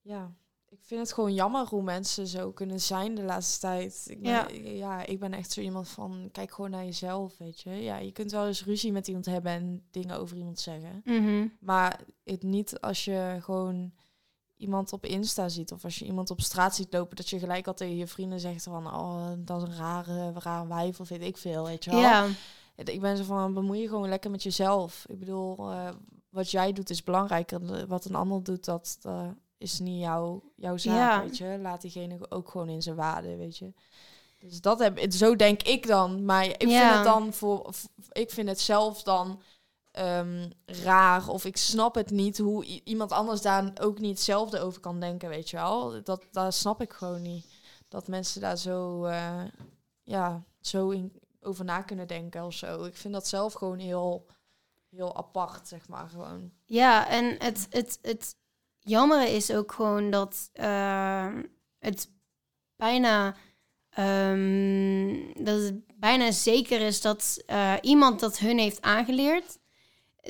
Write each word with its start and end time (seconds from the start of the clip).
ja, 0.00 0.32
ik 0.68 0.78
vind 0.82 1.00
het 1.00 1.12
gewoon 1.12 1.34
jammer 1.34 1.66
hoe 1.66 1.82
mensen 1.82 2.26
zo 2.26 2.52
kunnen 2.52 2.80
zijn 2.80 3.14
de 3.14 3.22
laatste 3.22 3.60
tijd. 3.60 4.04
Ik 4.08 4.20
ben, 4.22 4.30
Ja. 4.32 4.48
ja. 4.70 5.04
ik 5.06 5.18
ben 5.18 5.32
echt 5.32 5.50
zo 5.52 5.60
iemand 5.60 5.88
van, 5.88 6.28
kijk 6.32 6.52
gewoon 6.52 6.70
naar 6.70 6.84
jezelf, 6.84 7.38
weet 7.38 7.60
je. 7.60 7.70
Ja, 7.70 7.96
je 7.96 8.12
kunt 8.12 8.30
wel 8.30 8.46
eens 8.46 8.64
ruzie 8.64 8.92
met 8.92 9.06
iemand 9.06 9.26
hebben 9.26 9.52
en 9.52 9.86
dingen 9.90 10.18
over 10.18 10.36
iemand 10.36 10.58
zeggen. 10.60 11.00
Mhm. 11.04 11.48
Maar 11.60 12.00
het 12.24 12.42
niet 12.42 12.80
als 12.80 13.04
je 13.04 13.36
gewoon 13.40 13.92
iemand 14.56 14.92
op 14.92 15.04
Insta 15.06 15.48
ziet 15.48 15.72
of 15.72 15.84
als 15.84 15.98
je 15.98 16.04
iemand 16.04 16.30
op 16.30 16.40
straat 16.40 16.74
ziet 16.74 16.92
lopen, 16.92 17.16
dat 17.16 17.28
je 17.30 17.38
gelijk 17.38 17.66
al 17.66 17.74
tegen 17.74 17.96
je 17.96 18.06
vrienden 18.06 18.40
zegt 18.40 18.62
van, 18.62 18.86
oh, 18.86 19.26
dat 19.38 19.62
is 19.62 19.68
een 19.68 19.76
rare, 19.76 20.32
rare 20.32 20.66
wijf 20.68 21.00
of 21.00 21.08
weet 21.08 21.22
ik 21.22 21.36
veel, 21.36 21.64
weet 21.64 21.84
je 21.84 21.90
wel. 21.90 22.00
Ja, 22.00 22.26
Ik 22.76 23.00
ben 23.00 23.16
zo 23.16 23.22
van, 23.24 23.54
bemoei 23.54 23.80
je 23.80 23.88
gewoon 23.88 24.08
lekker 24.08 24.30
met 24.30 24.42
jezelf. 24.42 25.04
Ik 25.08 25.18
bedoel, 25.18 25.70
eh, 25.70 25.88
wat 26.30 26.50
jij 26.50 26.72
doet 26.72 26.90
is 26.90 27.02
belangrijker. 27.04 27.86
Wat 27.86 28.04
een 28.04 28.14
ander 28.14 28.42
doet, 28.42 28.64
dat 28.64 28.98
eh, 29.02 29.28
is 29.58 29.78
niet 29.78 30.00
jouw, 30.00 30.42
jouw 30.56 30.76
zaak, 30.76 30.96
Ja. 30.96 31.22
weet 31.22 31.36
je. 31.36 31.58
Laat 31.62 31.80
diegene 31.80 32.30
ook 32.30 32.48
gewoon 32.48 32.68
in 32.68 32.82
zijn 32.82 32.96
waarde, 32.96 33.36
weet 33.36 33.58
je. 33.58 33.72
Dus 34.38 34.60
dat 34.60 34.78
heb, 34.78 35.12
zo 35.12 35.36
denk 35.36 35.62
ik 35.62 35.86
dan. 35.86 36.24
Maar 36.24 36.44
ik 36.46 36.62
Ja. 36.68 36.80
vind 36.80 36.94
het 36.94 37.04
dan 37.04 37.32
voor, 37.32 37.70
ik 38.12 38.30
vind 38.30 38.48
het 38.48 38.60
zelf 38.60 39.02
dan 39.02 39.40
ehm, 39.96 40.50
raar 40.64 41.28
of 41.28 41.44
ik 41.44 41.56
snap 41.56 41.94
het 41.94 42.10
niet 42.10 42.38
hoe 42.38 42.64
iemand 42.84 43.12
anders 43.12 43.40
daar 43.40 43.72
ook 43.80 43.98
niet 43.98 44.10
hetzelfde 44.10 44.60
over 44.60 44.80
kan 44.80 45.00
denken, 45.00 45.28
weet 45.28 45.50
je 45.50 45.56
wel. 45.56 46.02
Dat, 46.02 46.24
dat 46.32 46.54
snap 46.54 46.80
ik 46.80 46.92
gewoon 46.92 47.22
niet. 47.22 47.46
Dat 47.88 48.08
mensen 48.08 48.40
daar 48.40 48.56
zo, 48.56 49.04
eh, 49.04 49.44
ja, 50.02 50.42
zo 50.60 50.90
in, 50.90 51.12
over 51.40 51.64
na 51.64 51.82
kunnen 51.82 52.06
denken 52.06 52.44
of 52.44 52.52
zo. 52.52 52.84
Ik 52.84 52.96
vind 52.96 53.14
dat 53.14 53.28
zelf 53.28 53.52
gewoon 53.52 53.78
heel, 53.78 54.26
heel 54.90 55.16
apart, 55.16 55.68
zeg 55.68 55.88
maar, 55.88 56.08
gewoon. 56.08 56.52
ja 56.64 57.08
en 57.08 57.36
het, 57.38 57.66
het, 57.70 57.98
het 58.02 58.36
jammere 58.78 59.30
is 59.30 59.50
ook 59.50 59.72
gewoon 59.72 60.10
dat 60.10 60.50
eh, 60.52 61.34
het 61.78 62.10
bijna, 62.76 63.36
ehm, 63.90 65.44
dat 65.44 65.60
het 65.62 65.98
bijna 65.98 66.30
zeker 66.30 66.80
is 66.80 67.00
dat 67.00 67.42
eh, 67.46 67.74
iemand 67.80 68.20
dat 68.20 68.38
hun 68.38 68.58
heeft 68.58 68.82
aangeleerd. 68.82 69.58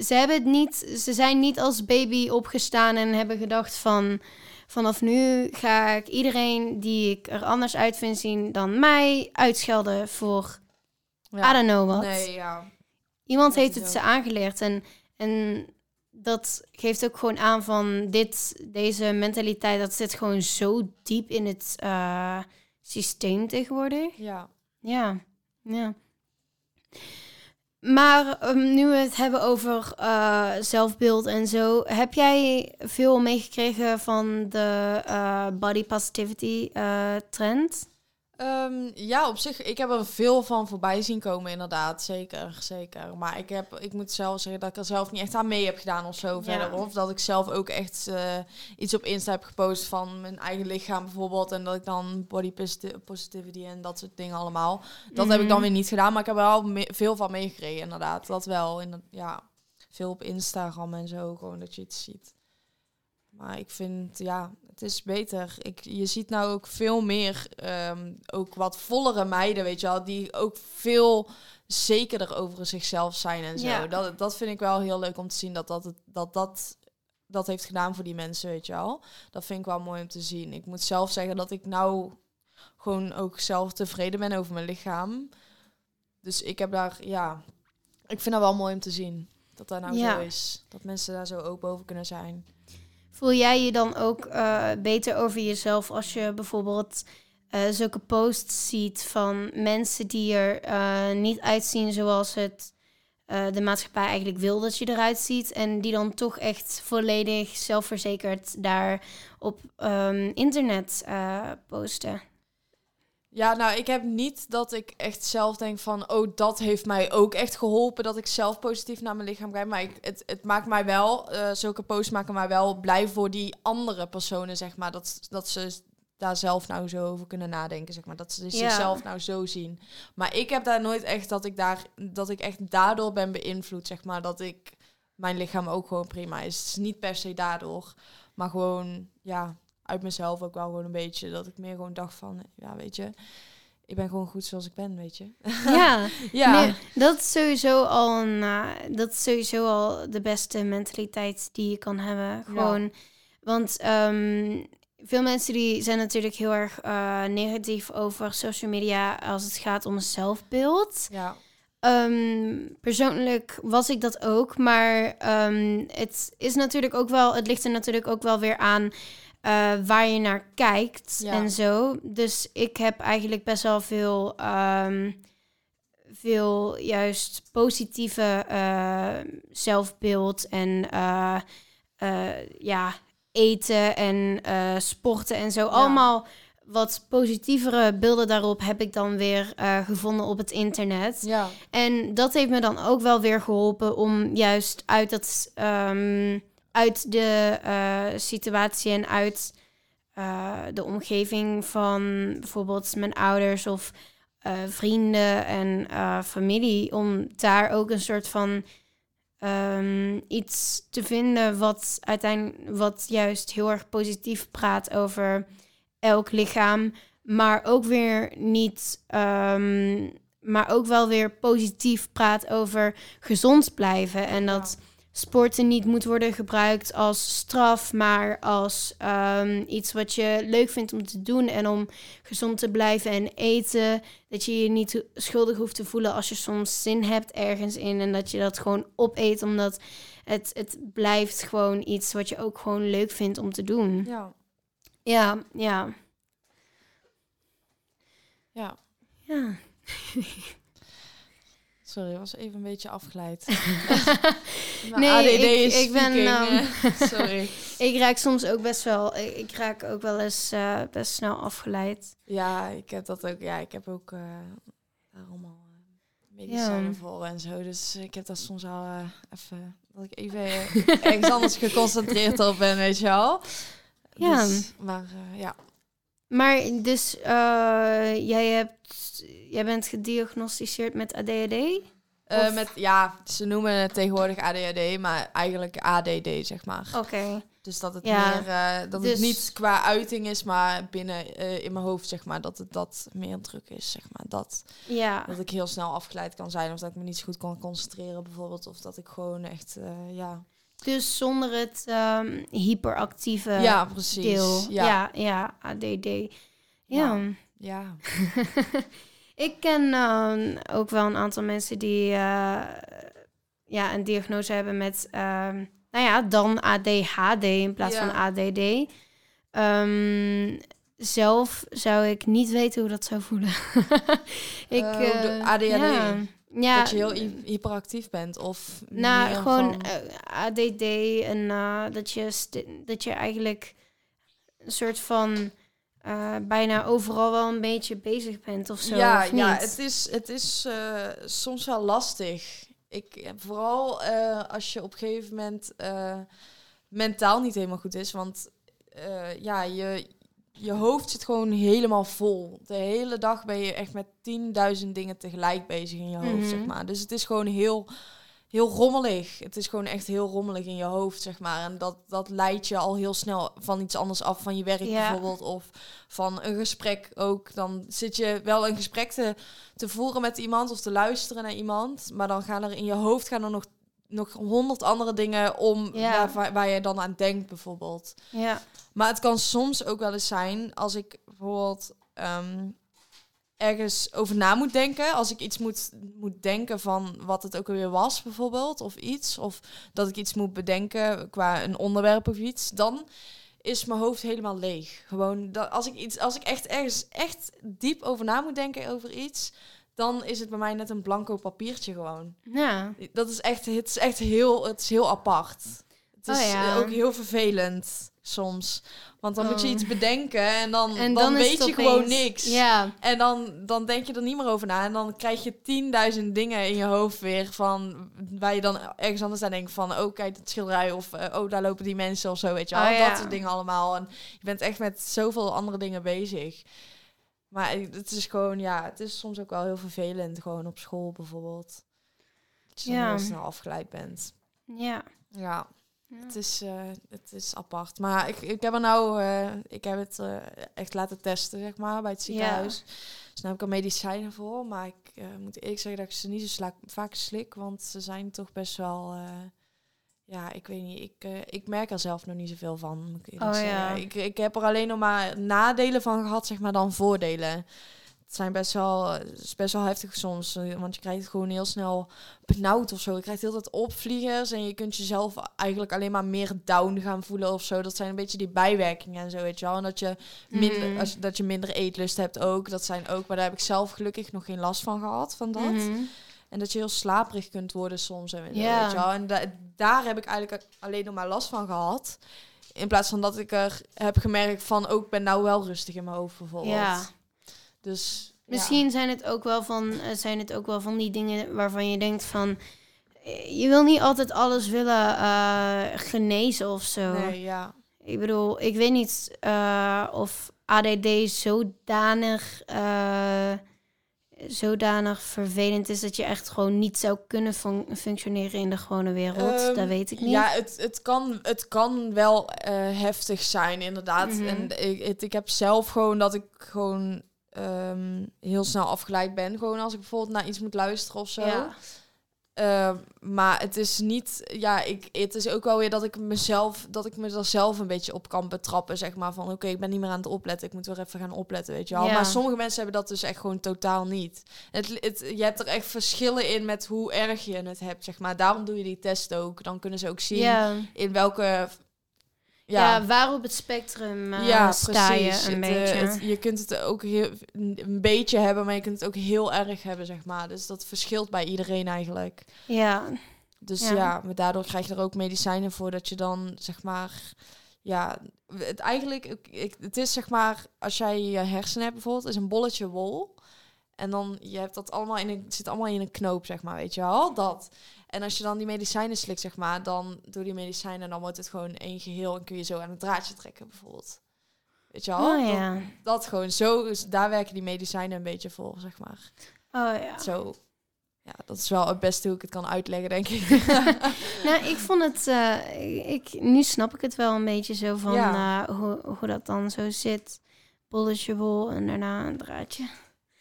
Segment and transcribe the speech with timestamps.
[0.05, 4.21] Ze hebben het niet, ze zijn niet als baby opgestaan en hebben gedacht van
[4.67, 10.09] vanaf nu ga ik iedereen die ik er anders uit vind zien dan mij uitschelden
[10.09, 10.59] voor
[11.35, 12.01] I don't know what.
[12.03, 12.71] Nee, ja.
[13.27, 14.85] Iemand Dat heeft het ook- ze aangeleerd en,
[15.17, 15.67] en
[16.11, 21.47] dat geeft ook gewoon aan van dit, deze mentaliteit, dat zit gewoon zo diep in
[21.47, 22.39] het eh,
[22.83, 24.17] systeem tegenwoordig.
[24.17, 24.49] Ja.
[24.81, 25.21] Ja,
[25.63, 25.95] ja.
[27.87, 33.99] Maar ehm, nu we het hebben over eh, zelfbeeld en zo, heb jij veel meegekregen
[33.99, 37.89] van de eh, body positivity eh, trend?
[38.37, 42.03] Ehm, ja, op zich, ik heb er veel van voorbij zien komen, inderdaad.
[42.03, 43.17] Zeker, zeker.
[43.17, 45.65] Maar ik, heb, ik moet zelf zeggen dat ik er zelf niet echt aan mee
[45.65, 46.43] heb gedaan of zo Ja.
[46.43, 46.73] verder.
[46.73, 48.39] Of dat ik zelf ook echt eh,
[48.77, 51.53] iets op Insta heb gepost van mijn eigen lichaam bijvoorbeeld.
[51.53, 54.83] En dat ik dan body posit- positivity en dat soort dingen allemaal.
[55.13, 55.67] Dat heb ik dan Mhm.
[55.67, 58.27] weer niet gedaan, maar ik heb er wel veel van meegekregen, inderdaad.
[58.27, 58.81] Dat wel.
[58.81, 59.43] In, ja,
[59.91, 62.35] veel op Instagram en zo, gewoon dat je het ziet.
[63.31, 65.55] Maar ik vind, ja, het is beter.
[65.59, 70.05] Ik, je ziet nou ook veel meer, ehm, ook wat vollere meiden, weet je wel,
[70.05, 71.29] die ook veel
[71.67, 73.67] zekerder over zichzelf zijn en zo.
[73.67, 73.87] Ja.
[73.87, 76.77] Dat, dat vind ik wel heel leuk om te zien dat dat, het, dat, dat
[77.27, 79.03] dat heeft gedaan voor die mensen, weet je wel.
[79.31, 80.53] Dat vind ik wel mooi om te zien.
[80.53, 82.13] Ik moet zelf zeggen dat ik nou
[82.77, 85.29] gewoon ook zelf tevreden ben over mijn lichaam.
[86.21, 87.43] Dus ik heb daar, ja,
[88.07, 89.29] ik vind dat wel mooi om te zien.
[89.55, 90.15] Dat dat nou Ja.
[90.15, 90.65] zo is.
[90.69, 92.47] Dat mensen daar zo open over kunnen zijn.
[93.17, 97.05] Voel jij je dan ook eh, beter over jezelf als je bijvoorbeeld
[97.49, 102.75] eh, zulke posts ziet van mensen die er eh, niet uitzien zoals het
[103.53, 108.63] de maatschappij eigenlijk wil dat je eruit ziet en die dan toch echt volledig zelfverzekerd
[108.63, 109.03] daar
[109.39, 111.05] op ehm, internet
[111.69, 112.23] posten?
[113.37, 116.11] Ja, nou, ik heb niet dat ik echt zelf denk van...
[116.11, 118.05] oh, dat heeft mij ook echt geholpen...
[118.05, 119.67] dat ik zelf positief naar mijn lichaam kijk.
[119.67, 121.31] Maar ik, het, het maakt mij wel...
[121.31, 124.91] eh, zulke posts maken mij wel blij voor die andere personen, zeg maar.
[124.91, 125.81] Dat, dat ze
[126.17, 128.17] daar zelf nou zo over kunnen nadenken, zeg maar.
[128.17, 128.51] Dat ze Ja.
[128.51, 129.81] zichzelf nou zo zien.
[130.15, 131.83] Maar ik heb daar nooit echt dat ik daar...
[131.95, 134.23] dat ik echt daardoor ben beïnvloed, zeg maar.
[134.23, 134.73] Dat ik...
[135.15, 136.59] mijn lichaam ook gewoon prima is.
[136.59, 137.95] Het is niet per se daardoor.
[138.35, 139.57] Maar gewoon, ja
[139.87, 141.31] uit mezelf ook wel gewoon een beetje.
[141.31, 143.11] Dat ik meer gewoon dacht van, ja, weet je,
[143.87, 145.31] ik ben gewoon goed zoals ik ben, weet je.
[145.67, 150.65] Ja, ja, Nee, dat is sowieso al een, eh, dat is sowieso al de beste
[150.65, 152.45] mentaliteit die je kan hebben.
[152.45, 152.93] Gewoon,
[153.43, 154.65] want ehm,
[155.05, 159.87] veel mensen die zijn natuurlijk heel erg eh, negatief over social media als het gaat
[159.87, 161.09] om zelfbeeld.
[161.11, 161.37] ja,
[161.87, 167.65] Ehm, persoonlijk was ik dat ook, maar ehm, het is natuurlijk ook wel, het ligt
[167.65, 168.91] er natuurlijk ook wel weer aan
[169.47, 171.33] eh, waar je naar kijkt Ja.
[171.33, 171.97] en zo.
[172.03, 175.11] Dus ik heb eigenlijk best wel veel, ehm,
[176.13, 179.15] veel juist positieve eh,
[179.51, 181.39] zelfbeeld en eh,
[182.59, 182.95] ja,
[183.33, 184.41] eten en
[184.83, 185.67] sporten en zo.
[185.67, 186.27] Allemaal
[186.65, 189.53] wat positievere beelden daarop heb ik dan weer
[189.87, 191.23] gevonden op het internet.
[191.23, 196.39] Ja, En dat heeft me dan ook wel weer geholpen om juist uit, dat, ehm,
[196.77, 199.55] uit de eh, situatie en uit
[200.13, 202.03] eh, de omgeving van
[202.41, 203.93] bijvoorbeeld mijn ouders of
[204.39, 205.87] eh, vrienden en
[206.25, 208.65] familie, om daar ook een soort van
[209.39, 215.47] ehm, iets te vinden wat uiteindelijk wat juist heel erg positief praat over
[215.99, 220.09] elk lichaam, maar ook weer niet, ehm,
[220.41, 224.79] maar ook wel weer positief praat over gezond blijven en dat
[225.17, 230.93] sporten niet moet worden gebruikt als straf, maar als ehm, iets wat je leuk vindt
[230.93, 231.89] om te doen en om
[232.23, 234.03] gezond te blijven en eten.
[234.29, 238.01] Dat je je niet schuldig hoeft te voelen als je soms zin hebt ergens in
[238.01, 239.81] en dat je dat gewoon opeet, omdat
[240.25, 244.05] het, het blijft gewoon iets wat je ook gewoon leuk vindt om te doen.
[244.07, 244.33] ja,
[245.03, 245.95] Ja, ja,
[248.53, 248.77] ja.
[249.21, 249.57] ja.
[251.97, 253.45] Sorry, ik was even een beetje afgeleid.
[254.95, 257.49] Nee, ADD ik- is ik ben, ehm, eh, Sorry.
[257.79, 261.37] Ik raak soms ook best wel, ik, ik raak ook wel eens eh, best snel
[261.37, 262.17] afgeleid.
[262.25, 263.41] Ja, ik heb dat ook.
[263.41, 264.11] Ja, ik heb ook
[265.11, 265.59] daar allemaal
[266.29, 266.95] medicijnen Ja.
[266.99, 267.63] voor en zo.
[267.63, 268.87] Dus ik heb dat soms al
[269.31, 269.77] even...
[269.93, 270.41] Dat ik even
[271.03, 273.41] ergens anders geconcentreerd op ben, weet je wel.
[274.13, 274.47] Ja.
[274.47, 275.55] Dus, maar ja.
[276.27, 281.81] Maar dus eh, jij, hebt, jij bent gediagnosticeerd met ADHD?
[282.25, 286.89] Eh, met, ja, ze noemen het tegenwoordig ADHD, maar eigenlijk ADD, zeg maar.
[286.97, 287.43] Oké.
[287.61, 291.37] Dus dat het Ja, meer, eh, dat dus- het niet qua uiting is, maar binnen
[291.63, 294.25] in mijn hoofd, zeg maar, dat het dat meer druk is, zeg maar.
[294.29, 295.25] Dat, Ja.
[295.27, 297.59] dat ik heel snel afgeleid kan zijn, of dat ik me niet zo goed kan
[297.59, 299.77] concentreren, bijvoorbeeld, of dat ik gewoon echt,
[300.11, 300.45] ja.
[300.87, 304.25] Dus zonder het ehm, hyperactieve ja, precies.
[304.25, 304.67] deel.
[304.69, 304.87] Ja.
[304.87, 306.07] Ja, ja, ADD.
[306.07, 306.29] Ja.
[306.87, 307.19] Ja.
[307.71, 307.97] ja.
[309.35, 312.63] Ik ken ehm, ook wel een aantal mensen die eh,
[313.67, 318.07] ja, een diagnose hebben met, ehm, nou ja, dan ADHD in plaats Ja.
[318.07, 318.91] van ADD.
[320.97, 323.49] Zelf zou ik niet weten hoe dat zou voelen.
[324.69, 325.67] ik, Eh, hoe de eh, ADHD?
[325.69, 326.17] Ja,
[326.51, 330.83] ja, dat je heel hy- hyperactief bent, of nou, gewoon van- eh, ADD
[331.25, 332.31] en eh, dat, je
[332.85, 333.75] dat je eigenlijk
[334.59, 335.51] een soort van
[336.01, 338.97] eh, bijna overal wel een beetje bezig bent of zo.
[338.97, 339.41] Ja, of niet?
[339.41, 340.69] ja het is, het is
[341.25, 342.65] soms wel lastig.
[342.89, 344.03] Ik, vooral
[344.49, 345.73] als je op een gegeven moment
[346.89, 348.13] mentaal niet helemaal goed is.
[348.13, 348.49] Want
[349.41, 350.07] ja, je,
[350.59, 352.59] je hoofd zit gewoon helemaal vol.
[352.67, 356.49] De hele dag ben je echt met 10.000 dingen tegelijk bezig in je hoofd, Mhm.
[356.49, 356.87] zeg maar.
[356.87, 357.87] Dus het is gewoon heel,
[358.49, 359.39] heel rommelig.
[359.39, 361.63] Het is gewoon echt heel rommelig in je hoofd, zeg maar.
[361.63, 364.81] En dat, dat leidt je al heel snel van iets anders af, van je werk
[364.83, 365.11] Ja.
[365.11, 365.41] bijvoorbeeld.
[365.41, 365.71] Of
[366.09, 367.55] van een gesprek ook.
[367.55, 369.35] Dan zit je wel een gesprek te,
[369.77, 372.11] te voeren met iemand of te luisteren naar iemand.
[372.15, 373.65] Maar dan gaan er in je hoofd gaan er nog,
[374.09, 376.31] nog honderd andere dingen om Ja.
[376.33, 378.15] waar, waar je dan aan denkt, bijvoorbeeld.
[378.31, 382.69] Ja, Maar het kan soms ook wel eens zijn als ik bijvoorbeeld ehm,
[383.57, 385.13] ergens over na moet denken.
[385.13, 385.91] Als ik iets moet,
[386.21, 388.81] moet denken van wat het ook alweer was, bijvoorbeeld.
[388.81, 389.39] Of iets.
[389.39, 389.61] Of
[389.93, 392.71] dat ik iets moet bedenken qua een onderwerp of iets.
[392.71, 393.09] Dan
[393.61, 395.03] is mijn hoofd helemaal leeg.
[395.07, 398.89] Gewoon dat als ik iets, als ik echt ergens echt diep over na moet denken
[398.89, 399.53] over iets.
[399.97, 402.35] Dan is het bij mij net een blanco papiertje gewoon.
[402.53, 402.93] ja.
[403.13, 405.63] Dat is echt, het is echt heel, het is heel apart.
[406.17, 406.71] Het is Oh ja.
[406.73, 408.83] eh, ook heel vervelend soms.
[409.21, 409.73] Want dan moet je Oh.
[409.73, 412.45] iets bedenken en dan, En dan, dan, is weet je gewoon niks.
[412.45, 414.85] Ja, En dan, dan denk je er niet meer over na.
[414.85, 419.23] En dan krijg je tienduizend dingen in je hoofd weer van waar je dan ergens
[419.23, 422.31] anders aan denkt van oh kijk het schilderij of eh, oh daar lopen die mensen
[422.31, 422.75] of zo weet je.
[422.77, 423.09] Oh, ja.
[423.09, 423.97] Dat soort dingen allemaal.
[423.97, 426.63] En je bent echt met zoveel andere dingen bezig.
[427.49, 431.13] Maar het is gewoon ja, het is soms ook wel heel vervelend gewoon op school
[431.13, 431.85] bijvoorbeeld.
[432.69, 433.09] Dat je Ja.
[433.09, 434.35] heel snel afgeleid bent.
[434.65, 435.03] ja.
[435.31, 435.67] Ja.
[436.09, 436.25] Ja.
[436.25, 437.99] Het is, eh, het is apart.
[437.99, 440.37] Maar ik, ik heb er nou, eh, ik heb het eh,
[440.75, 442.83] echt laten testen, zeg maar, bij het ziekenhuis.
[443.33, 444.67] Dus nu heb ik er medicijnen voor.
[444.67, 447.55] Maar ik moet eerlijk zeggen dat ik ze niet zo sla- vaak slik.
[447.55, 449.15] Want ze zijn toch best wel,
[450.29, 451.01] ja, ik weet niet.
[451.01, 453.21] Ik, eh, ik merk er zelf nog niet zoveel van.
[453.25, 453.91] Ik Oh, ja.
[453.91, 457.67] ik, ik heb er alleen nog maar nadelen van gehad, zeg maar, dan voordelen.
[458.27, 460.57] het zijn best wel, het is best wel heftig soms.
[460.57, 462.09] eh, Want je krijgt het gewoon heel snel
[462.45, 463.15] benauwd of zo.
[463.17, 467.23] Je krijgt heel tijd opvliegers en je kunt jezelf eigenlijk alleen maar meer down gaan
[467.23, 467.83] voelen of zo.
[467.83, 469.77] Dat zijn een beetje die bijwerkingen en zo, weet je wel.
[469.77, 470.17] En dat je
[470.49, 471.01] minder, Mhm.
[471.01, 472.69] als, dat je minder eetlust hebt ook.
[472.71, 475.53] Dat zijn ook, maar daar heb ik zelf gelukkig nog geen last van gehad, van
[475.53, 475.73] dat.
[475.73, 475.99] Mhm.
[476.49, 478.33] En dat je heel slaperig kunt worden soms.
[478.33, 478.81] En, Ja.
[478.83, 479.13] weet je wel.
[479.13, 482.19] en da- daar heb ik eigenlijk alleen nog maar last van gehad.
[482.73, 484.87] In plaats van dat ik er heb gemerkt van...
[484.87, 486.75] ook ik ben nou wel rustig in mijn hoofd bijvoorbeeld.
[486.75, 487.01] Ja.
[487.81, 488.35] Dus ja.
[488.55, 491.91] Misschien zijn het ook wel van eh, zijn het ook wel van die dingen waarvan
[491.91, 492.59] je denkt van
[493.25, 497.13] eh, je wil niet altijd alles willen eh, genezen of zo.
[497.13, 497.75] Nee, ja.
[498.05, 499.31] Ik bedoel, ik weet niet
[500.13, 503.53] of ADD zodanig, eh,
[504.47, 509.13] zodanig vervelend is dat je echt gewoon niet zou kunnen fun- functioneren in de gewone
[509.13, 509.61] wereld.
[509.61, 510.31] Ehm, dat weet ik niet.
[510.31, 514.31] Ja, het, het, kan, het kan wel eh, heftig zijn, inderdaad.
[514.33, 514.47] Mhm.
[514.47, 519.59] En ik, het, ik heb zelf gewoon dat ik gewoon ehm, heel snel afgeleid ben.
[519.59, 521.47] Gewoon als ik bijvoorbeeld naar iets moet luisteren of zo.
[521.47, 521.75] Ja.
[522.57, 526.87] Ehm, maar het is niet, ja, ik, het is ook wel weer dat ik mezelf,
[526.91, 529.33] dat ik me er zelf een beetje op kan betrappen, zeg maar.
[529.33, 531.75] Van oké, ik ben niet meer aan het opletten, ik moet weer even gaan opletten,
[531.75, 532.05] weet je wel.
[532.05, 532.13] Ja.
[532.13, 534.43] Maar sommige mensen hebben dat dus echt gewoon totaal niet.
[534.71, 538.19] Het, het, je hebt er echt verschillen in met hoe erg je het hebt, zeg
[538.19, 538.37] maar.
[538.37, 539.63] Daarom doe je die test ook.
[539.63, 540.73] Dan kunnen ze ook zien Ja.
[540.93, 541.69] in welke,
[542.69, 542.97] Ja.
[542.97, 545.95] ja, waar op het spectrum ja, sta je een Het, eh, beetje.
[546.07, 549.53] het- je kunt het ook heel, een beetje hebben, maar je kunt het ook heel
[549.53, 550.49] erg hebben, zeg maar.
[550.49, 552.45] Dus dat verschilt bij iedereen eigenlijk.
[552.67, 553.03] ja.
[553.59, 553.95] Dus Ja.
[553.95, 557.33] ja, maar daardoor krijg je er ook medicijnen voor dat je dan zeg maar,
[557.83, 558.17] ja,
[558.59, 562.49] het eigenlijk, ik, het is zeg maar, als jij je hersenen hebt bijvoorbeeld, is een
[562.49, 563.35] bolletje wol.
[563.95, 566.75] En dan, je hebt dat allemaal in een, zit allemaal in een knoop, zeg maar,
[566.77, 567.69] weet je wel, dat.
[568.17, 571.37] En als je dan die medicijnen slikt, zeg maar, dan door die medicijnen, dan wordt
[571.37, 574.21] het gewoon één geheel en kun je zo aan het draadje trekken, bijvoorbeeld.
[574.91, 575.21] Weet je wel?
[575.21, 575.81] Oh Dat- ja.
[576.03, 579.31] Dat, gewoon zo, daar werken die medicijnen een beetje voor, zeg maar.
[579.73, 580.19] Oh ja.
[580.19, 580.55] Zo,
[581.23, 583.49] ja, dat is wel het beste hoe ik het kan uitleggen, denk ik.
[584.45, 585.27] Nou, ik vond het.
[585.27, 588.67] eh, ik, nu snap ik het wel een beetje zo van Ja.
[588.69, 590.41] eh, hoe, hoe dat dan zo zit.
[590.89, 592.89] Bolletje wol en daarna een draadje.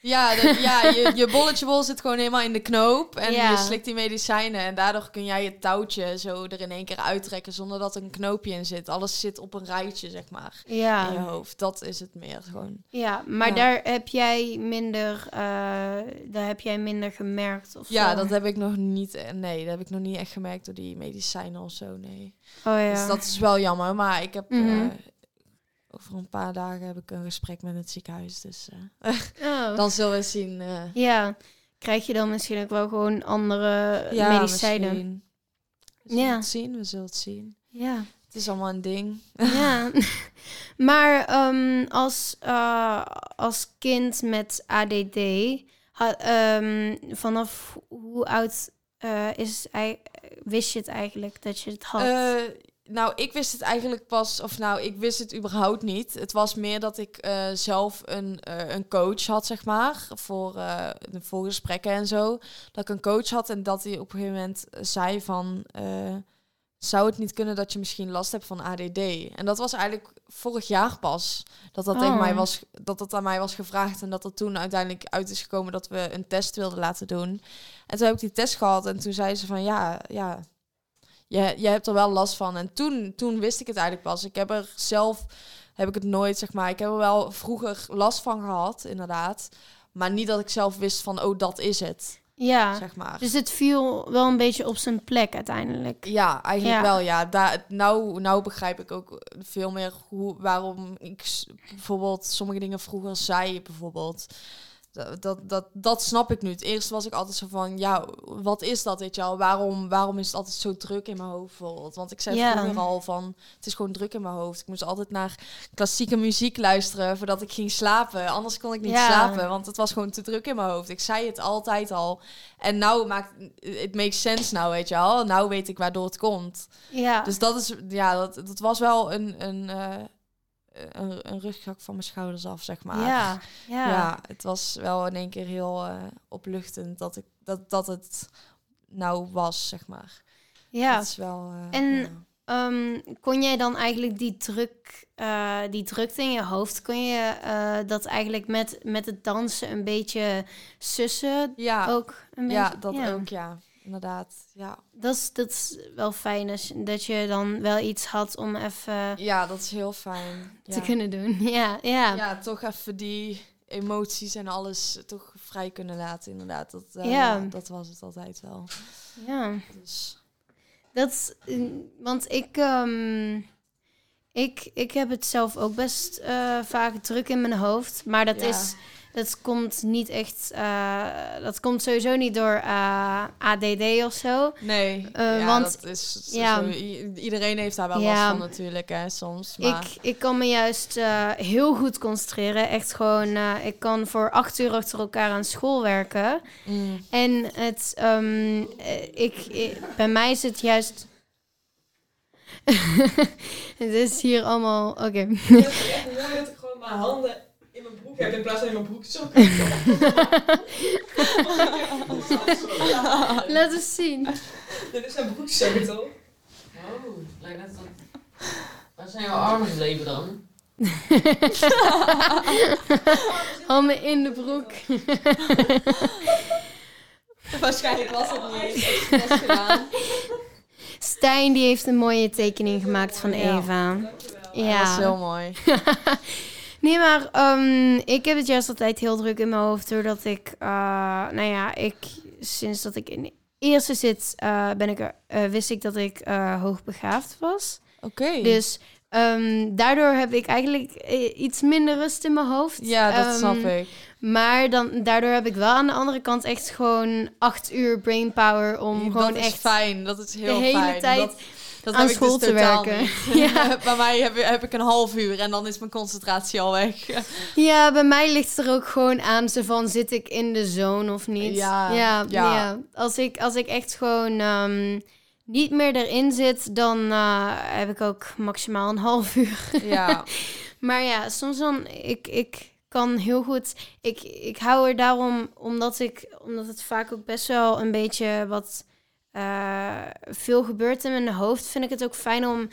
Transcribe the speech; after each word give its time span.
Ja, 0.07 0.35
de- 0.35 0.57
ja 0.61 0.83
je, 0.89 1.11
je 1.15 1.27
bolletje 1.27 1.65
bol 1.65 1.83
zit 1.83 2.01
gewoon 2.01 2.17
helemaal 2.17 2.41
in 2.41 2.53
de 2.53 2.59
knoop. 2.59 3.15
En 3.15 3.33
Ja. 3.33 3.51
je 3.51 3.57
slikt 3.57 3.85
die 3.85 3.93
medicijnen. 3.93 4.61
En 4.61 4.75
daardoor 4.75 5.09
kun 5.11 5.25
jij 5.25 5.45
het 5.45 5.61
touwtje 5.61 6.17
zo 6.17 6.43
er 6.43 6.61
in 6.61 6.71
één 6.71 6.85
keer 6.85 6.97
uittrekken 6.97 7.53
zonder 7.53 7.79
dat 7.79 7.95
er 7.95 8.03
een 8.03 8.09
knoopje 8.09 8.51
in 8.53 8.65
zit. 8.65 8.89
Alles 8.89 9.19
zit 9.19 9.39
op 9.39 9.53
een 9.53 9.65
rijtje, 9.65 10.09
zeg 10.09 10.29
maar, 10.29 10.61
in 10.65 10.75
je 10.75 10.81
Ja, 10.81 11.13
hoofd. 11.15 11.59
Dat 11.59 11.83
is 11.83 11.99
het 11.99 12.15
meer 12.15 12.41
gewoon. 12.41 12.77
ja 12.89 13.23
maar 13.27 13.47
Ja. 13.47 13.53
daar 13.55 13.79
heb 13.83 14.07
jij 14.07 14.57
minder. 14.59 15.27
eh, 15.29 15.39
daar 16.25 16.47
heb 16.47 16.59
jij 16.59 16.77
minder 16.77 17.11
gemerkt. 17.11 17.75
Of 17.75 17.89
Ja, 17.89 18.09
zo. 18.09 18.15
dat 18.15 18.29
heb 18.29 18.45
ik 18.45 18.57
nog 18.57 18.75
niet. 18.77 19.13
eh, 19.13 19.31
Nee, 19.31 19.59
dat 19.65 19.71
heb 19.71 19.79
ik 19.81 19.89
nog 19.89 19.99
niet 20.01 20.17
echt 20.17 20.31
gemerkt 20.31 20.65
door 20.65 20.73
die 20.73 20.97
medicijnen 20.97 21.61
of 21.61 21.71
zo. 21.71 21.97
Nee. 21.97 22.35
Oh 22.65 22.79
ja. 22.79 22.91
Dus 22.91 23.07
dat 23.07 23.23
is 23.23 23.39
wel 23.39 23.59
jammer. 23.59 23.95
Maar 23.95 24.23
ik 24.23 24.33
heb. 24.33 24.49
Mhm. 24.49 24.81
eh, 24.81 24.87
over 25.97 26.15
een 26.17 26.29
paar 26.29 26.53
dagen 26.53 26.87
heb 26.87 26.97
ik 26.97 27.11
een 27.11 27.23
gesprek 27.23 27.61
met 27.61 27.75
het 27.75 27.89
ziekenhuis. 27.89 28.41
Dus 28.41 28.67
eh, 28.99 29.13
Oh. 29.51 29.75
dan 29.75 29.91
zullen 29.91 30.11
we 30.11 30.21
zien. 30.21 30.61
eh, 30.61 30.93
Ja, 30.93 31.37
krijg 31.77 32.05
je 32.05 32.13
dan 32.13 32.29
misschien 32.29 32.63
ook 32.63 32.69
wel 32.69 32.87
gewoon 32.87 33.23
andere 33.23 34.07
ja, 34.11 34.29
medicijnen. 34.39 34.87
misschien. 34.89 35.23
We 36.03 36.09
zullen 36.09 36.23
Ja. 36.25 36.35
het 36.35 36.45
zien. 36.45 36.75
We 36.77 36.83
zullen 36.83 37.05
het 37.05 37.15
zien. 37.15 37.55
Ja. 37.67 38.03
Het 38.25 38.35
is 38.35 38.49
allemaal 38.49 38.69
een 38.69 38.81
ding. 38.81 39.17
Ja, 39.35 39.91
maar 40.77 41.25
ehm, 41.25 41.85
als, 41.89 42.35
eh, 42.39 43.05
als 43.35 43.67
kind 43.77 44.21
met 44.21 44.63
ADD, 44.67 45.15
ha- 45.91 46.17
ehm, 46.17 46.95
vanaf 47.15 47.77
hoe 47.87 48.25
oud 48.25 48.69
is 49.35 49.67
wist 50.43 50.71
je 50.73 50.79
het 50.79 50.87
eigenlijk 50.87 51.41
dat 51.41 51.59
je 51.59 51.71
het 51.71 51.83
had? 51.83 52.01
Nou, 52.89 53.11
ik 53.15 53.33
wist 53.33 53.51
het 53.51 53.61
eigenlijk 53.61 54.07
pas, 54.07 54.41
of 54.41 54.57
nou, 54.57 54.81
ik 54.81 54.97
wist 54.97 55.19
het 55.19 55.35
überhaupt 55.35 55.81
niet. 55.81 56.13
Het 56.13 56.31
was 56.31 56.55
meer 56.55 56.79
dat 56.79 56.97
ik 56.97 57.17
eh, 57.17 57.47
zelf 57.53 58.01
een, 58.05 58.39
eh, 58.39 58.75
een 58.75 58.87
coach 58.87 59.25
had, 59.25 59.45
zeg 59.45 59.65
maar, 59.65 60.07
voor, 60.15 60.55
eh 60.55 60.89
de 61.11 61.21
voorgesprekken 61.21 61.91
en 61.91 62.07
zo. 62.07 62.37
Dat 62.71 62.89
ik 62.89 62.95
een 62.95 63.01
coach 63.01 63.29
had 63.29 63.49
en 63.49 63.63
dat 63.63 63.83
hij 63.83 63.97
op 63.97 64.13
een 64.13 64.19
gegeven 64.19 64.33
moment 64.33 64.63
zei 64.81 65.21
van, 65.21 65.65
zou 66.77 67.05
het 67.05 67.17
niet 67.17 67.33
kunnen 67.33 67.55
dat 67.55 67.73
je 67.73 67.79
misschien 67.79 68.11
last 68.11 68.31
hebt 68.31 68.45
van 68.45 68.61
ADD? 68.61 68.97
En 69.35 69.45
dat 69.45 69.57
was 69.57 69.73
eigenlijk 69.73 70.13
vorig 70.27 70.67
jaar 70.67 70.99
pas 70.99 71.43
dat 71.71 71.85
dat, 71.85 71.97
tegen 71.97 72.13
Oh. 72.13 72.19
mij 72.19 72.33
was, 72.35 72.61
dat 72.71 72.97
dat 72.97 73.13
aan 73.13 73.23
mij 73.23 73.39
was 73.39 73.55
gevraagd 73.55 74.01
en 74.01 74.09
dat 74.09 74.23
er 74.23 74.33
toen 74.33 74.57
uiteindelijk 74.57 75.03
uit 75.05 75.29
is 75.29 75.41
gekomen 75.41 75.71
dat 75.71 75.87
we 75.87 76.09
een 76.13 76.27
test 76.27 76.55
wilden 76.55 76.79
laten 76.79 77.07
doen. 77.07 77.41
En 77.87 77.97
toen 77.97 78.05
heb 78.05 78.15
ik 78.15 78.21
die 78.21 78.31
test 78.31 78.55
gehad 78.55 78.85
en 78.85 78.99
toen 78.99 79.13
zei 79.13 79.35
ze 79.35 79.45
van, 79.45 79.63
ja, 79.63 79.99
ja, 80.07 80.39
je, 81.27 81.53
je 81.57 81.67
hebt 81.67 81.87
er 81.87 81.93
wel 81.93 82.09
last 82.11 82.35
van. 82.35 82.57
En 82.57 82.73
toen, 82.73 83.13
toen 83.15 83.39
wist 83.39 83.59
ik 83.59 83.67
het 83.67 83.75
eigenlijk 83.75 84.07
pas. 84.07 84.23
Ik 84.23 84.35
heb 84.35 84.49
er 84.49 84.69
zelf, 84.75 85.25
heb 85.73 85.87
ik 85.87 85.93
het 85.93 86.03
nooit, 86.03 86.37
zeg 86.37 86.53
maar, 86.53 86.69
ik 86.69 86.79
heb 86.79 86.89
er 86.89 86.97
wel 86.97 87.31
vroeger 87.31 87.85
last 87.87 88.21
van 88.21 88.39
gehad, 88.41 88.83
inderdaad. 88.85 89.49
Maar 89.91 90.11
niet 90.11 90.27
dat 90.27 90.39
ik 90.39 90.49
zelf 90.49 90.77
wist 90.77 91.01
van, 91.01 91.21
oh, 91.21 91.37
dat 91.37 91.59
is 91.59 91.79
het, 91.79 92.19
ja, 92.33 92.75
zeg 92.77 92.95
maar. 92.95 93.19
dus 93.19 93.33
het 93.33 93.49
viel 93.49 94.11
wel 94.11 94.27
een 94.27 94.37
beetje 94.37 94.67
op 94.67 94.77
zijn 94.77 95.03
plek 95.03 95.35
uiteindelijk. 95.35 96.05
Ja, 96.05 96.43
eigenlijk 96.43 96.83
Ja. 96.83 96.89
wel, 96.89 96.99
ja. 96.99 97.25
Daar, 97.25 97.65
nou, 97.67 98.21
nou 98.21 98.41
begrijp 98.43 98.79
ik 98.79 98.91
ook 98.91 99.21
veel 99.39 99.71
meer 99.71 99.93
hoe, 100.09 100.35
waarom 100.39 100.95
ik 100.97 101.43
bijvoorbeeld 101.69 102.25
sommige 102.25 102.59
dingen 102.59 102.79
vroeger 102.79 103.15
zei, 103.15 103.61
bijvoorbeeld. 103.61 104.25
Dat, 104.95 105.21
dat, 105.21 105.49
dat, 105.49 105.65
dat 105.73 106.03
snap 106.03 106.31
ik 106.31 106.41
nu. 106.41 106.49
Het 106.49 106.61
eerst 106.61 106.89
was 106.89 107.05
ik 107.05 107.13
altijd 107.13 107.35
zo 107.37 107.47
van, 107.49 107.77
ja, 107.77 108.05
wat 108.23 108.61
is 108.61 108.83
dat, 108.83 108.99
weet 108.99 109.15
je 109.15 109.21
wel? 109.21 109.37
Waarom, 109.37 109.89
waarom 109.89 110.19
is 110.19 110.25
het 110.25 110.35
altijd 110.35 110.55
zo 110.55 110.77
druk 110.77 111.07
in 111.07 111.17
mijn 111.17 111.29
hoofd, 111.29 111.57
bijvoorbeeld? 111.57 111.95
Want 111.95 112.11
ik 112.11 112.21
zei 112.21 112.35
Ja. 112.35 112.51
vroeger 112.57 112.79
al 112.81 113.01
van, 113.01 113.35
het 113.55 113.65
is 113.65 113.73
gewoon 113.73 113.91
druk 113.91 114.13
in 114.13 114.21
mijn 114.21 114.35
hoofd. 114.35 114.61
Ik 114.61 114.67
moest 114.67 114.83
altijd 114.83 115.09
naar 115.09 115.35
klassieke 115.73 116.15
muziek 116.15 116.57
luisteren 116.57 117.17
voordat 117.17 117.41
ik 117.41 117.51
ging 117.51 117.71
slapen. 117.71 118.27
Anders 118.27 118.59
kon 118.59 118.73
ik 118.73 118.81
niet 118.81 118.97
slapen, 118.97 119.49
want 119.49 119.65
het 119.65 119.77
was 119.77 119.91
gewoon 119.91 120.09
te 120.09 120.21
druk 120.21 120.47
in 120.47 120.55
mijn 120.55 120.69
hoofd. 120.69 120.89
Ik 120.89 120.99
zei 120.99 121.25
het 121.27 121.39
altijd 121.39 121.91
al. 121.91 122.19
En 122.59 122.77
nou 122.77 123.07
maakt 123.07 123.33
het 123.59 123.95
makes 123.95 124.21
sense 124.21 124.53
nou, 124.53 124.71
weet 124.71 124.87
je 124.87 124.95
wel. 124.95 125.25
Nou 125.25 125.49
weet 125.49 125.67
ik 125.67 125.77
waardoor 125.77 126.05
het 126.05 126.17
komt. 126.17 126.67
Ja, 126.89 127.21
Dus 127.21 127.39
dat 127.39 127.55
is, 127.55 127.73
ja, 127.89 128.13
dat, 128.13 128.35
dat 128.35 128.59
was 128.59 128.79
wel 128.79 129.13
een, 129.13 129.35
een, 129.47 129.69
eh, 129.69 130.03
een, 130.91 131.31
een 131.31 131.39
rugzak 131.39 131.81
van 131.81 131.93
mijn 131.93 132.05
schouders 132.07 132.45
af, 132.45 132.63
zeg 132.63 132.83
maar. 132.83 132.99
ja, 132.99 133.39
ja, 133.67 133.87
Ja, 133.89 134.19
het 134.27 134.43
was 134.43 134.75
wel 134.75 135.07
in 135.07 135.15
één 135.15 135.29
keer 135.29 135.45
heel 135.45 135.85
eh, 135.85 136.03
opluchtend 136.27 136.97
dat, 136.97 137.15
ik, 137.15 137.25
dat, 137.43 137.69
dat 137.69 137.87
het 137.87 138.29
nou 138.87 139.27
was, 139.31 139.69
zeg 139.69 139.87
maar. 139.87 140.21
ja. 140.69 140.95
Dat 140.95 141.03
is 141.03 141.15
wel... 141.15 141.51
eh, 141.71 141.79
En- 141.79 141.95
ja. 142.01 142.09
Ehm, 142.45 142.99
kon 143.21 143.41
jij 143.41 143.57
dan 143.57 143.75
eigenlijk 143.77 144.17
die 144.17 144.37
druk, 144.37 145.07
eh, 145.15 145.59
die 145.69 145.83
drukte 145.83 146.21
in 146.21 146.31
je 146.31 146.43
hoofd, 146.43 146.81
kon 146.81 147.05
je 147.05 147.83
dat 147.87 148.05
eigenlijk 148.05 148.47
met, 148.47 148.79
met 148.83 149.05
het 149.05 149.23
dansen 149.23 149.71
een 149.71 149.83
beetje 149.83 150.45
sussen 150.77 151.53
Ja, 151.55 151.87
ook 151.91 152.13
een 152.33 152.49
ja, 152.49 152.63
beetje? 152.69 152.79
dat 152.79 153.13
ook, 153.13 153.27
ja. 153.27 153.57
Inderdaad, 153.85 154.33
ja. 154.53 154.79
Dat 154.91 155.15
is, 155.15 155.33
dat 155.33 155.49
is 155.49 155.77
wel 155.95 156.11
fijn 156.11 156.49
als, 156.49 156.71
dat 156.75 157.03
je 157.05 157.25
dan 157.27 157.61
wel 157.61 157.79
iets 157.79 158.05
had 158.05 158.37
om 158.37 158.55
even 158.55 159.23
Ja, 159.23 159.45
dat 159.47 159.59
is 159.59 159.71
heel 159.71 159.93
fijn. 159.93 160.59
te 160.63 160.71
Ja. 160.75 160.79
kunnen 160.81 161.09
doen. 161.09 161.37
Ja, 161.51 161.79
ja. 161.81 162.13
ja, 162.15 162.37
toch 162.39 162.61
even 162.61 162.95
die, 162.95 163.41
emoties 163.67 164.35
en 164.35 164.47
alles 164.47 164.99
toch 165.05 165.33
vrij 165.37 165.71
kunnen 165.71 165.97
laten, 165.97 166.31
inderdaad. 166.31 166.71
Dat, 166.71 166.83
eh, 166.93 167.11
Ja. 167.11 167.39
dat 167.39 167.67
was 167.67 167.87
het 167.87 168.01
altijd 168.01 168.39
wel. 168.41 168.67
Ja. 169.27 169.53
Dus, 169.81 170.17
Dat, 170.93 171.11
is, 171.11 171.33
mm, 171.55 171.81
want 171.99 172.31
ik, 172.31 172.57
ehm, 172.57 173.35
ik, 174.31 174.71
ik 174.73 174.91
heb 174.91 175.09
het 175.09 175.25
zelf 175.25 175.57
ook 175.57 175.75
best 175.75 176.17
eh, 176.17 176.59
vaak 176.63 176.95
druk 177.03 177.29
in 177.29 177.41
mijn 177.41 177.53
hoofd. 177.53 178.05
Maar 178.05 178.25
dat, 178.25 178.41
Ja. 178.41 178.47
is, 178.47 178.75
dat 179.15 179.41
komt 179.41 179.83
niet 179.83 180.09
echt, 180.09 180.51
eh, 180.53 181.03
dat 181.43 181.59
komt 181.59 181.81
sowieso 181.83 182.15
niet 182.15 182.33
door 182.33 182.53
eh, 182.63 183.23
ADD 183.37 184.03
of 184.05 184.13
zo. 184.13 184.53
nee, 184.59 185.07
Eh, 185.13 185.39
ja, 185.39 185.45
want- 185.45 185.81
dat 185.81 185.91
is 185.91 186.27
ja. 186.31 186.55
zo, 186.63 186.67
i- 186.69 187.11
iedereen 187.15 187.57
heeft 187.57 187.75
daar 187.75 187.87
wel 187.87 187.99
Ja. 188.01 188.13
last 188.13 188.27
van 188.29 188.37
natuurlijk, 188.39 188.89
hè, 188.89 189.09
soms. 189.09 189.57
Maar, 189.57 189.83
Ik, 189.85 189.97
ik 190.01 190.19
kan 190.19 190.37
me 190.37 190.45
juist 190.45 190.97
eh, 190.97 191.29
heel 191.31 191.75
goed 191.75 191.97
concentreren. 191.97 192.69
Echt 192.69 192.93
gewoon, 192.93 193.35
eh, 193.35 193.65
ik 193.65 193.79
kan 193.79 194.07
voor 194.07 194.31
acht 194.31 194.59
uur 194.59 194.71
achter 194.71 194.99
elkaar 194.99 195.29
aan 195.31 195.43
school 195.43 195.81
werken. 195.81 196.41
Mm. 196.65 197.05
En 197.09 197.45
het, 197.53 197.91
ehm, 197.95 198.63
eh, 198.77 199.03
ik, 199.03 199.35
ik- 199.37 199.77
bij 199.95 200.07
mij 200.07 200.31
is 200.31 200.43
het 200.43 200.59
juist. 200.59 201.07
het 203.77 203.93
is 203.93 204.21
hier 204.21 204.43
allemaal. 204.43 204.89
Oké. 204.91 205.27
Het 205.27 205.67
is 205.67 205.89
echt 205.91 206.05
mooi 206.05 206.15
dat 206.39 206.47
ik 206.47 206.55
gewoon 206.59 206.79
mijn 206.79 206.91
handen 206.99 207.35
broek 208.15 208.27
heb 208.27 208.33
in 208.33 208.41
plaats 208.41 208.59
van 208.59 208.67
in 208.67 208.73
mijn 208.73 208.85
broekzak. 208.85 209.33
Laat 213.53 213.71
eens 213.73 213.95
zien. 213.95 214.27
Dit 214.91 215.05
is 215.05 215.15
een 215.17 215.33
broekzak 215.33 215.73
toch? 215.73 215.99
Oh, 215.99 217.17
lijkt 217.41 217.57
net 217.57 217.75
dat... 217.75 217.85
Waar 218.95 219.07
zijn 219.09 219.23
jouw 219.23 219.35
armen 219.35 219.67
gebleven 219.67 220.05
dan? 220.05 220.43
Handen 223.67 224.03
in 224.03 224.23
de 224.23 224.31
broek. 224.31 224.71
Waarschijnlijk 227.61 228.09
was 228.09 228.29
het 228.29 228.53
niet 228.53 228.61
eens 228.61 228.87
expres 228.89 229.39
gedaan. 229.39 229.87
Stijn 230.99 231.53
die 231.53 231.67
heeft 231.67 231.87
een 231.87 231.97
mooie 231.97 232.29
tekening 232.29 232.81
gemaakt 232.81 233.17
van. 233.17 233.31
Eva. 233.31 233.83
Ja. 233.91 234.11
Dat 234.53 234.55
is 234.55 234.61
Ja. 234.63 234.97
heel 234.97 235.15
mooi. 235.17 235.53
Nee, 236.85 236.97
maar 236.97 237.29
ehm, 237.31 237.95
ik 237.95 238.25
heb 238.25 238.37
het 238.37 238.47
juist 238.47 238.69
altijd 238.69 238.99
heel 238.99 239.17
druk 239.17 239.39
in 239.39 239.49
mijn 239.49 239.61
hoofd. 239.61 239.89
Doordat 239.89 240.25
ik, 240.25 240.51
eh, 240.59 240.67
nou 241.31 241.41
ja, 241.41 241.75
ik, 241.75 241.95
sinds 242.39 242.81
dat 242.81 242.95
ik 242.95 243.09
in 243.09 243.21
de 243.21 243.33
eerste 243.59 243.93
zit, 243.93 244.33
eh, 244.35 244.69
ben 244.77 244.89
ik 244.89 244.99
er, 244.99 245.15
eh, 245.27 245.43
wist 245.45 245.69
ik 245.69 245.81
dat 245.81 245.95
ik 245.95 246.21
hoogbegaafd 246.61 247.35
was. 247.39 247.79
Oké. 248.01 248.41
Dus 248.41 248.79
ehm, 249.09 249.75
daardoor 249.75 250.11
heb 250.13 250.33
ik 250.33 250.45
eigenlijk 250.45 250.91
iets 251.35 251.61
minder 251.61 251.97
rust 251.97 252.23
in 252.23 252.33
mijn 252.33 252.47
hoofd. 252.47 252.79
ja, 252.81 253.11
dat 253.11 253.25
Ehm, 253.25 253.37
snap 253.37 253.55
ik. 253.55 253.87
Maar 254.19 254.69
dan, 254.69 254.89
daardoor 255.03 255.29
heb 255.29 255.45
ik 255.45 255.55
wel 255.55 255.73
aan 255.73 255.87
de 255.87 255.93
andere 255.93 256.19
kant 256.19 256.43
echt 256.43 256.69
gewoon 256.69 257.29
acht 257.39 257.73
uur 257.73 257.99
brainpower 257.99 258.79
om 258.79 259.03
dat 259.03 259.11
gewoon 259.11 259.35
is 259.35 259.45
echt 259.45 259.59
fijn. 259.59 260.03
Dat 260.03 260.19
is 260.19 260.35
heel 260.35 260.57
de 260.59 260.63
hele 260.65 260.79
fijn. 260.79 260.99
tijd 261.01 261.17
dat, 261.19 261.35
dat 261.85 261.93
aan 261.93 262.01
heb 262.01 262.09
ik 262.09 262.15
school 262.15 262.37
dus 262.37 262.47
te 262.47 262.53
werken. 262.53 262.99
niet. 262.99 263.11
Ja. 263.53 263.77
Bij 263.83 263.95
mij 263.95 264.19
heb, 264.19 264.35
heb 264.35 264.63
ik 264.63 264.73
een 264.73 264.79
half 264.79 265.15
uur 265.15 265.39
en 265.39 265.51
dan 265.51 265.67
is 265.67 265.79
mijn 265.79 265.91
concentratie 265.91 266.61
al 266.61 266.71
weg. 266.71 266.95
Ja, 267.55 267.91
bij 267.91 268.03
mij 268.03 268.31
ligt 268.31 268.55
het 268.55 268.65
er 268.65 268.73
ook 268.73 268.87
gewoon 268.87 269.21
aan 269.21 269.49
ze 269.49 269.63
van 269.63 269.87
zit 269.87 270.11
ik 270.11 270.27
in 270.27 270.53
de 270.53 270.65
zone 270.65 271.13
of 271.13 271.27
niet. 271.27 271.55
Ja, 271.55 271.91
ja, 271.91 272.25
ja. 272.29 272.55
ja. 272.55 272.79
Als, 272.93 273.17
ik, 273.17 273.37
als 273.37 273.55
ik 273.55 273.67
echt 273.67 273.95
gewoon 273.95 274.39
ehm, 274.39 274.99
niet 275.45 275.71
meer 275.71 275.95
erin 275.95 276.31
zit, 276.31 276.75
dan 276.75 277.11
eh, 277.11 277.51
heb 277.55 277.89
ik 277.89 278.01
ook 278.01 278.25
maximaal 278.37 278.89
een 278.89 278.97
half 278.97 279.35
uur. 279.35 279.69
ja. 279.83 280.23
Maar 280.79 281.03
ja, 281.03 281.29
soms 281.29 281.57
dan, 281.57 281.87
ik, 281.87 282.27
ik 282.27 282.73
kan 282.87 283.17
heel 283.17 283.43
goed, 283.43 283.75
ik, 284.01 284.21
ik 284.21 284.57
hou 284.57 284.87
er 284.87 284.95
daarom, 284.95 285.49
omdat, 285.53 285.99
ik, 285.99 286.35
omdat 286.45 286.67
het 286.67 286.83
vaak 286.83 287.13
ook 287.13 287.25
best 287.25 287.47
wel 287.47 287.79
een 287.79 287.91
beetje 287.91 288.45
wat 288.47 288.85
eh, 289.35 290.01
veel 290.21 290.63
gebeurt 290.63 291.03
in 291.03 291.11
mijn 291.11 291.29
hoofd, 291.33 291.67
vind 291.67 291.83
ik 291.83 291.89
het 291.89 292.03
ook 292.03 292.15
fijn 292.15 292.47
om 292.47 292.67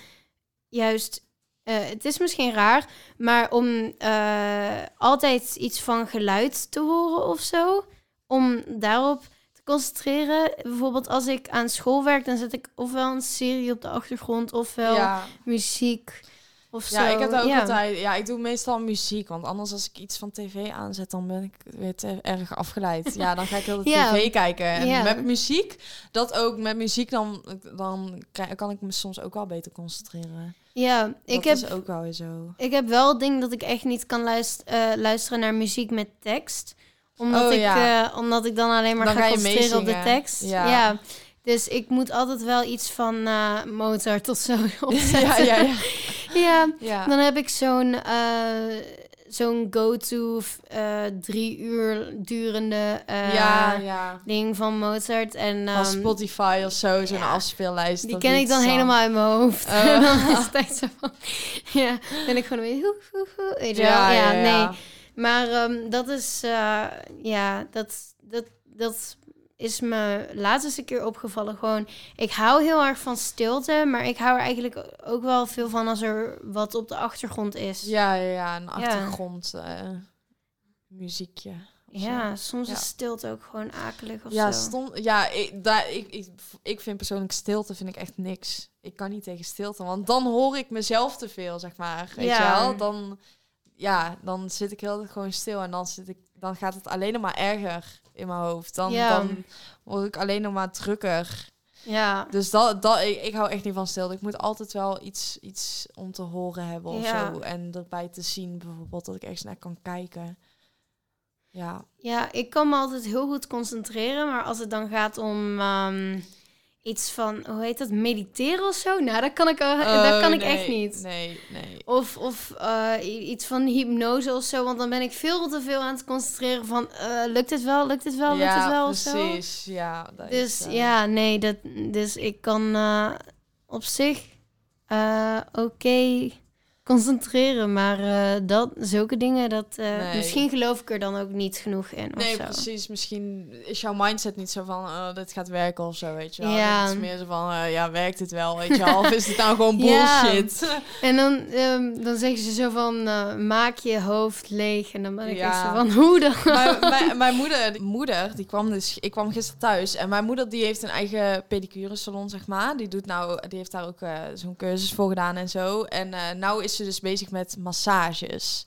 juist, 0.69 1.27
eh, 1.63 1.89
het 1.89 2.05
is 2.05 2.19
misschien 2.19 2.53
raar, 2.53 2.87
maar 3.17 3.51
om 3.51 3.93
eh, 3.99 4.83
altijd 4.97 5.57
iets 5.57 5.81
van 5.81 6.07
geluid 6.07 6.71
te 6.71 6.81
horen 6.81 7.27
of 7.27 7.41
zo, 7.41 7.85
om 8.27 8.63
daarop 8.67 9.23
te 9.53 9.63
concentreren. 9.65 10.53
Bijvoorbeeld 10.63 11.09
als 11.09 11.27
ik 11.27 11.49
aan 11.49 11.69
school 11.69 12.05
werk, 12.05 12.25
dan 12.25 12.37
zet 12.37 12.53
ik 12.53 12.69
ofwel 12.75 13.13
een 13.13 13.23
serie 13.23 13.73
op 13.73 13.81
de 13.81 13.89
achtergrond, 13.89 14.53
ofwel 14.53 14.95
ja. 14.95 15.25
muziek. 15.45 16.21
Of 16.75 16.91
Ja, 16.91 17.07
zo. 17.09 17.13
ik 17.15 17.19
heb 17.21 17.31
daar 17.31 17.43
ook 17.43 17.49
Ja. 17.49 17.61
altijd. 17.61 17.99
Ja, 17.99 18.15
ik 18.15 18.27
doe 18.27 18.39
meestal 18.39 18.79
muziek. 18.79 19.29
Want 19.29 19.45
anders 19.45 19.73
als 19.73 19.89
ik 19.89 19.99
iets 19.99 20.19
van 20.19 20.31
tv 20.31 20.71
aanzet, 20.71 21.11
dan 21.11 21.27
ben 21.27 21.43
ik 21.43 21.75
weer 21.79 21.95
te 21.95 22.19
erg 22.23 22.57
afgeleid. 22.57 23.15
Ja, 23.15 23.35
dan 23.35 23.47
ga 23.47 23.57
ik 23.57 23.65
heel 23.65 23.83
de 23.83 23.91
Ja. 23.91 24.13
tv 24.13 24.31
kijken. 24.31 24.67
En 24.67 25.03
met 25.05 25.25
muziek, 25.25 25.77
dat 26.11 26.35
ook. 26.35 26.57
Met 26.59 26.77
muziek 26.77 27.11
dan, 27.11 27.45
dan 27.77 28.23
kan 28.57 28.71
ik 28.71 28.81
me 28.81 28.93
soms 28.93 29.21
ook 29.21 29.35
wel 29.35 29.47
beter 29.47 29.73
concentreren. 29.73 30.55
Ja, 30.73 31.15
ik 31.25 31.43
dat 31.45 31.61
heb, 31.61 31.71
ook 31.71 31.87
wel 31.87 32.01
weer 32.01 32.13
zo. 32.13 32.55
ik 32.57 32.73
heb 32.73 32.89
wel 32.89 33.09
het 33.09 33.21
ding 33.21 33.41
dat 33.41 33.53
ik 33.53 33.63
echt 33.63 33.85
niet 33.85 34.07
kan 34.07 34.23
luist- 34.23 34.63
eh, 34.65 34.81
luisteren 34.97 35.41
naar 35.41 35.55
muziek 35.55 35.91
met 35.91 36.09
tekst. 36.21 36.75
Omdat, 37.17 37.43
Oh, 37.47 37.53
ik, 37.53 37.63
eh, 37.65 38.15
omdat 38.17 38.45
ik 38.45 38.57
dan 38.57 38.71
alleen 38.71 38.97
maar 38.97 39.07
Dan 39.07 39.17
ga 39.17 39.29
concentreren 39.29 39.79
op 39.79 39.85
de 39.85 40.01
tekst. 40.05 40.43
Ja. 40.43 40.99
Dus 41.43 41.69
ik 41.69 41.89
moet 41.89 42.11
altijd 42.11 42.43
wel 42.45 42.63
iets 42.65 42.91
van 42.91 43.27
eh, 43.27 43.65
Mozart 43.65 44.29
of 44.29 44.39
zo 44.39 44.57
opzetten. 44.81 45.45
Ja, 45.47 45.57
ja, 45.57 45.63
ja. 45.63 45.75
Ja. 46.35 46.73
ja. 46.79 47.07
Dan 47.07 47.19
heb 47.19 47.37
ik 47.37 47.49
zo'n 47.49 47.95
eh, 47.95 48.77
zo'n 49.29 49.67
go-to 49.71 50.41
eh, 50.69 51.03
drie 51.21 51.59
uur 51.59 52.13
durende 52.17 53.03
eh, 53.07 53.35
ja, 53.35 53.73
ja. 53.73 54.21
ding 54.25 54.57
van 54.57 54.79
Mozart. 54.79 55.35
En, 55.35 55.67
Van 55.67 55.75
ehm, 55.75 55.85
Spotify 55.85 56.63
of 56.65 56.73
zo, 56.73 57.07
zo'n 57.07 57.19
ja. 57.19 57.33
afspeellijst. 57.33 58.07
Die 58.07 58.19
ken 58.19 58.35
ik 58.35 58.49
dan 58.49 58.63
helemaal 58.63 59.05
in 59.05 59.13
mijn 59.13 59.27
hoofd. 59.27 59.67
Oh. 59.67 59.87
En 59.87 60.01
dan 60.07 60.17
is 60.17 60.45
het 60.45 60.55
echt 60.55 60.77
zo 60.77 60.87
van... 60.99 61.13
Ja, 61.73 61.99
ben 62.27 62.37
ik 62.37 62.45
gewoon 62.45 62.63
weer... 62.63 62.75
Hoe, 62.75 62.97
hoe, 63.13 63.27
hoe, 63.37 63.57
weet 63.59 63.77
je 63.77 63.83
wel? 63.83 63.91
Ja, 63.91 64.33
Ja, 64.33 64.33
nee. 64.33 64.77
Maar 65.15 65.49
ehm, 65.49 65.91
dat 65.91 66.09
is... 66.09 66.41
ja, 67.23 67.67
dat, 67.71 67.95
dat, 68.21 68.45
dat 68.65 69.17
is 69.63 69.81
me 69.81 70.31
laatst 70.35 70.65
eens 70.67 70.77
een 70.77 70.85
keer 70.85 71.07
opgevallen. 71.07 71.57
Gewoon, 71.57 71.89
ik 72.17 72.31
hou 72.33 72.63
heel 72.63 72.85
erg 72.85 72.99
van 72.99 73.17
stilte. 73.17 73.85
Maar 73.87 74.07
ik 74.07 74.17
hou 74.17 74.35
er 74.39 74.43
eigenlijk 74.45 74.87
ook 75.05 75.23
wel 75.23 75.47
veel 75.47 75.69
van 75.69 75.89
als 75.89 76.03
er 76.03 76.39
wat 76.43 76.75
op 76.75 76.89
de 76.89 76.97
achtergrond 76.97 77.55
is. 77.55 77.83
Ja, 77.83 78.15
ja, 78.15 78.33
ja. 78.33 78.57
Een 78.57 78.69
achtergrond 78.69 79.55
eh, 79.55 79.91
muziekje. 80.87 81.51
zo. 81.93 81.99
Ja, 81.99 82.37
soms 82.37 82.69
Ja. 82.69 82.75
is 82.75 82.87
stilte 82.87 83.31
ook 83.31 83.43
gewoon 83.51 83.73
akelig 83.73 84.25
of 84.25 84.33
Ja, 84.33 84.53
zo. 84.53 84.61
stom, 84.61 84.91
ja 84.97 85.29
ik, 85.29 85.65
daar, 85.65 85.91
ik, 85.91 86.09
ik, 86.09 86.29
ik 86.63 86.81
vind 86.81 86.97
persoonlijk 86.97 87.33
stilte 87.33 87.75
vind 87.75 87.89
ik 87.89 87.97
echt 87.97 88.17
niks. 88.17 88.71
Ik 88.81 88.97
kan 88.97 89.11
niet 89.11 89.23
tegen 89.25 89.45
stilte, 89.45 89.85
want 89.85 90.07
dan 90.07 90.23
hoor 90.23 90.57
ik 90.57 90.71
mezelf 90.71 91.17
te 91.17 91.29
veel, 91.29 91.59
zeg 91.59 91.77
maar. 91.77 92.13
Weet 92.17 92.27
Ja. 92.27 92.37
je 92.55 92.61
wel? 92.61 92.77
Dan, 92.77 93.19
ja, 93.75 94.17
dan 94.23 94.51
zit 94.51 94.73
ik 94.73 94.81
heel 94.81 95.07
gewoon 95.07 95.33
stil 95.33 95.61
en 95.63 95.71
dan, 95.71 95.87
zit 95.87 96.09
ik, 96.09 96.19
dan 96.35 96.57
gaat 96.57 96.75
het 96.75 96.87
alleen 96.87 97.21
maar 97.21 97.35
erger 97.37 98.01
in 98.15 98.27
mijn 98.27 98.41
hoofd. 98.41 98.75
Dan, 98.75 98.93
Ja. 98.93 99.17
dan 99.19 99.45
word 99.83 100.07
ik 100.07 100.17
alleen 100.17 100.43
nog 100.43 100.53
maar 100.53 100.71
drukker. 100.73 101.51
Ja. 101.85 102.25
Dus 102.31 102.51
dat, 102.51 102.83
dat, 102.83 103.01
ik, 103.01 103.23
ik 103.23 103.35
hou 103.35 103.51
echt 103.51 103.65
niet 103.65 103.75
van 103.75 103.87
stilte. 103.87 104.15
Ik 104.15 104.21
moet 104.21 104.39
altijd 104.39 104.73
wel 104.73 105.03
iets, 105.03 105.39
iets 105.41 105.87
om 105.95 106.13
te 106.13 106.23
horen 106.23 106.67
hebben 106.67 106.93
of 106.93 107.03
Ja. 107.05 107.33
zo. 107.35 107.41
En 107.41 107.71
erbij 107.75 108.09
te 108.09 108.23
zien 108.23 108.59
bijvoorbeeld, 108.59 109.05
dat 109.05 109.15
ik 109.15 109.23
ergens 109.23 109.43
naar 109.43 109.57
kan 109.57 109.77
kijken. 109.83 110.39
Ja, 111.51 111.85
Ja, 111.97 112.33
ik 112.33 112.51
kan 112.51 112.69
me 112.69 112.77
altijd 112.77 113.05
heel 113.05 113.27
goed 113.27 113.47
concentreren, 113.47 114.27
maar 114.27 114.43
als 114.43 114.59
het 114.59 114.71
dan 114.71 114.89
gaat 114.89 115.19
om 115.19 115.59
ehm, 115.61 116.21
iets 116.83 117.11
van, 117.11 117.45
hoe 117.49 117.63
heet 117.65 117.79
dat, 117.79 117.91
mediteren 117.91 118.67
of 118.69 118.75
zo? 118.75 118.99
Nou, 118.99 119.21
dat 119.21 119.33
kan 119.33 119.49
ik, 119.49 119.61
uh, 119.63 119.79
dat 119.79 120.13
Oh, 120.15 120.21
kan 120.21 120.33
ik 120.33 120.43
echt 120.43 120.69
niet. 120.69 121.01
Nee, 121.03 121.41
nee. 121.53 121.77
Of, 121.85 122.17
of 122.17 122.51
eh, 122.59 122.93
iets 123.29 123.47
van 123.47 123.67
hypnose 123.67 124.35
of 124.35 124.43
zo, 124.43 124.65
want 124.65 124.79
dan 124.79 124.91
ben 124.91 125.03
ik 125.03 125.13
veel 125.13 125.49
te 125.49 125.61
veel 125.61 125.81
aan 125.81 125.95
het 125.95 126.05
concentreren 126.05 126.67
van, 126.67 126.91
eh, 126.93 127.23
lukt 127.27 127.51
het 127.51 127.63
wel, 127.63 127.87
lukt 127.87 128.05
het 128.05 128.17
wel, 128.17 128.37
lukt 128.37 128.55
het 128.55 128.69
wel 128.69 128.89
of 128.89 128.97
zo? 128.97 129.11
precies. 129.29 129.65
Ja, 129.65 130.11
dat 130.17 130.31
Dus 130.31 130.61
is, 130.61 130.67
eh, 130.67 130.73
ja, 130.73 131.07
nee, 131.07 131.39
dat, 131.39 131.57
dus 131.91 132.17
ik 132.17 132.41
kan 132.41 132.77
op 133.67 133.85
zich 133.85 134.21
oké 135.53 136.31
concentreren, 136.85 137.73
maar 137.73 137.99
eh, 138.01 138.41
dat, 138.43 138.71
zulke 138.77 139.17
dingen, 139.17 139.49
dat, 139.49 139.67
eh, 139.77 139.87
Nee. 139.97 140.17
misschien 140.17 140.49
geloof 140.49 140.81
ik 140.81 140.91
er 140.91 140.99
dan 140.99 141.17
ook 141.17 141.31
niet 141.31 141.57
genoeg 141.57 141.87
in 141.87 142.17
of 142.17 142.23
Nee, 142.23 142.37
precies. 142.37 142.89
Misschien 142.89 143.53
is 143.65 143.81
jouw 143.81 143.93
mindset 143.95 144.37
niet 144.37 144.51
zo 144.51 144.65
van, 144.65 144.85
oh, 144.85 145.15
dit 145.15 145.33
gaat 145.33 145.49
werken 145.49 145.85
of 145.87 145.97
zo, 145.97 146.15
weet 146.15 146.37
je 146.37 146.43
wel. 146.43 146.51
Ja. 146.57 146.83
Het 146.83 146.91
is 146.95 147.01
meer 147.01 147.17
zo 147.17 147.25
van, 147.25 147.51
eh, 147.51 147.73
ja, 147.73 147.91
werkt 147.91 148.19
het 148.19 148.31
wel, 148.31 148.57
weet 148.59 148.69
je 148.77 148.85
wel. 148.85 148.99
Of 148.99 149.11
is 149.11 149.27
het 149.27 149.37
nou 149.37 149.57
gewoon 149.57 149.77
Ja. 149.85 150.23
bullshit? 150.23 150.69
En 151.01 151.17
dan, 151.17 151.39
ehm, 151.47 152.03
dan 152.03 152.17
zeggen 152.17 152.43
ze 152.45 152.53
zo 152.53 152.71
van, 152.71 153.03
maak 153.47 153.79
je 153.79 154.01
hoofd 154.01 154.51
leeg. 154.51 154.93
En 154.93 155.03
dan 155.03 155.17
ben 155.17 155.29
ik 155.29 155.37
Ja. 155.37 155.65
zo 155.67 155.75
van, 155.75 155.93
hoe 156.03 156.21
dan? 156.21 156.33
mijn, 156.45 156.77
mijn, 156.81 157.17
mijn 157.17 157.35
moeder, 157.35 157.73
die 157.73 157.83
moeder, 157.83 158.33
die 158.37 158.47
kwam 158.47 158.71
dus, 158.71 158.97
ik 159.01 159.11
kwam 159.11 159.33
gisteren 159.33 159.61
thuis 159.61 159.95
en 159.95 160.09
mijn 160.09 160.25
moeder 160.25 160.49
die 160.49 160.65
heeft 160.65 160.83
een 160.83 160.89
eigen 160.89 161.45
pedicure 161.49 161.97
salon, 161.97 162.29
zeg 162.29 162.47
maar. 162.47 162.77
Die 162.77 162.89
doet 162.89 163.07
nou, 163.07 163.49
die 163.49 163.59
heeft 163.59 163.71
daar 163.73 163.87
ook 163.87 163.99
zo'n 164.35 164.57
cursus 164.57 164.93
voor 164.93 165.09
gedaan 165.09 165.37
en 165.37 165.49
zo. 165.49 165.83
En 165.83 166.09
nou 166.39 166.65
is 166.65 166.72
ze 166.73 166.85
dus 166.85 167.01
bezig 167.01 167.31
met 167.31 167.57
massages. 167.59 168.65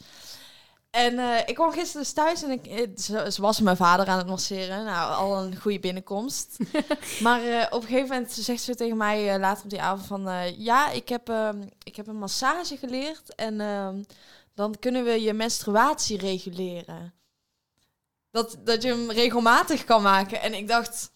En 0.95 1.19
eh, 1.19 1.39
ik 1.45 1.55
kwam 1.55 1.71
gisteren 1.71 2.01
dus 2.01 2.13
thuis 2.13 2.43
en 2.43 2.51
ik, 2.51 2.65
eh, 2.65 2.87
ze, 2.97 3.31
ze 3.31 3.41
was 3.41 3.59
mijn 3.59 3.77
vader 3.77 4.07
aan 4.07 4.17
het 4.17 4.27
masseren. 4.27 4.85
Nou, 4.85 5.13
al 5.13 5.43
een 5.43 5.55
goede 5.55 5.79
binnenkomst. 5.79 6.57
maar 7.23 7.43
eh, 7.43 7.65
op 7.69 7.81
een 7.81 7.87
gegeven 7.87 8.09
moment 8.09 8.31
zegt 8.31 8.61
ze 8.61 8.75
tegen 8.75 8.97
mij 8.97 9.39
later 9.39 9.63
op 9.63 9.69
die 9.69 9.81
avond 9.81 10.07
van... 10.07 10.53
ja, 10.57 10.91
ik 10.91 11.09
heb, 11.09 11.29
ehm, 11.29 11.67
ik 11.83 11.95
heb 11.95 12.07
een 12.07 12.17
massage 12.17 12.77
geleerd 12.77 13.35
en 13.35 13.61
ehm, 13.61 14.03
dan 14.53 14.75
kunnen 14.79 15.03
we 15.03 15.21
je 15.21 15.33
menstruatie 15.33 16.17
reguleren. 16.17 17.13
Dat, 18.31 18.57
dat 18.63 18.81
je 18.81 18.89
hem 18.89 19.11
regelmatig 19.11 19.83
kan 19.83 20.01
maken. 20.01 20.41
En 20.41 20.53
ik 20.53 20.67
dacht, 20.67 21.11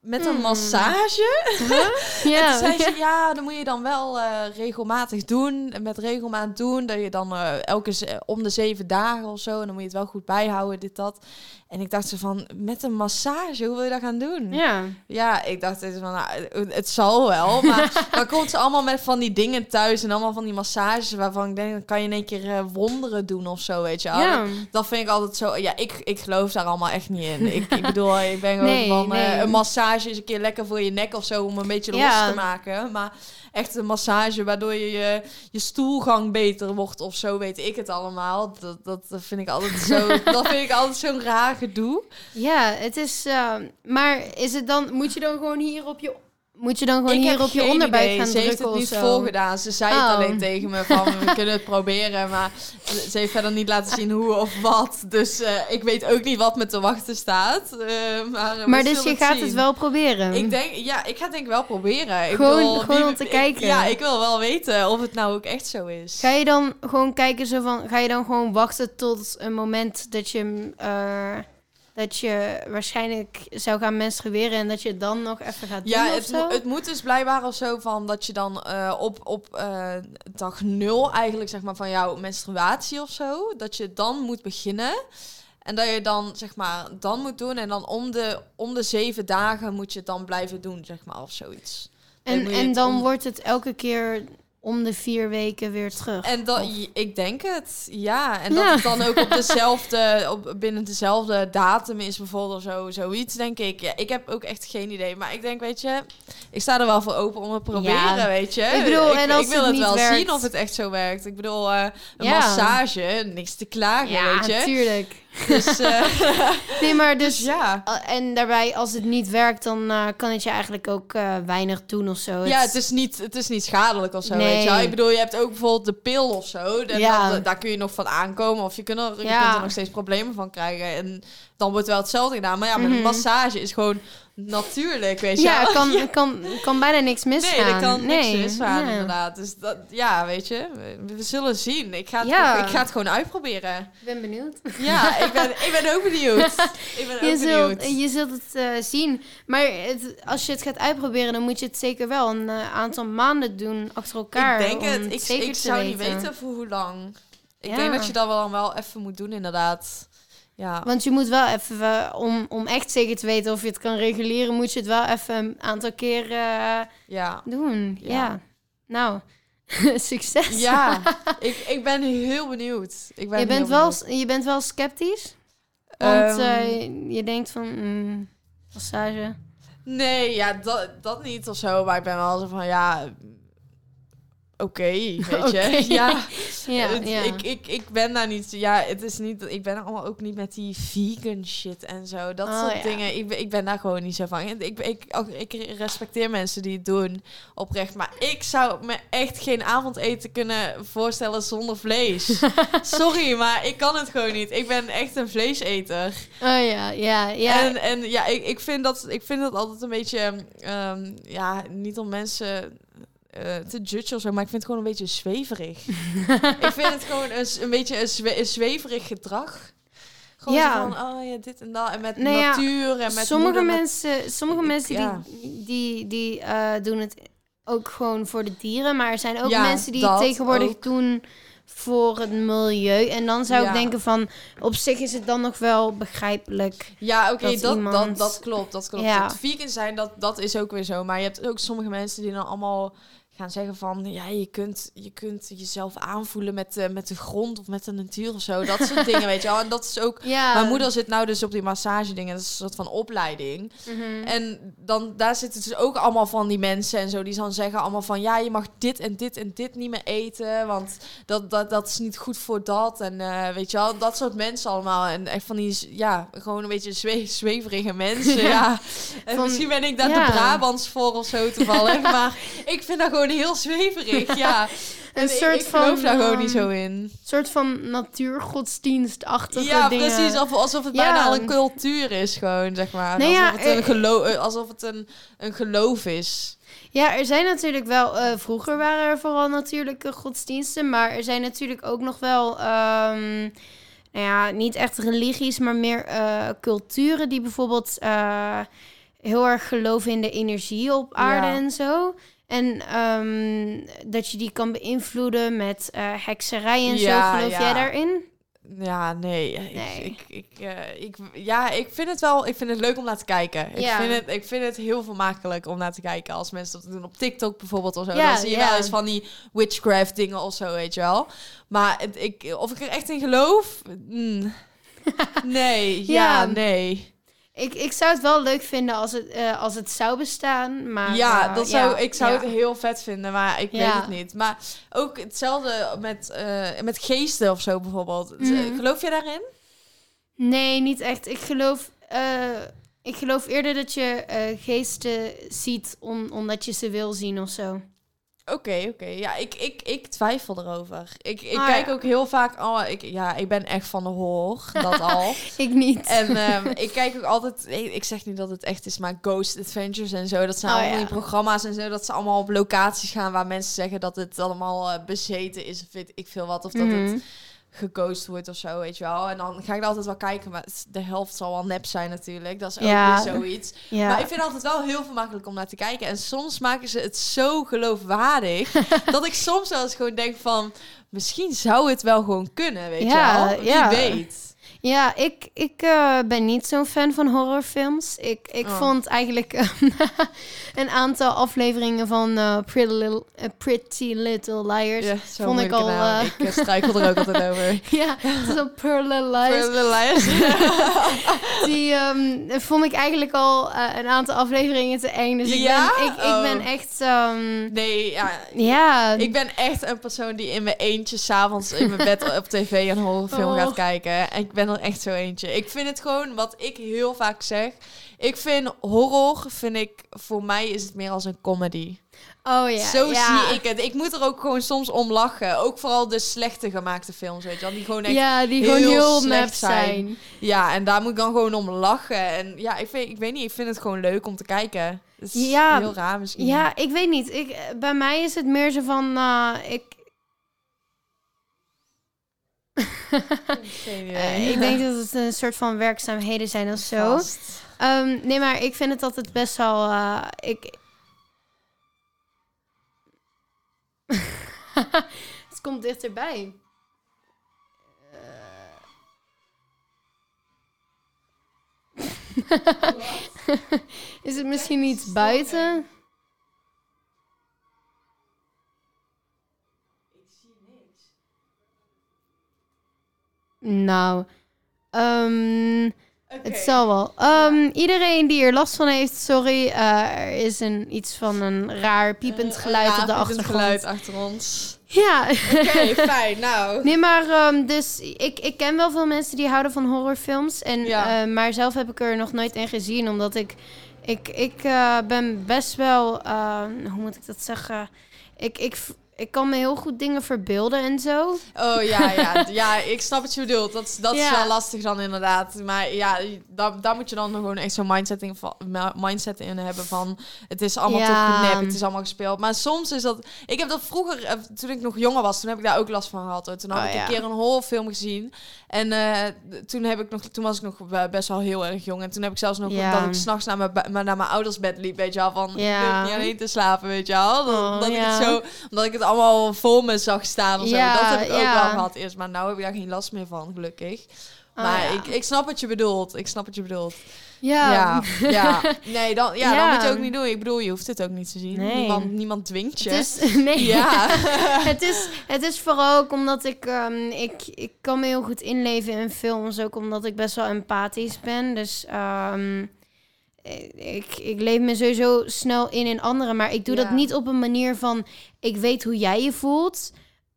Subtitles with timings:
[0.00, 0.40] met een Hmm.
[0.42, 1.46] massage?
[2.24, 5.70] En Ja, toen zei ze, ja, dan moet je dan wel eh, regelmatig doen.
[5.72, 9.60] En met regelmaat doen, dat je dan eh, elke om de zeven dagen of zo.
[9.60, 11.26] En dan moet je het wel goed bijhouden, dit, dat.
[11.68, 14.52] En ik dacht zo van, met een massage, hoe wil je dat gaan doen?
[14.52, 14.82] ja.
[15.06, 16.26] Ja, ik dacht dus van, nou,
[16.68, 17.62] het- zal wel.
[17.62, 20.02] Maar dan komt ze allemaal met van die dingen thuis.
[20.02, 22.64] En allemaal van die massages waarvan ik denk, dan kan je in één keer eh,
[22.72, 24.20] wonderen doen of zo, weet je wel.
[24.20, 24.44] Ja.
[24.70, 25.56] Dat vind ik altijd zo.
[25.56, 27.54] Ja, ik, ik geloof daar allemaal echt niet in.
[27.54, 30.66] Ik, ik bedoel, ik ben gewoon Nee, van eh, een massage is een keer lekker
[30.66, 32.92] voor je nek of zo om een beetje los te maken.
[32.92, 33.12] Maar
[33.58, 37.88] echt een massage waardoor je, je je stoelgang beter wordt of zo, weet ik het
[37.88, 38.52] allemaal.
[38.60, 40.06] Dat, dat vind ik altijd zo.
[40.32, 42.04] dat vind ik altijd zo'n raar gedoe.
[42.32, 43.26] Ja, het is.
[43.26, 44.92] eh, maar is het dan.
[44.92, 46.12] Moet je dan gewoon hier op je.
[46.60, 48.16] Moet je dan gewoon ik hier op je onderbuik idee.
[48.18, 49.00] gaan Ze heeft drukken het of niet zo?
[49.16, 49.58] voorgedaan.
[49.58, 50.14] Ze zei het Oh.
[50.14, 52.50] alleen tegen me van we kunnen het proberen, maar
[52.84, 55.02] ze ze heeft verder niet laten zien hoe of wat.
[55.06, 57.72] Dus eh, ik weet ook niet wat me te wachten staat.
[57.72, 57.78] Eh,
[58.32, 59.44] maar we Maar dus je gaat zien.
[59.44, 60.34] het wel proberen.
[60.34, 62.30] Ik denk, ja, ik ga het denk ik wel proberen.
[62.30, 63.66] Ik Gewoon- gewoon wie- om te ik- kijken.
[63.66, 66.18] ja, ik wil wel weten of het nou ook echt zo is.
[66.20, 67.82] Ga je dan gewoon kijken zo van.
[67.88, 70.70] Ga je dan gewoon wachten tot een moment dat je.
[70.76, 71.36] eh,
[71.98, 76.06] dat je waarschijnlijk zou gaan menstrueren en dat je dan nog even gaat doen Ja,
[76.08, 79.18] of het, mo- het moet dus blijkbaar of zo van dat je dan eh, op,
[79.26, 79.94] op eh,
[80.34, 85.02] dag nul eigenlijk zeg maar van jouw menstruatie of zo, dat je dan moet beginnen.
[85.62, 88.82] En dat je dan zeg maar dan moet doen en dan om de, om de
[88.82, 91.90] zeven dagen moet je het dan blijven doen zeg maar of zoiets.
[92.22, 94.24] En en dan om- wordt het elke keer
[94.68, 96.24] om de vier weken weer terug.
[96.24, 98.40] En dat, Of- ik denk het, ja.
[98.42, 98.72] En dat Ja.
[98.74, 103.80] het dan ook op dezelfde, op, binnen dezelfde datum is bijvoorbeeld zo, zoiets, denk ik.
[103.80, 105.16] Ja, ik heb ook echt geen idee.
[105.16, 106.00] Maar ik denk, weet je,
[106.58, 108.26] ik sta er wel voor open om het te proberen, Ja.
[108.26, 108.62] weet je.
[108.62, 111.26] Ik bedoel, en als ik wil het wel werkt- zien of het echt zo werkt.
[111.26, 111.84] Ik bedoel, eh,
[112.16, 112.38] een Ja.
[112.38, 114.62] massage, niks te klagen, ja, weet je.
[114.64, 115.14] tuurlijk.
[115.48, 116.00] Dus, eh,
[116.80, 117.46] Nee, maar dus dus...
[117.46, 117.82] ja.
[117.88, 121.34] Uh, En daarbij, als het niet werkt, dan eh, kan het je eigenlijk ook eh,
[121.46, 122.44] weinig doen of zo.
[122.44, 124.46] Ja, het is, niet, het is niet schadelijk of zo, Nee.
[124.54, 124.78] weet je wel.
[124.80, 126.82] Ik bedoel, je hebt ook bijvoorbeeld de pil of zo.
[126.86, 127.30] Ja.
[127.30, 128.64] dan- daar kun je nog van aankomen.
[128.64, 129.42] Of je kunt, er, je Ja.
[129.42, 130.86] kunt er nog steeds problemen van krijgen.
[130.86, 131.22] En
[131.58, 132.58] dan wordt wel hetzelfde gedaan.
[132.58, 132.96] Maar ja, met Mhm.
[132.96, 134.00] een massage is gewoon
[134.34, 135.72] natuurlijk, weet je Ja, wel.
[135.72, 137.64] kan, kan, kan bijna niks misgaan.
[137.64, 138.90] Nee, er kan niks Nee, misgaan, ja.
[138.90, 139.36] inderdaad.
[139.36, 141.94] Dus dat, ja, weet je, we, we zullen zien.
[141.94, 142.56] Ik ga, het, Ja.
[142.64, 143.78] ik ga het gewoon uitproberen.
[143.78, 144.56] Ik ben benieuwd.
[144.78, 146.44] Ja, ik ben, ik ben ook benieuwd.
[146.98, 148.00] Ik ben ook Je zult, benieuwd.
[148.00, 149.22] je zult het eh, zien.
[149.46, 152.74] Maar het, als je het gaat uitproberen, dan moet je het zeker wel een eh,
[152.74, 154.60] aantal maanden doen achter elkaar.
[154.60, 155.12] ik denk het.
[155.30, 156.14] Ik, zou niet weten.
[156.14, 157.16] weten voor hoe lang.
[157.60, 157.76] Ik Ja.
[157.76, 160.08] denk dat je dat wel, dan wel even moet doen, inderdaad.
[160.58, 160.82] Ja.
[160.84, 163.78] Want je moet wel even, eh, om, om echt zeker te weten of je het
[163.78, 167.42] kan reguleren, moet je het wel even een aantal keer eh, Ja.
[167.44, 167.98] doen.
[168.00, 168.08] Ja.
[168.12, 168.40] Ja.
[168.86, 169.20] Nou,
[170.10, 170.60] succes.
[170.60, 171.00] Ja,
[171.40, 173.10] ik, ik ben heel benieuwd.
[173.14, 174.18] Ik ben je, bent wel, benieuwd.
[174.20, 175.36] je bent wel sceptisch?
[175.98, 178.28] Want Ehm, eh, je denkt van, mm,
[178.74, 179.34] massage.
[179.84, 181.84] Nee, ja, dat, dat niet of zo.
[181.84, 183.08] Maar ik ben wel zo van, ja...
[184.58, 185.84] Oké, weet je.
[185.94, 186.24] Ja,
[186.66, 187.20] Ja, het- ja.
[187.22, 188.50] Ik, ik, ik ben daar niet...
[188.50, 189.44] Ja, het is niet...
[189.48, 192.34] Ik ben allemaal ook niet met die vegan shit en zo.
[192.34, 192.82] Dat Oh, soort ja.
[192.82, 193.16] dingen.
[193.16, 194.40] Ik, ben- ik ben daar gewoon niet zo van.
[194.40, 197.22] Ik, ik, ook- ik respecteer mensen die het doen,
[197.54, 197.94] oprecht.
[197.94, 202.40] Maar ik zou me echt geen avondeten kunnen voorstellen zonder vlees.
[202.82, 204.50] Sorry, maar ik kan het gewoon niet.
[204.50, 206.06] Ik ben echt een vleeseter.
[206.42, 207.60] Oh ja, ja, ja.
[207.62, 211.62] En, en ja, ik, ik, vind dat, ik vind dat altijd een beetje, ehm, ja,
[211.70, 212.78] niet om mensen
[213.30, 215.86] eh, te judgen of zo, maar ik vind het gewoon een beetje zweverig.
[216.66, 219.72] ik vind het gewoon een, beetje een, zwe- een zweverig gedrag.
[220.36, 220.88] Gewoon Ja.
[220.90, 221.90] van, oh ja, dit en dat.
[221.90, 225.22] En met Nou ja, natuur en met sommige moeder, met- mensen, sommige mensen ja.
[225.42, 227.14] die, die, die eh, doen het
[227.64, 228.96] ook gewoon voor de dieren.
[228.96, 230.82] Maar er zijn ook Ja, mensen die het tegenwoordig ook.
[230.82, 231.22] doen
[231.64, 233.06] voor het milieu.
[233.08, 234.28] En dan zou ik denken van,
[234.60, 236.92] op zich is het dan nog wel begrijpelijk.
[236.98, 238.72] Ja, oké, dat dat, dat, iemand- dat, klopt.
[238.72, 239.04] Dat klopt.
[239.06, 241.04] Het vegan zijn, dat, dat is ook weer zo.
[241.04, 242.94] Maar je hebt ook sommige mensen die dan allemaal
[243.38, 244.12] gaan zeggen van...
[244.12, 247.92] Ja, je kunt, je kunt jezelf aanvoelen met, de met de grond of met de
[247.92, 248.64] natuur of zo.
[248.64, 249.60] Dat soort dingen, weet je wel.
[249.60, 250.20] En dat is ook...
[250.22, 250.54] Ja.
[250.54, 252.34] Mijn moeder zit nou dus op die massage dingen.
[252.34, 253.72] Dat is een soort van opleiding.
[253.86, 254.24] Mhm.
[254.24, 257.22] En dan, daar zitten dus ook allemaal van die mensen en zo.
[257.22, 258.20] Die dan zeggen allemaal van...
[258.20, 260.66] Ja, je mag dit en dit en dit niet meer eten.
[260.66, 263.00] Want dat, dat, dat is niet goed voor dat.
[263.00, 265.06] En eh, weet je wel, dat soort mensen allemaal.
[265.06, 268.42] En echt van die, ja, gewoon een beetje zwe zweverige mensen.
[268.42, 268.80] ja.
[269.24, 270.26] En Van- misschien ben ik daar ja.
[270.26, 272.00] de Brabants voor of zo toevallig.
[272.12, 272.36] maar
[272.66, 274.68] ik vind dat gewoon heel zweverig, ja.
[275.14, 275.82] een soort ik, van...
[275.82, 277.12] geloof daar gewoon ehm, niet zo in.
[277.24, 280.06] soort van natuurgodsdienstachtige Ja, dingen.
[280.14, 280.34] precies.
[280.36, 281.02] Alsof, alsof het Ja.
[281.02, 283.18] bijna al een cultuur is, gewoon, zeg maar.
[283.18, 285.08] Nee, alsof, ja, het een eh, gelo- eh, alsof het een,
[285.38, 286.56] een geloof is.
[286.90, 288.18] Ja, er zijn natuurlijk wel...
[288.18, 290.90] eh, vroeger waren er vooral natuurlijke godsdiensten.
[290.90, 292.58] Maar er zijn natuurlijk ook nog wel...
[292.58, 293.40] ehm,
[294.12, 296.06] nou ja, niet echt religies, maar meer
[296.60, 297.28] culturen...
[297.28, 297.96] die bijvoorbeeld
[299.20, 301.54] heel erg geloven in de energie op aarde Ja.
[301.54, 302.14] en zo.
[302.48, 303.80] En ehm,
[304.10, 307.36] dat je die kan beïnvloeden met eh hekserij en Ja, zo.
[307.38, 307.60] Geloof ja.
[307.60, 308.22] jij daarin?
[308.78, 309.58] Ja, nee.
[309.58, 310.04] Nee.
[310.04, 313.04] Ik, ik, ik, eh, ik, ja, ik vind het wel ik vind het leuk om
[313.04, 313.70] naar te kijken.
[313.70, 313.96] Ik, Ja.
[314.00, 316.34] vind het, ik vind het heel vermakelijk om naar te kijken.
[316.34, 318.12] Als mensen dat doen op TikTok bijvoorbeeld of zo.
[318.12, 318.68] Ja, dan zie je ja.
[318.68, 321.26] wel eens van die witchcraft dingen of zo, weet je wel.
[321.68, 323.82] Maar het, ik, of ik er echt in geloof?
[324.08, 324.52] Mm.
[325.44, 326.44] Nee, Ja.
[326.44, 327.14] nee.
[327.58, 330.92] Ik, ik zou het wel leuk vinden als het, eh, als het zou bestaan.
[330.92, 332.40] Maar, ja, eh, dat zou, ja, ik zou ja.
[332.40, 334.34] het heel vet vinden, maar ik weet het niet.
[334.34, 334.58] Maar
[334.90, 338.38] ook hetzelfde met, eh, met geesten of zo bijvoorbeeld.
[338.38, 338.76] Mhm.
[338.76, 339.42] Geloof je daarin?
[340.34, 341.28] Nee, niet echt.
[341.28, 341.90] Ik geloof,
[343.02, 344.24] ik geloof eerder dat je
[344.60, 347.80] geesten ziet om, omdat je ze wil zien of zo.
[348.52, 349.04] Oké, oké.
[349.06, 351.12] Ja, ik, ik, ik twijfel erover.
[351.22, 351.92] Ik, ik Ah, kijk ja.
[351.92, 352.60] ook heel vaak...
[352.62, 354.62] Oh, ik, ja, ik ben echt van de horror.
[354.72, 355.34] Dat al.
[355.56, 356.06] Ik niet.
[356.06, 357.66] En ehm, ik kijk ook altijd...
[357.68, 360.46] Ik, zeg niet dat het echt is, maar Ghost Adventures en zo.
[360.46, 361.04] Dat zijn Oh, allemaal ja.
[361.04, 361.88] die programma's en zo.
[361.88, 365.82] Dat ze allemaal op locaties gaan waar mensen zeggen dat het allemaal eh, bezeten is.
[365.82, 366.64] Of weet ik veel wat.
[366.64, 366.96] Of dat Mhm.
[367.12, 367.22] het
[367.70, 369.28] geghost wordt of zo, weet je wel.
[369.28, 370.50] En dan ga ik altijd wel kijken.
[370.50, 372.58] Maar de helft zal wel nep zijn natuurlijk.
[372.60, 373.22] Dat is ook Ja.
[373.24, 373.72] weer zoiets.
[373.88, 374.08] ja.
[374.08, 376.06] Maar ik vind het altijd wel heel vermakelijk om naar te kijken.
[376.06, 378.72] En soms maken ze het zo geloofwaardig...
[379.10, 380.72] dat ik soms wel eens gewoon denk van...
[381.08, 383.58] misschien zou het wel gewoon kunnen, weet Ja, je wel?
[383.60, 383.88] Wie ja.
[383.88, 384.47] weet.
[384.80, 388.16] Ja, ik, ik eh, ben niet zo'n fan van horrorfilms.
[388.16, 388.76] Ik, ik Oh.
[388.78, 389.68] vond eigenlijk eh,
[390.82, 393.22] een aantal afleveringen van eh, Pretty, Little,
[393.58, 395.06] Pretty Little Liars.
[395.06, 395.90] Ja, Ja, vond ik al,
[396.38, 397.68] Ik struikel er ook altijd over.
[398.58, 400.24] een Pretty Little Liars.
[401.64, 405.38] Die ehm, vond ik eigenlijk al een aantal afleveringen te eng.
[405.38, 405.90] Dus ik, Ja?
[405.96, 406.42] ben, ik, ik Oh.
[406.42, 406.96] ben echt...
[407.00, 408.30] ehm, Nee, ja...
[408.54, 412.48] ja, Ik ben echt een persoon die in mijn eentje s'avonds in mijn bed op
[412.48, 413.58] tv een horrorfilm Oh.
[413.62, 414.30] gaat kijken.
[414.30, 415.56] En ik ben er echt zo eentje.
[415.56, 417.72] Ik vind het gewoon, wat ik heel vaak zeg...
[418.18, 419.90] Ik vind horror, vind ik...
[420.10, 421.98] Voor mij is het meer als een comedy.
[422.42, 422.90] oh ja.
[422.90, 423.46] Zo ja.
[423.46, 423.80] zie ik het.
[423.82, 425.58] Ik moet er ook gewoon soms om lachen.
[425.58, 427.70] Ook vooral de slechte gemaakte films, weet je wel.
[427.70, 428.14] Die gewoon echt...
[428.14, 428.40] Ja.
[428.40, 430.18] Ja, die heel gewoon heel slecht zijn.
[430.40, 430.70] zijn.
[430.74, 432.26] en daar moet ik dan gewoon om lachen.
[432.28, 435.02] En ja, ik, vind, ik weet niet, ik vind het gewoon leuk om te kijken.
[435.20, 435.78] Het is Ja.
[435.78, 436.46] heel raar misschien.
[436.46, 437.30] Ja, ik weet niet.
[437.32, 439.16] Ik, bij mij is het meer zo van...
[439.16, 439.82] eh, ik,
[443.86, 447.20] Eh, ik denk dat het een soort van werkzaamheden zijn of zo.
[447.78, 449.90] Ehm, nee, maar ik vind het altijd best wel...
[449.90, 450.76] eh, ik...
[455.48, 456.54] het komt dichterbij.
[458.12, 458.18] Eh.
[464.22, 465.86] Is het misschien iets buiten?
[473.68, 474.24] Nou,
[474.90, 475.90] ehm,
[476.42, 477.12] het zal wel.
[477.16, 479.66] Ehm, Iedereen die er last van heeft, sorry.
[479.68, 483.46] eh, er is een, iets van een raar piepend Een geluid op de piepend achtergrond.
[483.60, 484.76] geluid achter ons.
[484.84, 485.26] Ja.
[485.54, 486.38] Oké, fijn.
[486.38, 486.84] Nou.
[486.84, 490.62] Nee, maar ehm, dus ik, ik ken wel veel mensen die houden van horrorfilms.
[490.62, 491.22] En, Ja.
[491.22, 493.54] eh, maar zelf heb ik er nog nooit in gezien, omdat ik...
[494.04, 496.22] Ik, ik eh, ben best wel...
[496.22, 496.62] eh,
[496.92, 497.88] hoe moet ik dat zeggen?
[498.36, 498.76] Ik, ik,
[499.18, 501.36] ik kan me heel goed dingen verbeelden en zo.
[501.54, 502.46] Oh ja, ja.
[502.50, 503.72] ja, ik snap wat je bedoelt.
[503.72, 504.30] Dat, is- dat is Ja.
[504.36, 505.54] wel lastig dan inderdaad.
[505.54, 508.36] Maar ja, daar, daar moet je dan gewoon echt zo'n mindset in,
[508.96, 510.18] mindset in hebben van...
[510.48, 511.40] Het is allemaal Ja.
[511.40, 512.38] toch nep, het is allemaal gespeeld.
[512.38, 513.26] Maar soms is dat...
[513.46, 515.88] Ik heb dat vroeger, eh, toen ik nog jonger was, toen heb ik daar ook
[515.88, 516.46] last van gehad.
[516.46, 516.56] hoor.
[516.56, 517.00] Toen had Oh, ik ja.
[517.02, 518.32] een keer een horrorfilm gezien.
[518.68, 519.32] En eh,
[519.66, 522.02] toen, heb ik nog, toen was ik nog be- best wel heel erg jong.
[522.02, 523.72] En toen heb ik zelfs nog dat ik s'nachts naar mijn,
[524.04, 525.32] naar mijn ouders bed liep, weet je wel.
[525.32, 525.98] Van, Ja.
[526.00, 527.44] ik niet alleen te slapen, weet je wel.
[527.44, 528.40] Dat, Oh, dat ik het zo
[528.70, 530.76] omdat ik het allemaal voor me zag staan of zo.
[530.76, 532.16] Ja, Dat heb ik ook wel gehad eerst.
[532.16, 534.04] Maar nou heb ik daar geen last meer van, gelukkig.
[534.56, 536.16] Oh, maar ik, ik snap wat je bedoelt.
[536.16, 536.94] Ik snap wat je bedoelt.
[537.40, 537.72] Ja.
[537.72, 538.60] Ja, ja.
[538.84, 539.58] Nee, dan, ja, Ja.
[539.66, 540.24] dan moet je ook niet doen.
[540.26, 541.58] Ik bedoel, je hoeft het ook niet te zien.
[541.58, 541.74] Nee.
[541.76, 542.90] Niemand, niemand dwingt je.
[542.90, 543.64] Het is, nee.
[543.64, 544.06] Ja.
[544.70, 547.42] het, is, het is vooral ook omdat ik, ehm, ik...
[547.46, 549.60] Ik kan me heel goed inleven in films.
[549.60, 551.54] Ook omdat ik best wel empathisch ben.
[551.54, 552.66] Dus ehm,
[553.74, 556.36] ik, ik leef me sowieso snel in in anderen.
[556.36, 556.82] Maar ik doe Ja.
[556.82, 558.06] dat niet op een manier van...
[558.40, 559.92] Ik weet hoe jij je voelt.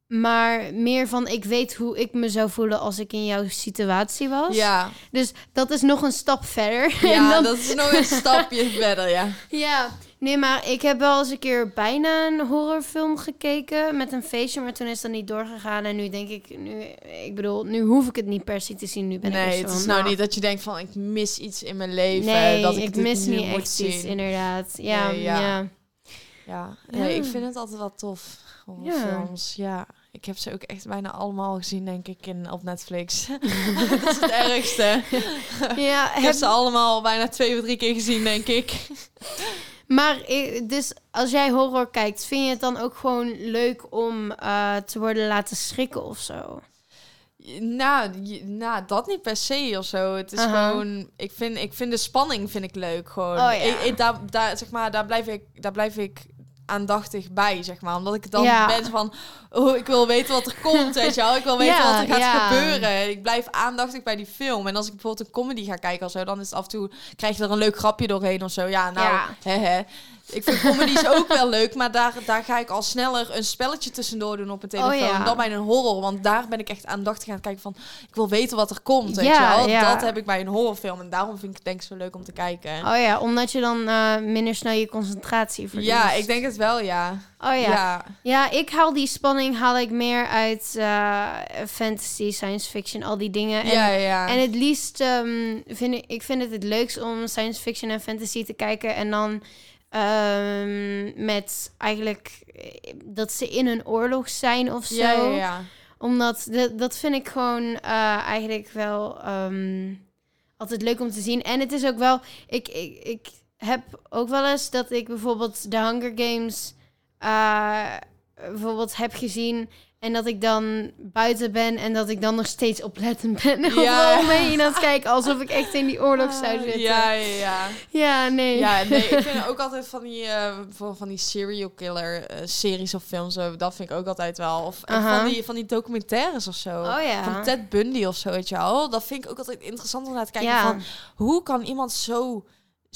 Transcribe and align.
Maar 0.07 0.73
meer 0.73 1.07
van 1.07 1.27
ik 1.27 1.43
weet 1.45 1.75
hoe 1.75 1.99
ik 1.99 2.13
me 2.13 2.29
zou 2.29 2.49
voelen 2.49 2.79
als 2.79 2.99
ik 2.99 3.13
in 3.13 3.25
jouw 3.25 3.43
situatie 3.47 4.29
was. 4.29 4.55
Ja, 4.55 4.89
Dus 5.11 5.31
dat 5.53 5.71
is 5.71 5.81
nog 5.81 6.01
een 6.01 6.11
stap 6.11 6.45
verder. 6.45 6.95
Ja 7.09 7.29
dan- 7.33 7.43
dat 7.43 7.57
is 7.57 7.73
nog 7.75 7.93
een 7.93 8.03
stapje 8.03 8.69
verder, 8.79 9.09
ja. 9.09 9.27
Ja, 9.49 9.89
Nee, 10.21 10.37
maar 10.37 10.67
ik 10.69 10.81
heb 10.81 10.99
wel 10.99 11.19
eens 11.19 11.29
een 11.29 11.39
keer 11.39 11.69
bijna 11.69 12.27
een 12.27 12.47
horrorfilm 12.47 13.17
gekeken 13.17 13.97
met 13.97 14.11
een 14.11 14.23
feestje, 14.23 14.61
maar 14.61 14.73
toen 14.73 14.87
is 14.87 15.01
dat 15.01 15.11
niet 15.11 15.27
doorgegaan. 15.27 15.83
En 15.83 15.95
nu 15.95 16.09
denk 16.09 16.29
ik, 16.29 16.57
nu, 16.57 16.81
ik 17.25 17.35
bedoel, 17.35 17.63
nu 17.63 17.81
hoef 17.81 18.07
ik 18.07 18.15
het 18.15 18.25
niet 18.25 18.43
per 18.43 18.61
se 18.61 18.75
te 18.75 18.85
zien. 18.85 19.07
Nu 19.07 19.19
ben 19.19 19.29
ik 19.29 19.35
nee, 19.37 19.47
echt 19.47 19.69
het 19.69 19.79
is 19.79 19.85
nou 19.85 20.03
niet 20.09 20.17
dat 20.17 20.33
je 20.33 20.41
denkt 20.41 20.63
van 20.63 20.79
ik 20.79 20.95
mis 20.95 21.37
iets 21.37 21.63
in 21.63 21.77
mijn 21.77 21.93
leven. 21.93 22.25
Nee, 22.31 22.61
dat 22.61 22.75
ik, 22.77 22.83
ik 22.83 22.93
dit 22.93 23.03
mis 23.03 23.25
niet 23.25 23.55
echt 23.55 23.69
zien. 23.69 23.87
iets, 23.87 24.03
inderdaad. 24.03 24.73
Ja, 24.77 25.11
Nee, 25.11 25.21
ja. 25.21 25.39
ja. 25.39 25.67
Ja, 26.45 26.77
nee, 26.89 27.01
Ja. 27.09 27.23
ik 27.23 27.23
vind 27.31 27.45
het 27.45 27.55
altijd 27.55 27.77
wel 27.79 27.93
tof. 27.95 28.37
Horrorfilms, 28.65 29.53
ja. 29.55 29.87
Ik 30.11 30.25
heb 30.25 30.37
ze 30.37 30.53
ook 30.53 30.61
echt 30.63 30.87
bijna 30.87 31.11
allemaal 31.11 31.55
gezien, 31.55 31.85
denk 31.85 32.07
ik, 32.07 32.27
in, 32.27 32.51
op 32.51 32.63
Netflix. 32.63 33.27
dat 33.89 34.09
is 34.09 34.19
het 34.19 34.31
ergste. 34.31 35.01
ja. 35.75 36.15
Ik 36.15 36.23
heb- 36.23 36.33
ze 36.33 36.45
allemaal 36.45 37.01
bijna 37.01 37.27
twee 37.27 37.57
of 37.57 37.63
drie 37.63 37.77
keer 37.77 37.93
gezien, 37.93 38.23
denk 38.23 38.47
ik. 38.47 38.71
Maar 39.93 40.17
dus 40.63 40.93
als 41.11 41.31
jij 41.31 41.49
horror 41.49 41.89
kijkt, 41.89 42.25
vind 42.25 42.43
je 42.43 42.49
het 42.49 42.59
dan 42.59 42.77
ook 42.77 42.95
gewoon 42.95 43.51
leuk 43.51 43.85
om 43.89 44.31
eh, 44.31 44.75
te 44.75 44.99
worden 44.99 45.27
laten 45.27 45.55
schrikken 45.55 46.03
of 46.03 46.17
zo? 46.17 46.61
Nou, 47.59 48.09
nou, 48.45 48.83
dat 48.87 49.07
niet 49.07 49.21
per 49.21 49.35
se 49.35 49.75
of 49.77 49.85
zo. 49.85 50.15
Het 50.15 50.31
is 50.31 50.39
Aha. 50.39 50.69
gewoon, 50.69 51.09
ik 51.17 51.31
vind, 51.31 51.57
ik 51.57 51.73
vind 51.73 51.91
de 51.91 51.97
spanning 51.97 52.51
vind 52.51 52.63
ik 52.63 52.75
leuk 52.75 53.09
gewoon. 53.09 53.31
Oh, 53.37 53.37
ja. 53.37 53.51
ik, 53.51 53.79
ik- 53.83 53.97
daar, 53.97 54.19
daar, 54.29 54.57
zeg 54.57 54.69
maar, 54.69 54.91
daar 54.91 55.05
blijf 55.05 55.27
ik, 55.27 55.41
daar 55.61 55.71
blijf 55.71 55.97
ik 55.97 56.19
aandachtig 56.71 57.31
bij, 57.31 57.63
zeg 57.63 57.81
maar. 57.81 57.95
Omdat 57.95 58.13
ik 58.15 58.31
dan 58.31 58.43
Ja. 58.43 58.65
ben 58.67 58.85
van, 58.85 59.13
oh, 59.49 59.75
ik 59.77 59.85
wil 59.87 60.07
weten 60.07 60.33
wat 60.33 60.45
er 60.45 60.55
komt, 60.61 60.95
weet 60.95 61.15
je 61.15 61.21
wel. 61.21 61.35
Ik 61.35 61.43
wil 61.43 61.57
weten 61.57 61.75
Ja, 61.75 61.91
wat 61.91 62.01
er 62.01 62.07
gaat 62.07 62.19
ja. 62.19 62.47
gebeuren. 62.47 63.09
Ik 63.09 63.21
blijf 63.21 63.47
aandachtig 63.51 64.03
bij 64.03 64.15
die 64.15 64.25
film. 64.25 64.67
En 64.67 64.75
als 64.75 64.85
ik 64.85 64.91
bijvoorbeeld 64.91 65.27
een 65.27 65.33
comedy 65.33 65.65
ga 65.65 65.75
kijken 65.75 66.05
of 66.05 66.11
zo, 66.11 66.23
dan 66.23 66.39
is 66.39 66.45
het 66.49 66.55
af 66.57 66.63
en 66.63 66.69
toe, 66.69 66.89
krijg 67.15 67.37
je 67.37 67.43
er 67.43 67.51
een 67.51 67.57
leuk 67.57 67.77
grapje 67.77 68.07
doorheen 68.07 68.43
of 68.43 68.51
zo. 68.51 68.65
Ja, 68.67 68.91
nou, 68.91 69.07
Ja. 69.07 69.25
hè, 69.43 69.57
hè. 69.57 69.81
Ik 70.31 70.43
vind 70.43 70.61
comedies 70.61 71.07
ook 71.07 71.27
wel 71.27 71.49
leuk, 71.49 71.75
maar 71.75 71.91
daar, 71.91 72.13
daar 72.25 72.43
ga 72.43 72.59
ik 72.59 72.69
al 72.69 72.81
sneller 72.81 73.35
een 73.35 73.43
spelletje 73.43 73.89
tussendoor 73.89 74.37
doen 74.37 74.51
op 74.51 74.57
mijn 74.57 74.69
telefoon. 74.69 74.93
Oh, 74.93 74.99
ja. 74.99 75.23
Dan 75.23 75.37
bij 75.37 75.51
een 75.51 75.59
horror, 75.59 76.01
want 76.01 76.23
daar 76.23 76.47
ben 76.47 76.59
ik 76.59 76.69
echt 76.69 76.85
aandachtig 76.85 77.27
aan 77.27 77.33
het 77.33 77.43
kijken 77.43 77.61
van... 77.61 77.75
Ik 78.07 78.15
wil 78.15 78.29
weten 78.29 78.57
wat 78.57 78.69
er 78.69 78.79
komt, 78.81 79.15
weet 79.15 79.25
Ja, 79.25 79.51
je 79.51 79.57
wel. 79.57 79.67
ja. 79.69 79.93
Dat 79.93 80.01
heb 80.01 80.17
ik 80.17 80.25
bij 80.25 80.39
een 80.39 80.47
horrorfilm 80.47 80.99
en 80.99 81.09
daarom 81.09 81.37
vind 81.37 81.51
ik 81.51 81.55
het 81.55 81.65
denk 81.65 81.81
ik 81.81 81.87
zo 81.87 81.95
leuk 81.95 82.15
om 82.15 82.23
te 82.23 82.31
kijken. 82.31 82.71
Oh 82.71 82.97
ja, 82.97 83.19
omdat 83.19 83.51
je 83.51 83.59
dan 83.59 83.87
eh, 83.87 84.17
minder 84.17 84.55
snel 84.55 84.73
je 84.73 84.87
concentratie 84.89 85.69
verliest. 85.69 85.89
ja, 85.89 86.11
ik 86.11 86.27
denk 86.27 86.43
het 86.43 86.55
wel, 86.55 86.79
ja. 86.81 87.17
Oh 87.39 87.55
ja. 87.55 87.69
ja. 87.69 88.05
Ja, 88.23 88.49
ik 88.51 88.69
haal 88.69 88.93
die 88.93 89.07
spanning 89.07 89.57
haal 89.57 89.77
ik 89.77 89.89
meer 89.91 90.27
uit 90.27 90.75
eh, 90.77 91.27
fantasy, 91.67 92.31
science 92.31 92.69
fiction, 92.69 93.03
al 93.03 93.17
die 93.17 93.29
dingen. 93.29 93.63
En, 93.63 93.71
ja, 93.71 93.87
ja. 93.87 94.27
en 94.27 94.39
het 94.41 94.55
liefst 94.55 94.99
ehm, 94.99 95.57
vind 95.67 95.93
ik, 95.93 96.03
ik 96.07 96.21
vind 96.23 96.41
het 96.41 96.51
het 96.51 96.63
leukst 96.63 97.01
om 97.01 97.27
science 97.27 97.61
fiction 97.61 97.91
en 97.91 98.01
fantasy 98.01 98.45
te 98.45 98.53
kijken 98.53 98.95
en 98.95 99.09
dan 99.11 99.41
ehm, 99.91 101.25
met 101.25 101.73
eigenlijk 101.77 102.41
eh, 102.55 102.93
dat 103.05 103.31
ze 103.31 103.47
in 103.49 103.67
een 103.67 103.85
oorlog 103.85 104.29
zijn 104.29 104.73
of 104.73 104.85
zo. 104.85 104.95
ja, 104.95 105.11
ja, 105.11 105.35
ja. 105.35 105.63
Omdat 105.97 106.47
dat, 106.51 106.79
dat 106.79 106.97
vind 106.97 107.15
ik 107.15 107.27
gewoon 107.27 107.63
eh, 107.63 108.17
eigenlijk 108.17 108.69
wel 108.69 109.21
ehm, 109.21 109.93
altijd 110.57 110.81
leuk 110.81 110.99
om 110.99 111.11
te 111.11 111.21
zien. 111.21 111.41
En 111.41 111.59
het 111.59 111.71
is 111.71 111.85
ook 111.85 111.97
wel, 111.97 112.19
ik, 112.47 112.67
ik, 112.67 113.03
ik 113.03 113.29
heb 113.57 113.81
ook 114.09 114.29
wel 114.29 114.47
eens 114.47 114.69
dat 114.69 114.91
ik 114.91 115.07
bijvoorbeeld 115.07 115.71
de 115.71 115.77
Hunger 115.77 116.11
Games 116.15 116.73
eh, 117.17 117.97
bijvoorbeeld 118.35 118.95
heb 118.95 119.13
gezien. 119.13 119.69
En 120.01 120.13
dat 120.13 120.25
ik 120.25 120.41
dan 120.41 120.91
buiten 120.97 121.51
ben 121.51 121.77
en 121.77 121.93
dat 121.93 122.09
ik 122.09 122.21
dan 122.21 122.35
nog 122.35 122.45
steeds 122.47 122.83
oplettend 122.83 123.43
ben. 123.43 123.59
Ja. 123.63 123.69
Overal 123.69 124.19
omheen 124.19 124.61
aan 124.61 124.67
het 124.71 124.79
kijken, 124.79 125.11
alsof 125.11 125.39
ik 125.41 125.49
echt 125.49 125.73
in 125.73 125.85
die 125.85 126.01
oorlog 126.01 126.33
zou 126.33 126.59
zitten. 126.61 126.79
Ja, 126.79 127.11
ja, 127.11 127.25
ja. 127.35 127.67
Ja, 127.89 128.27
nee. 128.27 128.57
Ja, 128.57 128.83
nee, 128.83 129.03
ik 129.07 129.21
vind 129.21 129.47
ook 129.49 129.59
altijd 129.59 129.87
van 129.87 130.03
die, 130.03 130.25
eh, 130.25 130.57
voor- 130.69 130.95
van 130.95 131.07
die 131.07 131.17
serial 131.17 131.69
killer 131.69 132.25
eh, 132.25 132.37
series 132.45 132.93
of 132.93 133.03
films, 133.03 133.33
zo, 133.33 133.55
dat 133.55 133.75
vind 133.75 133.89
ik 133.91 133.95
ook 133.97 134.07
altijd 134.07 134.37
wel. 134.37 134.61
Of 134.61 134.79
Aha. 134.85 135.19
van, 135.21 135.29
die, 135.29 135.43
van 135.43 135.55
die 135.55 135.65
documentaires 135.65 136.47
of 136.47 136.55
zo. 136.55 136.69
Oh 136.81 137.01
ja. 137.03 137.23
Van 137.23 137.43
Ted 137.43 137.69
Bundy 137.69 138.05
of 138.05 138.15
zo, 138.15 138.29
weet 138.29 138.49
je 138.49 138.55
wel. 138.55 138.89
Dat 138.89 139.03
vind 139.03 139.23
ik 139.25 139.31
ook 139.31 139.37
altijd 139.37 139.61
interessant 139.61 140.07
om 140.07 140.13
naar 140.13 140.25
te 140.25 140.31
kijken. 140.31 140.51
ja. 140.51 140.61
Van, 140.61 140.81
hoe 141.15 141.43
kan 141.43 141.61
iemand 141.61 141.91
zo 141.91 142.45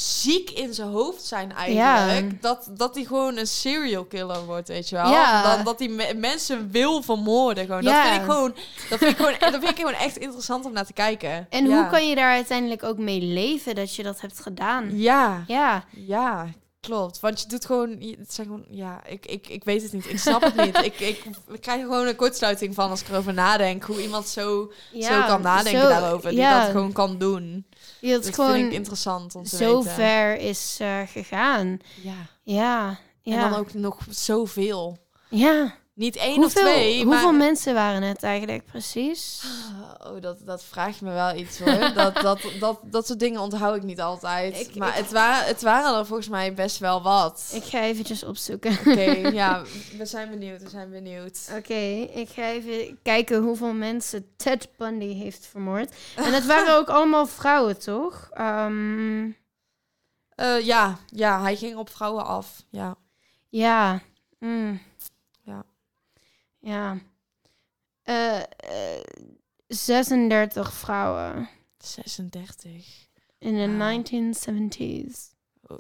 ziek 0.06 0.50
in 0.50 0.74
zijn 0.74 0.88
hoofd 0.90 1.24
zijn 1.24 1.54
eigenlijk? 1.54 2.32
Ja. 2.32 2.38
Dat, 2.42 2.68
dat 2.72 2.96
hij 2.96 3.04
gewoon 3.04 3.38
een 3.38 3.48
serial 3.48 4.06
killer 4.06 4.46
wordt, 4.46 4.68
weet 4.68 4.90
je 4.90 4.96
wel. 4.96 5.12
Ja. 5.12 5.56
Dat, 5.56 5.66
dat 5.66 5.80
hij 5.80 5.88
me- 5.88 6.14
mensen 6.16 6.72
wil 6.72 7.02
vermoorden. 7.02 7.66
Gewoon. 7.66 7.84
Ja. 7.84 8.04
Dat 8.04 8.10
vind 8.12 8.22
ik 8.22 8.32
gewoon, 8.32 8.54
dat 8.90 9.00
vind 9.00 9.12
ik 9.12 9.18
gewoon, 9.18 9.34
dat 9.40 9.52
vind 9.52 9.70
ik 9.70 9.76
gewoon 9.78 9.94
echt 9.94 10.18
interessant 10.18 10.66
om 10.66 10.74
naar 10.74 10.86
te 10.86 10.94
kijken. 10.94 11.48
En 11.50 11.66
hoe 11.66 11.88
kan 11.90 12.08
je 12.10 12.16
daar 12.16 12.32
uiteindelijk 12.32 12.84
ook 12.84 12.98
mee 12.98 13.22
leven 13.22 13.76
dat 13.76 13.96
je 13.96 14.04
dat 14.04 14.22
hebt 14.22 14.40
gedaan? 14.40 14.98
Ja, 14.98 15.44
Ja. 15.48 15.84
ja, 15.90 16.48
klopt. 16.80 17.20
Want 17.20 17.42
je 17.42 17.48
doet 17.48 17.66
gewoon, 17.66 17.90
het 18.20 18.34
zijn 18.34 18.48
gewoon, 18.48 18.66
ja, 18.70 19.02
ik, 19.06 19.26
ik, 19.26 19.48
ik 19.48 19.64
weet 19.64 19.82
het 19.82 19.92
niet. 19.94 20.10
Ik 20.10 20.20
snap 20.20 20.42
het 20.42 20.56
niet. 20.56 20.78
Ik, 20.78 21.00
ik, 21.00 21.24
ik 21.52 21.62
krijg 21.62 21.80
er 21.82 21.86
gewoon 21.88 22.08
een 22.08 22.16
kortsluiting 22.16 22.76
van 22.76 22.90
als 22.90 23.02
ik 23.02 23.10
erover 23.10 23.34
nadenk. 23.34 23.84
Hoe 23.84 24.02
iemand 24.02 24.28
zo, 24.28 24.72
zo 25.00 25.22
kan 25.28 25.42
nadenken 25.42 25.82
zo- 25.82 25.88
daarover. 25.90 26.30
Die 26.30 26.40
dat 26.50 26.66
gewoon 26.66 26.92
kan 26.92 27.18
doen. 27.18 27.66
Die 28.06 28.14
dat 28.14 28.24
Dat 28.24 28.34
gewoon 28.34 28.54
vind 28.54 28.66
ik 28.66 28.74
interessant 28.74 29.36
om 29.36 29.44
te 29.44 29.58
zo 29.58 29.78
weten. 29.78 29.92
ver 29.92 30.38
is 30.38 30.78
eh, 30.82 31.00
gegaan. 31.08 31.80
Ja. 32.02 32.14
Ja. 32.44 32.98
ja. 33.22 33.34
En 33.34 33.40
dan 33.50 33.60
ook 33.60 33.74
nog 33.74 33.98
zoveel. 34.10 34.98
Ja. 35.30 35.76
Niet 35.96 36.16
één 36.16 36.36
Hoeveel, 36.36 36.62
of 36.64 36.70
twee, 36.70 37.04
hoeveel 37.04 37.32
maar... 37.32 37.40
mensen 37.40 37.74
waren 37.74 38.02
het 38.02 38.24
eigenlijk 38.24 38.66
precies? 38.66 39.44
Oh, 40.04 40.22
dat, 40.22 40.38
dat 40.46 40.64
vraag 40.64 41.00
je 41.00 41.06
me 41.06 41.12
wel 41.12 41.36
iets 41.36 41.60
hoor. 41.60 41.94
dat, 41.94 42.16
dat, 42.16 42.40
dat, 42.60 42.80
dat 42.84 43.08
soort 43.08 43.20
dingen 43.20 43.40
onthoud 43.42 43.76
ik 43.76 43.84
niet 43.84 44.02
altijd. 44.02 44.60
Ik- 44.60 44.76
maar 44.76 44.88
ik- 44.90 44.94
het, 44.96 45.12
waren, 45.12 45.46
het 45.48 45.62
waren 45.62 45.98
er 45.98 46.06
volgens 46.06 46.28
mij 46.30 46.54
best 46.54 46.78
wel 46.78 47.02
wat. 47.02 47.52
Ik 47.54 47.64
ga 47.64 47.82
eventjes 47.82 48.24
opzoeken. 48.24 48.72
Oké, 48.80 49.02
ja, 49.34 49.62
we 49.98 50.06
zijn 50.06 50.30
benieuwd, 50.30 50.64
we 50.64 50.70
zijn 50.70 50.90
benieuwd. 50.90 51.50
Oké, 51.58 51.74
ik 52.14 52.30
ga 52.30 52.44
even 52.48 53.00
kijken 53.04 53.42
hoeveel 53.44 53.74
mensen 53.74 54.28
Ted 54.38 54.68
Bundy 54.78 55.14
heeft 55.14 55.46
vermoord. 55.46 55.96
En 56.16 56.34
het 56.34 56.46
waren 56.46 56.76
ook 56.76 56.90
allemaal 56.98 57.28
vrouwen, 57.28 57.80
toch? 57.80 58.30
Ehm, 58.34 59.30
Eh, 60.36 60.60
ja, 60.66 60.98
ja, 61.08 61.42
hij 61.42 61.56
ging 61.56 61.76
op 61.78 61.90
vrouwen 61.90 62.26
af. 62.26 62.64
Ja. 62.70 62.96
ja. 63.50 64.02
Mm. 64.40 64.82
Ja. 66.66 66.98
Eh, 68.02 68.42
eh, 68.42 69.04
36 69.68 70.74
vrouwen 70.74 71.50
36. 71.78 73.10
in 73.38 73.54
de 73.54 73.78
Wauw. 73.78 73.78
1970s. 73.78 75.36
Oh. 75.68 75.78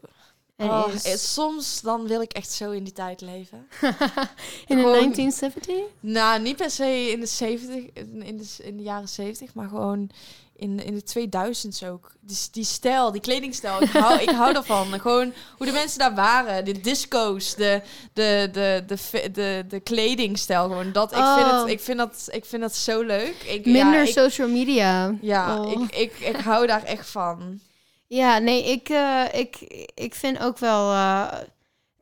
Oh, 0.57 0.88
is- 1.03 1.34
soms 1.34 1.82
dan 1.82 2.07
wil 2.07 2.22
ik 2.22 2.32
echt 2.34 2.52
zo 2.52 2.72
in 2.72 2.84
die 2.84 2.94
tijd 2.94 3.22
leven. 3.22 3.68
in 3.82 4.76
de 4.77 4.84
Gewoon- 4.84 4.91
1970? 4.91 5.76
Nou, 5.99 6.41
niet 6.41 6.56
per 6.56 6.69
se 6.72 7.11
in 7.11 7.19
de 7.19 7.26
70, 7.26 7.76
in 7.94 8.38
de, 8.38 8.45
in 8.64 8.77
de 8.77 8.84
jaren 8.84 9.10
70, 9.10 9.53
maar 9.53 9.68
gewoon 9.69 10.10
in, 10.56 10.80
in 10.84 10.94
de 10.95 11.30
2000's 11.30 11.84
ook. 11.84 12.11
Die, 12.19 12.38
die 12.52 12.64
stijl, 12.64 13.11
die 13.11 13.22
kledingstijl, 13.22 13.82
ik 13.82 13.90
hou, 13.90 14.19
ik 14.22 14.30
hou 14.30 14.53
daarvan. 14.53 14.88
Gewoon 15.02 15.34
hoe 15.57 15.65
de 15.65 15.72
mensen 15.72 15.99
daar 15.99 16.15
waren, 16.15 16.65
de 16.65 16.80
disco's, 16.82 17.56
de, 17.56 17.82
de, 18.14 18.49
de, 18.52 18.84
de, 18.88 19.32
de, 19.32 19.65
de, 19.68 19.80
kledingstijl, 19.80 20.64
gewoon 20.68 20.91
dat. 20.91 21.11
Ik, 21.11 21.18
vind 21.18 21.48
Oh. 21.48 21.61
het, 21.61 21.72
ik, 21.72 21.80
vind 21.80 21.98
dat, 21.98 22.27
ik 22.32 22.45
vind 22.45 22.61
dat 22.61 22.76
zo 22.76 23.02
leuk. 23.02 23.36
Ik, 23.48 23.65
Minder 23.65 23.94
ja, 23.94 24.02
ik, 24.02 24.14
social 24.14 24.48
media. 24.48 25.15
ja 25.22 25.60
Oh. 25.61 25.72
ik, 25.72 25.95
ik, 25.95 26.19
ik 26.19 26.36
hou 26.36 26.68
daar 26.68 26.84
echt 26.84 27.10
van. 27.10 27.60
Ja, 28.07 28.38
nee, 28.38 28.64
ik, 28.72 28.90
eh, 28.90 29.23
ik, 29.34 29.56
ik 29.95 30.15
vind 30.15 30.40
ook 30.40 30.57
wel. 30.57 30.91
eh, 30.91 31.27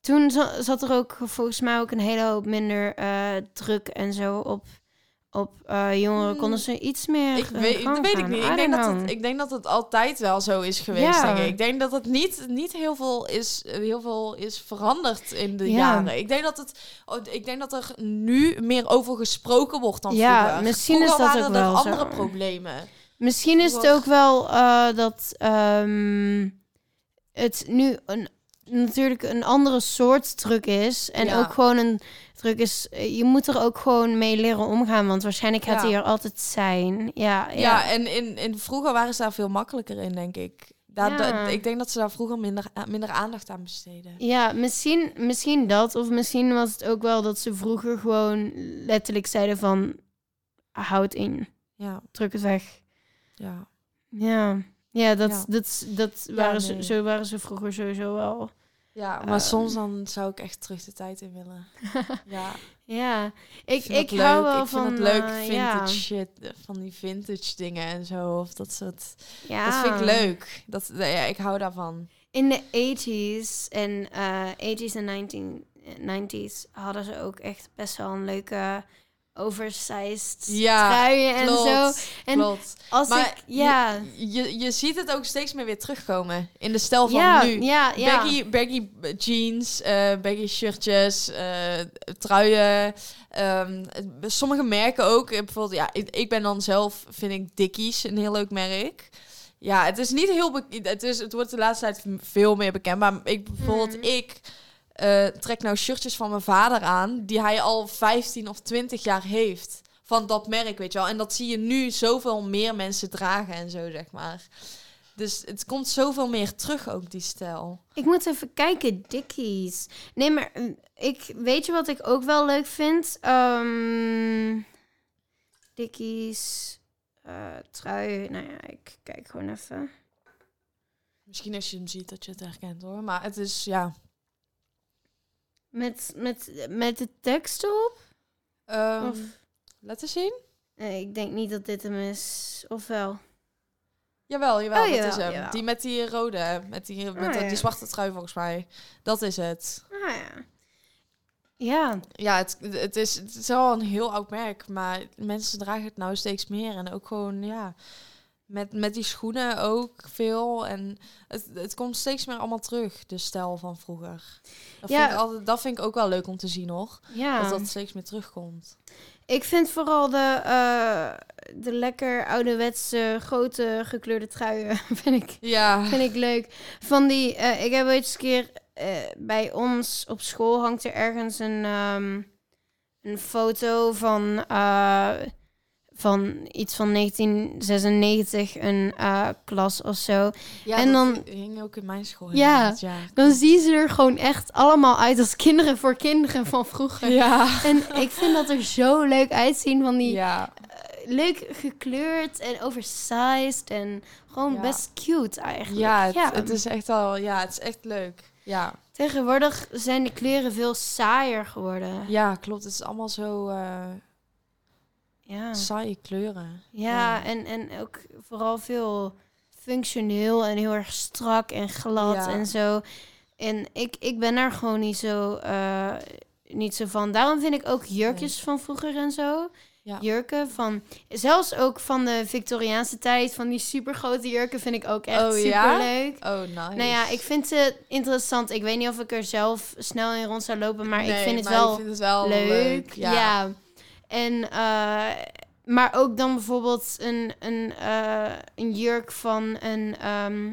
toen 0.01 0.31
za- 0.31 0.61
zat 0.61 0.81
er 0.81 0.91
ook 0.93 1.17
volgens 1.21 1.61
mij 1.61 1.79
ook 1.79 1.91
een 1.91 1.99
hele 1.99 2.23
hoop 2.23 2.45
minder 2.45 2.95
eh, 2.95 3.35
druk 3.53 3.87
en 3.87 4.13
zo 4.13 4.39
op, 4.39 4.63
op 5.31 5.51
jongeren. 5.93 6.29
Hmm. 6.29 6.37
Konden 6.37 6.59
ze 6.59 6.79
iets 6.79 7.07
meer. 7.07 7.37
Ik 7.37 7.45
weet, 7.45 7.83
dat 7.83 7.99
weet 7.99 8.17
ik 8.17 8.27
niet. 8.27 8.43
Ik 8.43 8.55
denk, 8.55 8.71
dat 8.73 8.85
het, 8.85 9.09
ik 9.09 9.21
denk 9.21 9.37
dat 9.37 9.51
het 9.51 9.67
altijd 9.67 10.19
wel 10.19 10.41
zo 10.41 10.61
is 10.61 10.79
geweest. 10.79 11.05
Ja. 11.21 11.25
Denk 11.33 11.37
ik. 11.37 11.45
ik 11.47 11.57
denk 11.57 11.79
dat 11.79 11.91
het 11.91 12.05
niet, 12.05 12.45
niet 12.47 12.71
heel, 12.73 12.95
veel 12.95 13.25
is, 13.27 13.63
heel 13.67 14.01
veel 14.01 14.33
is 14.35 14.63
veranderd 14.67 15.31
in 15.31 15.57
de 15.57 15.71
Ja. 15.71 15.77
jaren. 15.77 16.17
Ik 16.17 16.27
denk, 16.27 16.43
dat 16.43 16.57
het, 16.57 16.79
oh, 17.05 17.17
ik 17.31 17.45
denk 17.45 17.59
dat 17.59 17.73
er 17.73 17.91
nu 18.03 18.57
meer 18.61 18.89
over 18.89 19.15
gesproken 19.17 19.79
wordt 19.79 20.01
dan 20.01 20.15
Ja, 20.15 20.39
vroeger. 20.43 20.63
misschien 20.63 20.95
Vroeger 20.95 21.25
is 21.25 21.31
dat 21.31 21.33
waren 21.33 21.47
ook 21.49 21.55
er 21.55 21.61
wel 21.61 21.75
andere 21.77 22.09
zo. 22.11 22.15
problemen. 22.15 22.87
Misschien 23.23 23.59
is 23.59 23.73
het 23.73 23.87
ook 23.87 24.05
wel 24.05 24.49
eh, 24.49 24.95
dat 24.95 25.33
ehm, 25.37 26.49
het 27.31 27.63
nu 27.67 27.97
een, 28.05 28.27
natuurlijk 28.63 29.23
een 29.23 29.43
andere 29.43 29.79
soort 29.79 30.37
druk 30.37 30.65
is. 30.65 31.11
En 31.11 31.25
Ja. 31.25 31.39
ook 31.39 31.53
gewoon 31.53 31.77
een 31.77 31.99
druk 32.35 32.59
is. 32.59 32.89
eh, 32.89 33.17
Je 33.17 33.23
moet 33.23 33.47
er 33.47 33.61
ook 33.61 33.77
gewoon 33.77 34.17
mee 34.17 34.37
leren 34.37 34.65
omgaan. 34.65 35.07
Want 35.07 35.23
waarschijnlijk 35.23 35.63
gaat 35.63 35.81
Ja. 35.81 35.87
hij 35.87 35.97
er 35.97 36.03
altijd 36.03 36.39
zijn. 36.39 37.11
Ja, 37.13 37.49
ja. 37.49 37.59
Ja, 37.59 37.91
en 37.91 38.15
in, 38.15 38.37
in 38.37 38.57
vroeger 38.57 38.93
waren 38.93 39.13
ze 39.13 39.21
daar 39.21 39.33
veel 39.33 39.49
makkelijker 39.49 39.97
in, 39.97 40.11
denk 40.13 40.37
ik. 40.37 40.71
Daar, 40.85 41.11
Ja. 41.21 41.47
ik 41.47 41.63
denk 41.63 41.77
dat 41.77 41.89
ze 41.89 41.99
daar 41.99 42.11
vroeger 42.11 42.39
minder, 42.39 42.65
minder 42.89 43.09
aandacht 43.09 43.49
aan 43.49 43.63
besteden. 43.63 44.15
Ja, 44.17 44.51
misschien, 44.51 45.11
misschien 45.17 45.67
dat. 45.67 45.95
Of 45.95 46.09
misschien 46.09 46.53
was 46.53 46.71
het 46.71 46.85
ook 46.85 47.01
wel 47.01 47.21
dat 47.21 47.39
ze 47.39 47.53
vroeger 47.53 47.97
gewoon 47.99 48.51
letterlijk 48.85 49.27
zeiden 49.27 49.57
van... 49.57 49.93
Houd 50.71 51.13
in, 51.13 51.47
Ja, 51.75 52.01
druk 52.11 52.33
het 52.33 52.41
weg. 52.41 52.81
Ja. 53.35 53.67
Ja, 54.09 54.61
ja, 54.89 55.15
dat, 55.15 55.29
Ja. 55.29 55.43
dat, 55.47 55.85
dat 55.87 56.23
Ja, 56.27 56.33
waren 56.35 56.61
ze, 56.61 56.83
zo 56.83 57.03
waren 57.03 57.25
ze 57.25 57.39
vroeger 57.39 57.73
sowieso 57.73 58.13
wel 58.13 58.49
Ja, 58.91 59.17
maar 59.17 59.27
Ehm. 59.27 59.39
soms 59.39 59.73
dan 59.73 60.07
zou 60.07 60.29
ik 60.31 60.39
echt 60.39 60.61
terug 60.61 60.83
de 60.83 60.93
tijd 60.93 61.21
in 61.21 61.33
willen. 61.33 61.65
ja, 62.25 62.51
Ja, 62.85 63.31
ik, 63.65 63.85
ik, 63.85 64.09
hou 64.09 64.43
wel 64.43 64.61
ik 64.61 64.67
van... 64.67 64.85
vind 64.87 64.97
het 64.99 65.07
leuk, 65.13 65.23
eh, 65.23 65.35
vintage 65.39 65.53
ja. 65.53 65.87
shit, 65.87 66.29
eh, 66.41 66.49
van 66.65 66.79
die 66.79 66.91
vintage 66.93 67.55
dingen 67.55 67.85
en 67.85 68.05
zo. 68.05 68.39
Of 68.39 68.53
dat 68.53 68.71
soort. 68.71 69.15
Ja. 69.47 69.65
Dat 69.65 69.89
vind 69.89 69.99
ik 70.09 70.15
leuk. 70.17 70.63
Dat, 70.65 70.89
ja, 70.93 71.05
ik 71.23 71.37
hou 71.37 71.57
daarvan. 71.57 72.09
In 72.31 72.49
de 72.49 72.61
80s 72.61 73.67
en 73.69 74.09
eh 74.11 74.49
80s 74.51 74.95
en 74.95 75.05
19, 75.05 75.65
90s 75.99 76.71
hadden 76.71 77.03
ze 77.03 77.19
ook 77.19 77.39
echt 77.39 77.69
best 77.75 77.95
wel 77.97 78.09
een 78.11 78.25
leuke 78.25 78.83
oversized 79.33 80.37
Ja, 80.47 80.89
truien 80.89 81.35
en 81.35 81.47
zo. 81.47 81.91
En 82.25 82.37
Klopt. 82.37 82.73
als 82.89 83.07
Maar 83.07 83.19
ik, 83.27 83.43
ja, 83.45 84.01
Je, 84.15 84.59
je 84.59 84.71
ziet 84.71 84.95
het 84.95 85.11
ook 85.11 85.25
steeds 85.25 85.53
meer 85.53 85.65
weer 85.65 85.79
terugkomen 85.79 86.49
in 86.57 86.71
de 86.71 86.77
stijl 86.77 87.07
van 87.09 87.19
ja, 87.19 87.43
nu. 87.43 87.61
ja, 87.61 87.93
ja. 87.95 88.17
Baggy, 88.23 88.49
baggy 88.49 88.87
jeans, 89.17 89.81
eh, 89.81 90.11
baggy 90.21 90.47
shirtjes, 90.47 91.29
eh, 91.29 91.79
truien. 92.19 92.93
ehm, 93.29 93.83
sommige 94.21 94.63
merken 94.63 95.05
ook. 95.05 95.31
eh, 95.31 95.37
Bijvoorbeeld, 95.43 95.79
ja, 95.81 95.89
ik, 95.93 96.09
ik 96.15 96.29
ben 96.29 96.41
dan 96.43 96.61
zelf, 96.61 97.05
vind 97.09 97.31
ik 97.31 97.47
Dickies 97.55 98.03
een 98.03 98.17
heel 98.17 98.31
leuk 98.31 98.49
merk. 98.51 99.09
Ja, 99.59 99.85
het 99.85 99.97
is 99.97 100.09
niet 100.09 100.29
heel 100.29 100.51
bekend. 100.51 100.87
Het, 100.87 101.03
is, 101.03 101.19
het 101.19 101.33
wordt 101.33 101.49
de 101.49 101.57
laatste 101.57 101.85
tijd 101.85 102.03
veel 102.21 102.55
meer 102.55 102.71
bekend. 102.71 102.99
Maar 102.99 103.19
ik, 103.23 103.43
bijvoorbeeld, 103.55 103.97
Mhm. 103.97 104.07
ik 104.07 104.39
eh, 104.93 105.27
trek 105.27 105.61
nou 105.61 105.75
shirtjes 105.75 106.15
van 106.15 106.29
mijn 106.29 106.41
vader 106.41 106.81
aan... 106.81 107.25
die 107.25 107.41
hij 107.41 107.61
al 107.61 107.87
15 107.87 108.47
of 108.47 108.59
20 108.59 109.03
jaar 109.03 109.23
heeft. 109.23 109.81
Van 110.03 110.27
dat 110.27 110.47
merk, 110.47 110.77
weet 110.77 110.93
je 110.93 110.99
wel. 110.99 111.07
En 111.07 111.17
dat 111.17 111.33
zie 111.33 111.47
je 111.47 111.57
nu 111.57 111.91
zoveel 111.91 112.41
meer 112.41 112.75
mensen 112.75 113.09
dragen 113.09 113.53
en 113.53 113.69
zo, 113.69 113.91
zeg 113.91 114.11
maar. 114.11 114.47
Dus 115.15 115.41
het 115.45 115.65
komt 115.65 115.87
zoveel 115.87 116.27
meer 116.27 116.55
terug, 116.55 116.89
ook 116.89 117.11
die 117.11 117.21
stijl. 117.21 117.81
Ik 117.93 118.05
moet 118.05 118.25
even 118.25 118.53
kijken, 118.53 119.03
Dickies. 119.07 119.87
Nee, 120.13 120.31
maar 120.31 120.51
mm, 120.53 120.77
ik, 120.95 121.33
weet 121.35 121.65
je 121.65 121.71
wat 121.71 121.87
ik 121.87 122.07
ook 122.07 122.23
wel 122.23 122.45
leuk 122.45 122.65
vind? 122.65 123.17
Ehm 123.21 124.61
Dickies, 125.73 126.79
eh 127.21 127.55
trui. 127.71 128.29
Nou 128.29 128.45
ja, 128.45 128.67
ik 128.67 128.97
kijk 129.03 129.27
gewoon 129.27 129.49
even. 129.49 129.89
Misschien 131.23 131.55
als 131.55 131.71
je 131.71 131.77
hem 131.77 131.87
ziet 131.87 132.09
dat 132.09 132.25
je 132.25 132.31
het 132.31 132.39
herkent 132.39 132.81
hoor. 132.81 133.03
Maar 133.03 133.23
het 133.23 133.37
is, 133.37 133.63
ja. 133.63 133.93
Met, 135.73 136.13
met, 136.15 136.65
met 136.69 136.97
de 136.97 137.09
tekst 137.21 137.63
erop? 137.63 137.97
Ehm, 138.65 139.07
Of, 139.07 139.17
Laat 139.79 140.01
eens 140.01 140.11
zien. 140.11 140.33
nee, 140.75 141.01
ik 141.01 141.15
denk 141.15 141.31
niet 141.31 141.49
dat 141.49 141.65
dit 141.65 141.83
hem 141.83 141.93
is. 141.95 142.65
Of 142.67 142.87
wel? 142.87 143.17
Jawel, 144.25 144.61
jawel, 144.61 144.81
Oh, 144.83 144.85
dat 144.87 144.95
jawel, 144.95 145.09
is 145.11 145.15
hem. 145.23 145.31
jawel. 145.31 145.51
Die 145.51 145.63
met 145.63 145.81
die 145.81 146.09
rode, 146.09 146.61
met 146.69 146.85
die, 146.85 147.11
met 147.11 147.35
Oh, 147.35 147.41
ja. 147.41 147.47
die 147.47 147.57
zwarte 147.57 147.87
trui 147.87 148.11
volgens 148.11 148.33
mij. 148.33 148.67
Dat 149.03 149.21
is 149.21 149.37
het. 149.37 149.83
Ah 149.91 150.15
ja. 150.15 150.45
Ja, 151.55 151.99
Ja, 152.11 152.37
het, 152.37 152.57
het, 152.71 152.95
is, 152.95 153.15
het 153.15 153.35
is 153.35 153.47
wel 153.47 153.73
een 153.73 153.81
heel 153.81 154.13
oud 154.13 154.29
merk, 154.29 154.67
maar 154.67 155.01
mensen 155.15 155.59
dragen 155.59 155.83
het 155.83 155.97
nou 155.97 156.15
steeds 156.15 156.47
meer. 156.47 156.75
En 156.75 156.91
ook 156.91 157.07
gewoon, 157.07 157.43
ja, 157.43 157.75
met, 158.53 158.73
met 158.73 158.93
die 158.93 159.03
schoenen 159.03 159.57
ook 159.61 159.91
veel. 160.11 160.67
En 160.67 160.97
het, 161.27 161.47
het 161.53 161.73
komt 161.73 161.97
steeds 161.97 162.25
meer 162.25 162.37
allemaal 162.37 162.59
terug, 162.59 163.05
de 163.05 163.17
stijl 163.17 163.57
van 163.57 163.77
vroeger. 163.77 164.39
Dat, 164.81 164.89
Ja. 164.89 164.99
vind 164.99 165.11
ik 165.11 165.17
altijd, 165.19 165.45
dat 165.45 165.61
vind 165.61 165.77
ik 165.77 165.83
ook 165.85 165.93
wel 165.95 166.07
leuk 166.07 166.27
om 166.27 166.37
te 166.37 166.47
zien, 166.47 166.69
hoor. 166.69 166.99
ja. 167.13 167.41
Dat 167.41 167.49
dat 167.49 167.67
steeds 167.67 167.93
meer 167.93 168.03
terugkomt. 168.03 168.77
Ik 169.25 169.43
vind 169.43 169.69
vooral 169.69 170.09
de, 170.09 170.41
eh, 170.43 171.11
de 171.55 171.71
lekker 171.73 172.25
ouderwetse 172.27 173.17
grote 173.21 173.81
gekleurde 173.85 174.27
truien 174.27 174.77
vind 175.03 175.23
ik, 175.23 175.37
Ja, 175.41 175.85
vind 175.85 176.01
ik 176.01 176.15
leuk. 176.15 176.47
Van 176.79 177.07
die, 177.07 177.35
eh, 177.35 177.65
ik 177.65 177.71
heb 177.71 177.85
ooit 177.85 177.95
eens 177.95 178.13
een 178.13 178.19
keer 178.19 178.49
eh, 178.73 178.87
bij 179.17 179.51
ons 179.51 180.05
op 180.07 180.21
school 180.21 180.61
hangt 180.61 180.83
er 180.83 180.93
ergens 180.93 181.39
een, 181.39 181.65
ehm, 181.65 182.21
een 183.01 183.17
foto 183.19 183.91
van, 183.91 184.45
van 185.95 186.35
iets 186.51 186.75
van 186.75 186.93
1996, 186.93 188.57
een 188.61 188.93
eh, 188.97 189.27
klas 189.45 189.81
of 189.81 189.95
zo. 189.95 190.31
ja 190.65 190.77
En 190.77 190.91
dan- 190.91 191.21
hing 191.25 191.61
ook 191.61 191.75
in 191.75 191.85
mijn 191.85 192.05
school. 192.05 192.29
Ja, 192.35 192.75
ja. 192.79 192.93
Dan 193.13 193.31
zien 193.31 193.59
ze 193.59 193.71
er 193.75 193.89
gewoon 193.89 194.17
echt 194.17 194.53
allemaal 194.53 194.97
uit 194.99 195.19
als 195.19 195.35
kinderen 195.35 195.77
voor 195.77 195.95
kinderen 195.95 196.45
van 196.45 196.65
vroeger. 196.65 197.11
Ja. 197.11 197.47
En 197.63 197.77
ik 198.01 198.11
vind 198.11 198.33
dat 198.33 198.49
er 198.49 198.63
zo 198.63 199.03
leuk 199.03 199.31
uitzien 199.31 199.83
van 199.83 199.97
die 199.97 200.11
Ja, 200.11 200.53
leuk 201.05 201.47
gekleurd 201.51 202.39
en 202.39 202.61
oversized 202.61 203.69
en 203.69 204.03
gewoon 204.31 204.53
Ja. 204.53 204.61
best 204.61 204.91
cute 204.93 205.41
eigenlijk. 205.41 205.79
ja, 205.79 206.05
het, 206.25 206.35
het 206.35 206.49
is 206.49 206.65
echt 206.65 206.89
al, 206.89 207.17
ja, 207.17 207.39
het 207.39 207.49
is 207.51 207.59
echt 207.59 207.79
leuk. 207.81 208.31
Ja, 208.43 208.73
Tegenwoordig 208.91 209.67
zijn 209.71 210.03
de 210.03 210.11
kleuren 210.13 210.53
veel 210.53 210.73
saaier 210.73 211.45
geworden. 211.45 212.05
ja 212.07 212.35
klopt. 212.35 212.63
Het 212.63 212.73
is 212.73 212.83
allemaal 212.83 213.09
zo 213.09 213.47
eh 213.47 213.85
Ja, 215.25 215.53
saaie 215.53 215.97
kleuren. 216.01 216.61
ja 216.71 217.23
en, 217.23 217.45
en 217.45 217.69
ook 217.81 217.99
vooral 218.27 218.57
veel 218.57 219.15
functioneel 219.59 220.45
en 220.45 220.57
heel 220.57 220.73
erg 220.73 220.93
strak 220.93 221.51
en 221.51 221.69
glad 221.69 222.15
Ja. 222.15 222.29
en 222.29 222.45
zo. 222.45 222.81
En 223.35 223.65
ik, 223.73 223.95
ik 223.99 224.19
ben 224.19 224.35
daar 224.35 224.51
gewoon 224.51 224.79
niet 224.79 224.97
zo, 224.97 225.35
eh, 225.35 225.93
niet 226.47 226.75
zo 226.75 226.85
van. 226.85 227.11
Daarom 227.11 227.39
vind 227.39 227.53
ik 227.53 227.69
ook 227.69 227.85
jurkjes 227.85 228.39
van 228.39 228.59
vroeger 228.59 228.95
en 228.97 229.11
zo. 229.11 229.49
Ja. 229.81 229.97
Jurken 230.01 230.49
van, 230.51 230.81
zelfs 231.09 231.55
ook 231.55 231.79
van 231.79 232.05
de 232.05 232.23
Victoriaanse 232.25 232.97
tijd, 232.97 233.33
van 233.33 233.49
die 233.49 233.59
supergrote 233.59 234.29
jurken 234.29 234.59
vind 234.59 234.75
ik 234.75 234.87
ook 234.87 235.05
echt 235.05 235.23
Oh, 235.33 235.39
ja? 235.43 235.77
leuk. 235.77 236.17
Oh, 236.25 236.39
nice. 236.41 236.53
Nou 236.55 236.83
ja, 236.83 237.07
ik 237.09 237.19
vind 237.19 237.47
ze 237.47 237.75
interessant. 237.87 238.49
Ik 238.51 238.61
weet 238.61 238.77
niet 238.77 238.87
of 238.87 238.99
ik 238.99 239.11
er 239.11 239.23
zelf 239.23 239.73
snel 239.77 240.13
in 240.13 240.25
rond 240.25 240.43
zou 240.43 240.59
lopen, 240.59 240.89
maar 240.89 241.05
ik 241.07 241.15
vind 241.15 241.35
het 241.39 241.43
maar 241.49 241.53
wel 241.53 241.75
vindt 241.75 241.89
het 241.89 241.99
wel 241.99 242.27
leuk. 242.27 242.93
Ja. 242.93 243.11
Ja. 243.13 243.51
En, 244.13 244.49
eh, 244.51 245.11
maar 245.65 245.93
ook 245.95 246.17
dan 246.17 246.33
bijvoorbeeld 246.33 246.95
een, 246.99 247.33
een, 247.39 247.73
eh, 247.75 248.31
een 248.55 248.71
jurk 248.71 249.11
van 249.11 249.57
een, 249.59 249.95
ehm, 249.99 250.51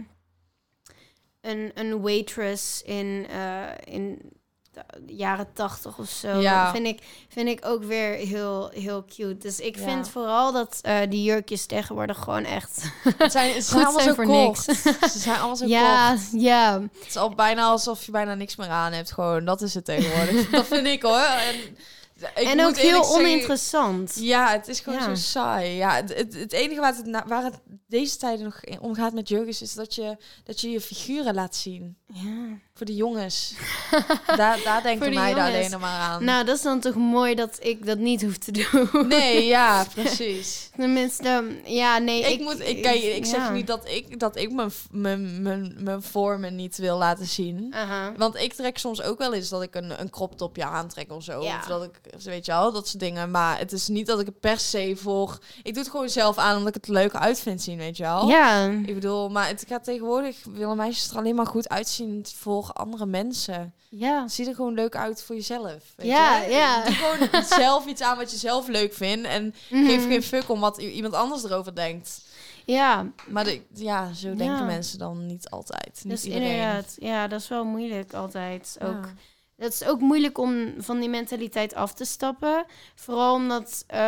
een, 1.40 1.70
een 1.74 2.00
waitress 2.00 2.82
in, 2.82 3.26
eh, 3.30 3.94
in 3.94 4.32
de 4.72 5.14
jaren 5.14 5.52
tachtig 5.52 5.98
of 5.98 6.08
zo. 6.08 6.38
Ja. 6.38 6.70
Vind, 6.72 6.86
ik, 6.86 7.02
vind 7.28 7.48
ik 7.48 7.66
ook 7.66 7.84
weer 7.84 8.14
heel, 8.14 8.68
heel 8.68 9.04
cute. 9.04 9.36
Dus 9.38 9.60
ik 9.60 9.76
Ja. 9.76 9.82
vind 9.82 10.08
vooral 10.08 10.52
dat 10.52 10.80
die 11.08 11.22
jurkjes 11.22 11.66
tegenwoordig 11.66 12.18
gewoon 12.18 12.44
echt... 12.44 12.90
Het 13.16 13.32
zijn, 13.32 13.54
het 13.54 13.64
zijn 13.66 13.84
allemaal 13.84 14.02
zijn 14.02 14.14
zo 14.14 14.22
voor 14.22 14.26
niks. 14.26 14.64
Ze 15.12 15.18
zijn 15.18 15.36
allemaal 15.36 15.56
zo 15.56 15.66
ja, 15.78 16.16
ja. 16.32 16.80
Het 16.80 17.06
is 17.08 17.16
al 17.16 17.34
bijna 17.34 17.62
alsof 17.62 18.04
je 18.04 18.12
bijna 18.12 18.34
niks 18.34 18.56
meer 18.56 18.68
aan 18.68 18.92
hebt. 18.92 19.12
Gewoon, 19.12 19.44
dat 19.44 19.62
is 19.62 19.74
het 19.74 19.84
tegenwoordig. 19.84 20.50
dat 20.50 20.66
vind 20.66 20.86
ik 20.86 21.02
hoor. 21.02 21.18
En, 21.18 21.76
ik 22.22 22.46
en 22.48 22.64
ook 22.64 22.76
heel 22.76 23.04
zeggen- 23.04 23.20
oninteressant. 23.24 24.14
Ja, 24.18 24.50
het 24.52 24.68
is 24.68 24.80
gewoon 24.80 24.98
Ja. 24.98 25.04
zo 25.04 25.14
saai. 25.14 25.76
Ja, 25.76 25.94
het, 25.94 26.14
het, 26.16 26.34
het 26.34 26.52
enige 26.52 26.80
waar 26.80 26.96
het, 26.96 27.22
waar 27.26 27.44
het 27.44 27.60
deze 27.86 28.16
tijden 28.16 28.44
nog 28.44 28.60
in 28.60 28.80
omgaat 28.80 29.12
met 29.12 29.28
jurkens 29.28 29.62
is 29.62 29.74
dat 29.74 29.94
je, 29.94 30.16
dat 30.44 30.60
je 30.60 30.70
je 30.70 30.80
figuren 30.80 31.34
laat 31.34 31.56
zien. 31.56 31.96
Ja. 32.12 32.58
Voor 32.74 32.86
de 32.88 32.94
jongens. 32.94 33.54
daar, 34.26 34.60
daar 34.64 34.82
denken 34.82 35.10
de 35.10 35.16
jongens. 35.16 35.38
alleen 35.38 35.70
nog 35.70 35.80
maar 35.80 36.00
aan. 36.00 36.24
Nou, 36.24 36.44
dat 36.44 36.56
is 36.56 36.62
dan 36.62 36.80
toch 36.80 36.94
mooi 36.94 37.34
dat 37.34 37.58
ik 37.60 37.86
dat 37.86 37.98
niet 37.98 38.22
hoef 38.22 38.36
te 38.36 38.52
doen. 38.52 39.08
nee, 39.08 39.46
ja, 39.56 39.84
precies. 39.94 40.70
Tenminste, 40.76 41.44
ja, 41.64 41.98
nee. 41.98 42.32
Ik, 42.32 42.40
moet, 42.40 42.60
ik, 42.60 42.82
kijk, 42.82 43.02
ik 43.02 43.26
zeg 43.26 43.38
ja. 43.40 43.50
niet 43.50 43.66
dat 43.66 43.88
ik, 43.88 44.18
dat 44.18 44.36
ik 44.36 44.52
mijn, 44.52 44.70
mijn, 44.90 45.42
mijn, 45.42 45.74
mijn 45.78 46.02
vormen 46.02 46.56
niet 46.56 46.76
wil 46.76 46.98
laten 46.98 47.26
zien. 47.26 47.74
Aha. 47.74 48.12
Want 48.16 48.36
ik 48.36 48.52
trek 48.52 48.78
soms 48.78 49.02
ook 49.02 49.18
wel 49.18 49.34
eens 49.34 49.48
dat 49.48 49.62
ik 49.62 49.74
een, 49.74 50.00
een 50.00 50.10
crop 50.10 50.36
topje 50.36 50.64
aantrek 50.64 51.12
of 51.12 51.22
zo. 51.22 51.42
Ja. 51.42 51.58
Of 51.58 51.66
dat 51.66 51.84
ik, 51.84 52.22
weet 52.22 52.46
je 52.46 52.52
wel, 52.52 52.72
dat 52.72 52.88
soort 52.88 53.02
dingen. 53.02 53.30
Maar 53.30 53.58
het 53.58 53.72
is 53.72 53.88
niet 53.88 54.06
dat 54.06 54.20
ik 54.20 54.26
het 54.26 54.40
per 54.40 54.58
se 54.58 54.96
voor... 54.96 55.38
Ik 55.62 55.74
doe 55.74 55.82
het 55.82 55.90
gewoon 55.90 56.08
zelf 56.08 56.38
aan 56.38 56.56
omdat 56.56 56.76
ik 56.76 56.84
het 56.84 56.94
leuk 56.94 57.14
uit 57.14 57.40
vind 57.40 57.62
zien, 57.62 57.78
weet 57.78 57.96
je 57.96 58.02
wel. 58.02 58.28
Ja, 58.28 58.64
Ik 58.64 58.94
bedoel, 58.94 59.28
maar 59.28 59.48
het 59.48 59.64
gaat 59.68 59.84
tegenwoordig... 59.84 60.36
willen 60.50 60.76
meisjes 60.76 61.10
er 61.10 61.16
alleen 61.16 61.34
maar 61.34 61.46
goed 61.46 61.68
uitzien 61.68 61.99
voor 62.36 62.70
andere 62.72 63.06
mensen. 63.06 63.74
ja. 63.88 64.28
Zie 64.28 64.48
er 64.48 64.54
gewoon 64.54 64.74
leuk 64.74 64.96
uit 64.96 65.22
voor 65.22 65.34
jezelf. 65.36 65.82
Weet 65.96 66.06
Ja, 66.06 66.40
je? 66.42 66.50
ja. 66.50 66.84
Doe 66.84 66.94
gewoon 66.94 67.44
zelf 67.64 67.86
iets 67.86 68.00
aan 68.02 68.16
wat 68.16 68.30
je 68.30 68.36
zelf 68.36 68.68
leuk 68.68 68.94
vindt. 68.94 69.26
En 69.26 69.54
Mhm. 69.70 69.84
geef 69.86 70.06
geen 70.06 70.22
fuck 70.22 70.48
om 70.48 70.60
wat 70.60 70.78
iemand 70.78 71.14
anders 71.14 71.44
erover 71.44 71.74
denkt. 71.74 72.28
Ja, 72.64 73.06
Maar 73.28 73.44
de, 73.44 73.60
ja, 73.74 74.12
zo 74.12 74.26
denken 74.28 74.56
Ja. 74.56 74.64
mensen 74.64 74.98
dan 74.98 75.26
niet 75.26 75.50
altijd. 75.50 76.00
Niet 76.02 76.08
dat 76.08 76.18
is 76.18 76.24
iedereen. 76.24 76.50
inderdaad. 76.50 76.96
Ja, 76.98 77.28
dat 77.28 77.40
is 77.40 77.48
wel 77.48 77.64
moeilijk 77.64 78.12
altijd. 78.14 78.76
Ook. 78.82 79.08
Het 79.56 79.72
is 79.72 79.84
ook 79.84 80.00
moeilijk 80.00 80.38
om 80.38 80.74
van 80.78 81.00
die 81.00 81.08
mentaliteit 81.08 81.74
af 81.74 81.92
te 81.94 82.04
stappen. 82.04 82.64
Vooral 82.94 83.34
omdat 83.34 83.84
eh, 83.86 83.98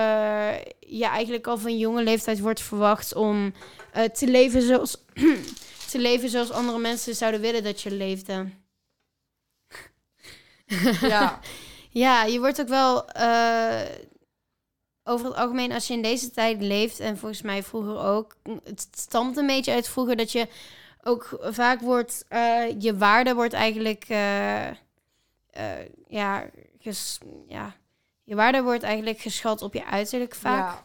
je 0.80 1.06
eigenlijk 1.06 1.46
al 1.46 1.58
van 1.58 1.78
jonge 1.78 2.02
leeftijd 2.02 2.40
wordt 2.40 2.60
verwacht 2.60 3.14
om 3.14 3.52
eh, 3.92 4.04
te, 4.04 4.26
leven 4.26 4.62
zoals, 4.62 4.96
te 5.92 5.98
leven 5.98 6.28
zoals 6.28 6.50
andere 6.50 6.78
mensen 6.78 7.14
zouden 7.14 7.40
willen 7.40 7.62
dat 7.62 7.80
je 7.80 7.90
leefde. 7.90 8.46
Ja. 11.00 11.40
Ja, 11.94 12.24
je 12.24 12.38
wordt 12.38 12.60
ook 12.60 12.68
wel 12.68 13.06
eh, 13.08 13.80
over 15.04 15.26
het 15.26 15.34
algemeen 15.36 15.72
als 15.72 15.86
je 15.86 15.94
in 15.94 16.02
deze 16.02 16.30
tijd 16.30 16.60
leeft 16.62 17.00
en 17.00 17.18
volgens 17.18 17.42
mij 17.42 17.62
vroeger 17.62 17.98
ook. 17.98 18.36
Het 18.64 18.88
stamt 18.96 19.36
een 19.36 19.46
beetje 19.46 19.72
uit 19.72 19.88
vroeger 19.88 20.16
dat 20.16 20.32
je 20.32 20.48
ook 21.02 21.38
vaak 21.40 21.80
wordt 21.80 22.24
eh, 22.28 22.80
je 22.80 22.96
waarde 22.96 23.34
wordt 23.34 23.52
eigenlijk, 23.52 24.04
eh, 24.08 24.68
ja, 26.08 26.44
ges- 26.78 27.18
ja, 27.48 27.74
je 28.24 28.34
waarde 28.34 28.62
wordt 28.62 28.82
eigenlijk 28.82 29.18
geschat 29.20 29.62
op 29.62 29.74
je 29.74 29.84
uiterlijk 29.84 30.34
vaak. 30.34 30.74
Ja, 30.74 30.84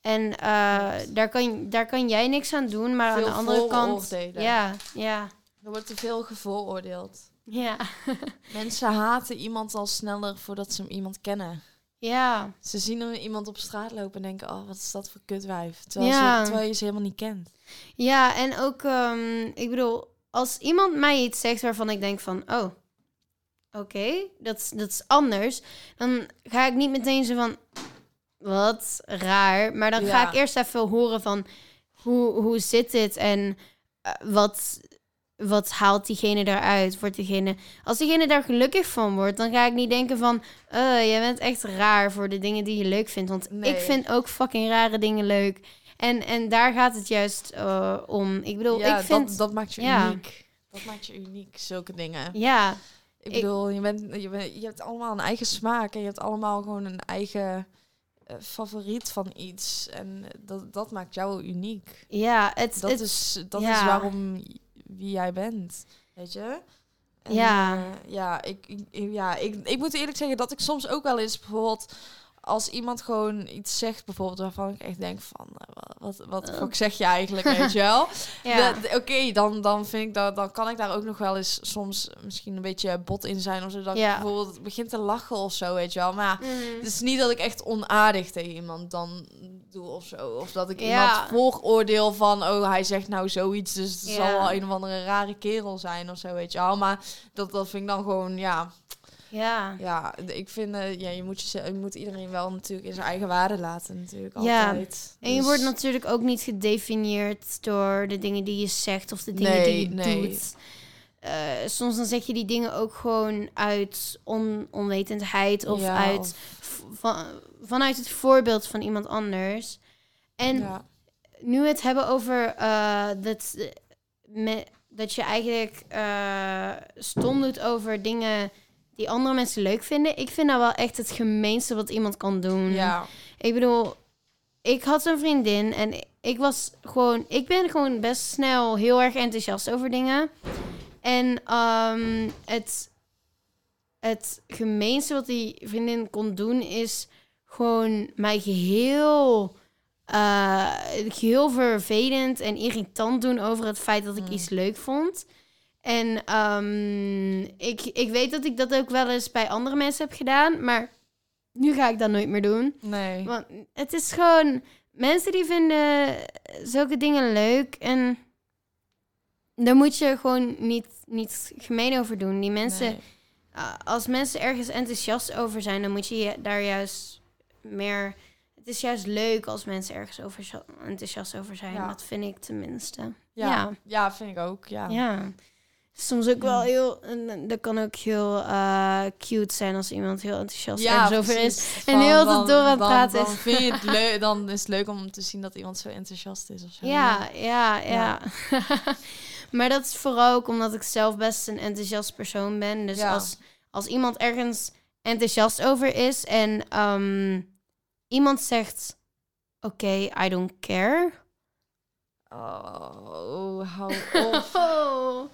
En 0.00 0.36
eh, 0.38 0.92
daar, 1.08 1.28
kan, 1.28 1.68
daar 1.70 1.86
kan 1.86 2.08
jij 2.08 2.28
niks 2.28 2.52
aan 2.54 2.66
doen, 2.66 2.96
maar 2.96 3.10
aan 3.12 3.22
de 3.24 3.30
andere 3.30 3.66
kant, 3.66 4.16
ja, 4.32 4.74
ja, 4.94 5.22
er 5.64 5.70
wordt 5.70 5.86
te 5.86 5.96
veel 5.96 6.22
gevooroordeeld. 6.22 7.18
ja, 7.44 7.76
Mensen 8.52 8.92
haten 8.92 9.36
iemand 9.36 9.74
al 9.74 9.86
sneller 9.86 10.36
voordat 10.38 10.72
ze 10.72 10.88
iemand 10.88 11.20
kennen. 11.20 11.62
ja, 11.98 12.52
Ze 12.60 12.78
zien 12.78 13.14
iemand 13.14 13.48
op 13.48 13.58
straat 13.58 13.92
lopen 13.92 14.14
en 14.14 14.22
denken, 14.22 14.50
oh, 14.50 14.66
wat 14.66 14.76
is 14.76 14.90
dat 14.90 15.10
voor 15.10 15.20
kutwijf. 15.24 15.84
Terwijl, 15.84 16.12
Ja. 16.12 16.38
ze, 16.38 16.44
terwijl 16.44 16.66
je 16.68 16.74
ze 16.74 16.84
helemaal 16.84 17.06
niet 17.06 17.16
kent. 17.16 17.50
ja. 17.94 18.34
En 18.36 18.58
ook, 18.58 18.82
ehm, 18.82 19.44
ik 19.54 19.70
bedoel, 19.70 20.04
als 20.30 20.58
iemand 20.58 20.94
mij 20.94 21.22
iets 21.22 21.40
zegt 21.40 21.62
waarvan 21.62 21.90
ik 21.90 22.00
denk 22.00 22.20
van, 22.20 22.42
oh, 22.46 22.64
oké, 23.72 24.12
dat, 24.38 24.56
is- 24.58 24.70
dat 24.70 24.88
is 24.88 25.02
anders, 25.06 25.62
dan 25.96 26.28
ga 26.42 26.66
ik 26.66 26.74
niet 26.74 26.90
meteen 26.90 27.24
zo 27.24 27.34
van, 27.34 27.56
wat 28.40 29.00
raar. 29.04 29.74
Maar 29.74 29.90
dan 29.90 30.04
ga 30.04 30.28
ik 30.28 30.34
eerst 30.34 30.56
even 30.56 30.88
horen 30.88 31.22
van, 31.22 31.46
hoe, 31.92 32.32
hoe 32.32 32.58
zit 32.58 32.90
dit 32.90 33.16
en 33.16 33.58
eh, 34.02 34.12
wat, 34.24 34.80
wat 35.36 35.70
haalt 35.70 36.06
diegene 36.06 36.44
daaruit? 36.44 37.00
Wordt 37.00 37.16
diegene, 37.16 37.54
als 37.84 37.98
diegene 37.98 38.26
daar 38.26 38.42
gelukkig 38.42 38.86
van 38.86 39.14
wordt, 39.14 39.36
dan 39.36 39.52
ga 39.52 39.66
ik 39.66 39.72
niet 39.72 39.90
denken 39.90 40.18
van, 40.18 40.42
eh, 40.68 40.80
jij 41.08 41.20
bent 41.20 41.38
echt 41.38 41.62
raar 41.62 42.12
voor 42.12 42.28
de 42.28 42.38
dingen 42.38 42.64
die 42.64 42.76
je 42.76 42.84
leuk 42.84 43.08
vindt. 43.08 43.30
Want 43.30 43.50
Nee. 43.50 43.70
ik 43.74 43.80
vind 43.80 44.10
ook 44.10 44.28
fucking 44.28 44.68
rare 44.68 44.98
dingen 44.98 45.26
leuk. 45.26 45.60
En, 45.96 46.26
en 46.26 46.48
daar 46.48 46.72
gaat 46.72 46.94
het 46.94 47.08
juist 47.08 47.50
eh, 47.50 47.96
om. 48.06 48.36
Ik 48.36 48.56
bedoel, 48.56 48.78
ja, 48.78 48.98
ik 48.98 49.04
vind... 49.04 49.28
dat, 49.28 49.36
dat 49.38 49.52
maakt 49.52 49.74
je 49.74 49.82
ja. 49.82 50.06
uniek. 50.06 50.48
Dat 50.70 50.84
maakt 50.84 51.06
je 51.06 51.14
uniek, 51.18 51.58
zulke 51.58 51.92
dingen. 51.94 52.30
Ja, 52.32 52.70
Ik 53.20 53.32
Ik- 53.32 53.40
bedoel, 53.40 53.68
je, 53.68 53.80
bent, 53.80 54.00
je, 54.22 54.28
bent, 54.28 54.54
je 54.54 54.66
hebt 54.66 54.80
allemaal 54.80 55.12
een 55.12 55.20
eigen 55.20 55.46
smaak 55.46 55.94
en 55.94 56.00
je 56.00 56.06
hebt 56.06 56.20
allemaal 56.20 56.62
gewoon 56.62 56.84
een 56.84 56.98
eigen 56.98 57.66
favoriet 58.40 59.10
van 59.10 59.32
iets. 59.36 59.88
En 59.88 60.24
eh, 60.24 60.30
dat, 60.40 60.72
dat 60.72 60.90
maakt 60.90 61.14
jou 61.14 61.42
uniek. 61.42 62.04
ja, 62.08 62.50
het, 62.54 62.80
Dat, 62.80 62.90
het, 62.90 63.00
is, 63.00 63.44
dat 63.48 63.60
ja. 63.60 63.78
is 63.80 63.84
waarom 63.84 64.42
wie 64.86 65.10
jij 65.10 65.32
bent, 65.32 65.84
weet 66.14 66.32
je? 66.32 66.60
En, 67.22 67.34
Ja. 67.34 67.76
eh, 67.76 68.12
ja, 68.12 68.42
ik, 68.42 68.66
ik, 68.68 68.86
ja 69.12 69.36
ik, 69.36 69.68
ik 69.68 69.78
moet 69.78 69.94
eerlijk 69.94 70.16
zeggen 70.16 70.36
dat 70.36 70.52
ik 70.52 70.60
soms 70.60 70.88
ook 70.88 71.02
wel 71.02 71.18
eens 71.18 71.38
bijvoorbeeld... 71.38 71.92
Als 72.42 72.68
iemand 72.68 73.02
gewoon 73.02 73.46
iets 73.46 73.78
zegt, 73.78 74.04
bijvoorbeeld 74.04 74.38
waarvan 74.38 74.68
ik 74.68 74.80
echt 74.82 75.00
denk 75.00 75.20
van... 75.20 75.46
eh, 75.56 75.66
wa- 75.74 76.06
wat, 76.06 76.16
wat 76.28 76.46
de 76.46 76.52
Oh. 76.60 76.72
zeg 76.72 76.98
je 76.98 77.04
eigenlijk, 77.04 77.46
weet 77.56 77.72
je 77.72 77.78
wel? 77.78 78.08
ja. 78.54 78.74
Oké, 78.94 79.32
dan, 79.32 79.60
dan 79.60 79.86
vind 79.86 80.08
ik 80.08 80.14
dat, 80.14 80.36
dan 80.36 80.50
kan 80.50 80.68
ik 80.68 80.76
daar 80.76 80.94
ook 80.94 81.04
nog 81.04 81.18
wel 81.18 81.36
eens 81.36 81.58
soms 81.62 82.08
misschien 82.22 82.56
een 82.56 82.62
beetje 82.62 82.98
bot 82.98 83.24
in 83.24 83.40
zijn 83.40 83.64
of 83.64 83.70
zo. 83.72 83.82
Dat 83.82 83.96
Ja. 83.96 84.14
ik 84.16 84.22
bijvoorbeeld 84.22 84.62
begin 84.62 84.88
te 84.88 84.98
lachen 84.98 85.36
of 85.36 85.52
zo, 85.52 85.74
weet 85.74 85.92
je 85.92 85.98
wel. 85.98 86.12
Maar 86.12 86.38
Mhm. 86.40 86.50
het 86.78 86.86
is 86.86 87.00
niet 87.00 87.18
dat 87.18 87.30
ik 87.30 87.38
echt 87.38 87.62
onaardig 87.64 88.30
tegen 88.30 88.52
iemand 88.52 88.90
dan 88.90 89.26
doe 89.70 89.88
of 89.88 90.04
zo. 90.06 90.28
Of 90.40 90.52
dat 90.52 90.70
ik 90.70 90.80
Ja. 90.80 90.86
iemand 90.86 91.28
vooroordeel 91.30 92.12
van, 92.12 92.42
oh, 92.42 92.68
hij 92.68 92.84
zegt 92.84 93.08
nou 93.08 93.28
zoiets, 93.28 93.72
dus 93.72 93.90
het 94.00 94.10
zal 94.10 94.26
wel 94.32 94.52
een 94.52 94.64
of 94.64 94.70
andere 94.70 95.04
rare 95.04 95.34
kerel 95.34 95.78
zijn 95.78 96.10
of 96.10 96.18
zo, 96.18 96.34
weet 96.34 96.52
je 96.52 96.58
wel. 96.58 96.76
Maar 96.76 96.98
dat, 97.32 97.50
dat 97.50 97.68
vind 97.68 97.82
ik 97.82 97.88
dan 97.88 98.02
gewoon, 98.02 98.36
ja, 98.38 98.70
ja. 99.30 99.76
ja, 99.78 100.14
ik 100.26 100.48
vind, 100.48 100.74
eh, 100.74 101.00
ja, 101.00 101.10
je 101.10 101.22
moet, 101.22 101.50
je, 101.50 101.62
je 101.64 101.72
moet 101.72 101.94
iedereen 101.94 102.30
wel 102.30 102.50
natuurlijk 102.50 102.88
in 102.88 102.94
zijn 102.94 103.06
eigen 103.06 103.28
waarde 103.28 103.58
laten 103.58 104.00
natuurlijk, 104.00 104.38
Ja. 104.40 104.66
altijd. 104.68 105.16
En 105.20 105.30
je 105.30 105.36
Dus- 105.36 105.44
wordt 105.46 105.62
natuurlijk 105.62 106.06
ook 106.06 106.20
niet 106.20 106.40
gedefinieerd 106.40 107.62
door 107.62 108.08
de 108.08 108.18
dingen 108.18 108.44
die 108.44 108.60
je 108.60 108.66
zegt 108.66 109.12
of 109.12 109.22
de 109.22 109.34
dingen 109.34 109.52
Nee, 109.52 109.64
die 109.74 109.88
je 109.88 109.94
nee. 109.94 110.28
doet. 110.28 110.54
Eh, 111.20 111.32
soms 111.66 111.96
dan 111.96 112.04
zeg 112.06 112.26
je 112.26 112.34
die 112.34 112.44
dingen 112.44 112.74
ook 112.74 112.94
gewoon 112.94 113.48
uit 113.54 114.18
on 114.24 114.66
onwetendheid 114.70 115.66
of 115.66 115.80
Ja, 115.80 115.96
uit 116.04 116.18
of- 116.60 116.82
van, 116.92 117.24
vanuit 117.62 117.96
het 117.96 118.08
voorbeeld 118.08 118.66
van 118.66 118.80
iemand 118.80 119.06
anders. 119.06 119.78
En 120.36 120.58
ja. 120.58 120.84
nu 121.40 121.60
we 121.60 121.66
het 121.68 121.82
hebben 121.82 122.08
over 122.08 122.46
eh, 122.54 123.08
dat, 123.16 123.56
me, 124.24 124.64
dat 124.88 125.12
je 125.14 125.22
eigenlijk 125.22 125.84
stom 126.94 127.42
doet 127.42 127.60
over 127.60 128.02
dingen 128.02 128.50
die 129.00 129.10
andere 129.10 129.34
mensen 129.34 129.62
leuk 129.62 129.82
vinden. 129.82 130.16
Ik 130.16 130.28
vind 130.30 130.48
dat 130.48 130.58
wel 130.58 130.72
echt 130.72 130.96
het 130.96 131.10
gemeenste 131.10 131.74
wat 131.74 131.90
iemand 131.90 132.16
kan 132.16 132.40
doen. 132.40 132.72
ja. 132.72 133.06
Ik 133.38 133.54
bedoel, 133.54 133.94
ik 134.62 134.82
had 134.82 135.04
een 135.06 135.18
vriendin 135.18 135.72
en 135.72 135.94
ik 136.20 136.38
was 136.38 136.70
gewoon, 136.82 137.24
ik 137.28 137.46
ben 137.46 137.70
gewoon 137.70 138.00
best 138.00 138.22
snel 138.22 138.76
heel 138.76 139.02
erg 139.02 139.14
enthousiast 139.14 139.70
over 139.70 139.90
dingen. 139.90 140.30
En 141.00 141.40
ehm, 141.44 142.28
het, 142.44 142.90
het 144.00 144.42
gemeenste 144.46 145.14
wat 145.14 145.26
die 145.26 145.56
vriendin 145.64 146.10
kon 146.10 146.34
doen 146.34 146.60
is 146.62 147.08
gewoon 147.44 148.10
mij 148.14 148.38
geheel, 148.40 149.54
eh, 150.04 150.72
geheel 151.08 151.50
vervelend 151.50 152.40
en 152.40 152.56
irritant 152.56 153.22
doen 153.22 153.38
over 153.38 153.66
het 153.66 153.78
feit 153.78 154.04
dat 154.04 154.16
ik 154.16 154.24
Mm. 154.26 154.32
iets 154.32 154.48
leuk 154.48 154.76
vond. 154.76 155.26
En 155.80 156.24
ehm, 156.24 157.40
ik, 157.40 157.80
ik 157.80 158.10
weet 158.10 158.30
dat 158.30 158.44
ik 158.44 158.56
dat 158.56 158.74
ook 158.74 158.90
wel 158.90 159.08
eens 159.08 159.30
bij 159.30 159.48
andere 159.48 159.76
mensen 159.76 160.08
heb 160.08 160.16
gedaan, 160.16 160.64
maar 160.64 160.90
nu 161.52 161.74
ga 161.74 161.88
ik 161.88 161.98
dat 161.98 162.10
nooit 162.10 162.28
meer 162.28 162.42
doen. 162.42 162.74
Nee. 162.80 163.24
Want 163.24 163.46
het 163.72 163.92
is 163.92 164.12
gewoon... 164.12 164.62
Mensen 164.90 165.32
die 165.32 165.44
vinden 165.44 166.16
zulke 166.62 166.96
dingen 166.96 167.32
leuk. 167.32 167.74
En 167.74 168.18
daar 169.54 169.76
moet 169.76 169.98
je 169.98 170.16
gewoon 170.20 170.56
niet, 170.58 170.86
niet 171.06 171.52
gemeen 171.56 171.98
over 171.98 172.18
doen. 172.18 172.40
Die 172.40 172.50
mensen... 172.50 172.86
Nee. 172.86 173.00
uh, 173.56 173.74
Als 173.84 174.06
mensen 174.06 174.40
ergens 174.40 174.68
enthousiast 174.68 175.34
over 175.34 175.62
zijn... 175.62 175.82
dan 175.82 175.90
moet 175.90 176.06
je 176.06 176.16
je 176.16 176.34
daar 176.38 176.62
juist 176.62 177.20
meer... 177.60 178.14
Het 178.54 178.68
is 178.68 178.80
juist 178.80 179.06
leuk 179.06 179.46
als 179.46 179.64
mensen 179.64 179.94
ergens 179.94 180.20
over, 180.20 180.62
enthousiast 180.84 181.36
over 181.36 181.56
zijn. 181.56 181.72
Ja. 181.72 181.88
Dat 181.88 182.02
vind 182.02 182.24
ik 182.24 182.38
tenminste. 182.38 183.12
Ja. 183.32 183.48
Ja. 183.48 183.70
Ja. 183.82 184.12
vind 184.12 184.30
ik 184.30 184.38
ook. 184.38 184.66
Ja. 184.66 184.88
Ja. 184.88 185.32
Soms 186.00 186.28
ook 186.28 186.42
wel 186.42 186.60
Ja. 186.60 186.66
heel... 186.66 187.02
en 187.02 187.48
Dat 187.48 187.60
kan 187.60 187.78
ook 187.78 187.94
heel 187.96 188.38
eh, 188.42 189.02
cute 189.18 189.54
zijn 189.54 189.74
als 189.74 189.90
iemand 189.92 190.20
heel 190.22 190.38
enthousiast 190.38 190.82
Ja, 190.82 190.94
ergens 191.02 191.18
over 191.18 191.40
is. 191.44 191.56
En 191.86 191.92
Van- 191.94 192.00
heel 192.00 192.18
de 192.18 192.24
dan- 192.24 192.46
door 192.46 192.56
aan 192.56 192.70
het 192.70 192.78
dan- 192.78 192.88
praten 192.88 193.24
Dan 193.24 193.32
is. 193.32 193.38
vind 193.38 193.58
je 193.58 193.72
het 193.72 193.82
leuk, 193.98 194.20
dan 194.20 194.48
is 194.48 194.58
het 194.60 194.68
leuk 194.68 194.88
om 194.88 195.10
te 195.10 195.20
zien 195.20 195.40
dat 195.40 195.54
iemand 195.54 195.78
zo 195.78 195.88
enthousiast 195.88 196.50
is 196.50 196.64
of 196.64 196.72
zo. 196.72 196.86
Ja, 196.86 197.28
ja, 197.34 197.76
ja. 197.76 197.82
Ja. 197.84 198.20
maar 199.56 199.68
dat 199.68 199.84
is 199.84 199.94
vooral 199.96 200.34
ook 200.34 200.48
omdat 200.48 200.74
ik 200.74 200.82
zelf 200.82 201.16
best 201.16 201.48
een 201.48 201.58
enthousiast 201.58 202.14
persoon 202.14 202.58
ben. 202.58 202.86
Dus 202.86 202.98
Ja. 202.98 203.12
als, 203.12 203.36
als 203.70 203.86
iemand 203.86 204.16
ergens 204.16 204.70
enthousiast 205.02 205.62
over 205.62 205.94
is 205.94 206.24
en 206.24 206.68
ehm, 206.68 207.40
iemand 208.08 208.40
zegt: 208.40 208.96
Oké, 209.60 210.08
I 210.24 210.28
don't 210.28 210.52
care. 210.60 211.12
Oh, 212.28 213.76
hou 213.76 213.94
op. 215.24 215.30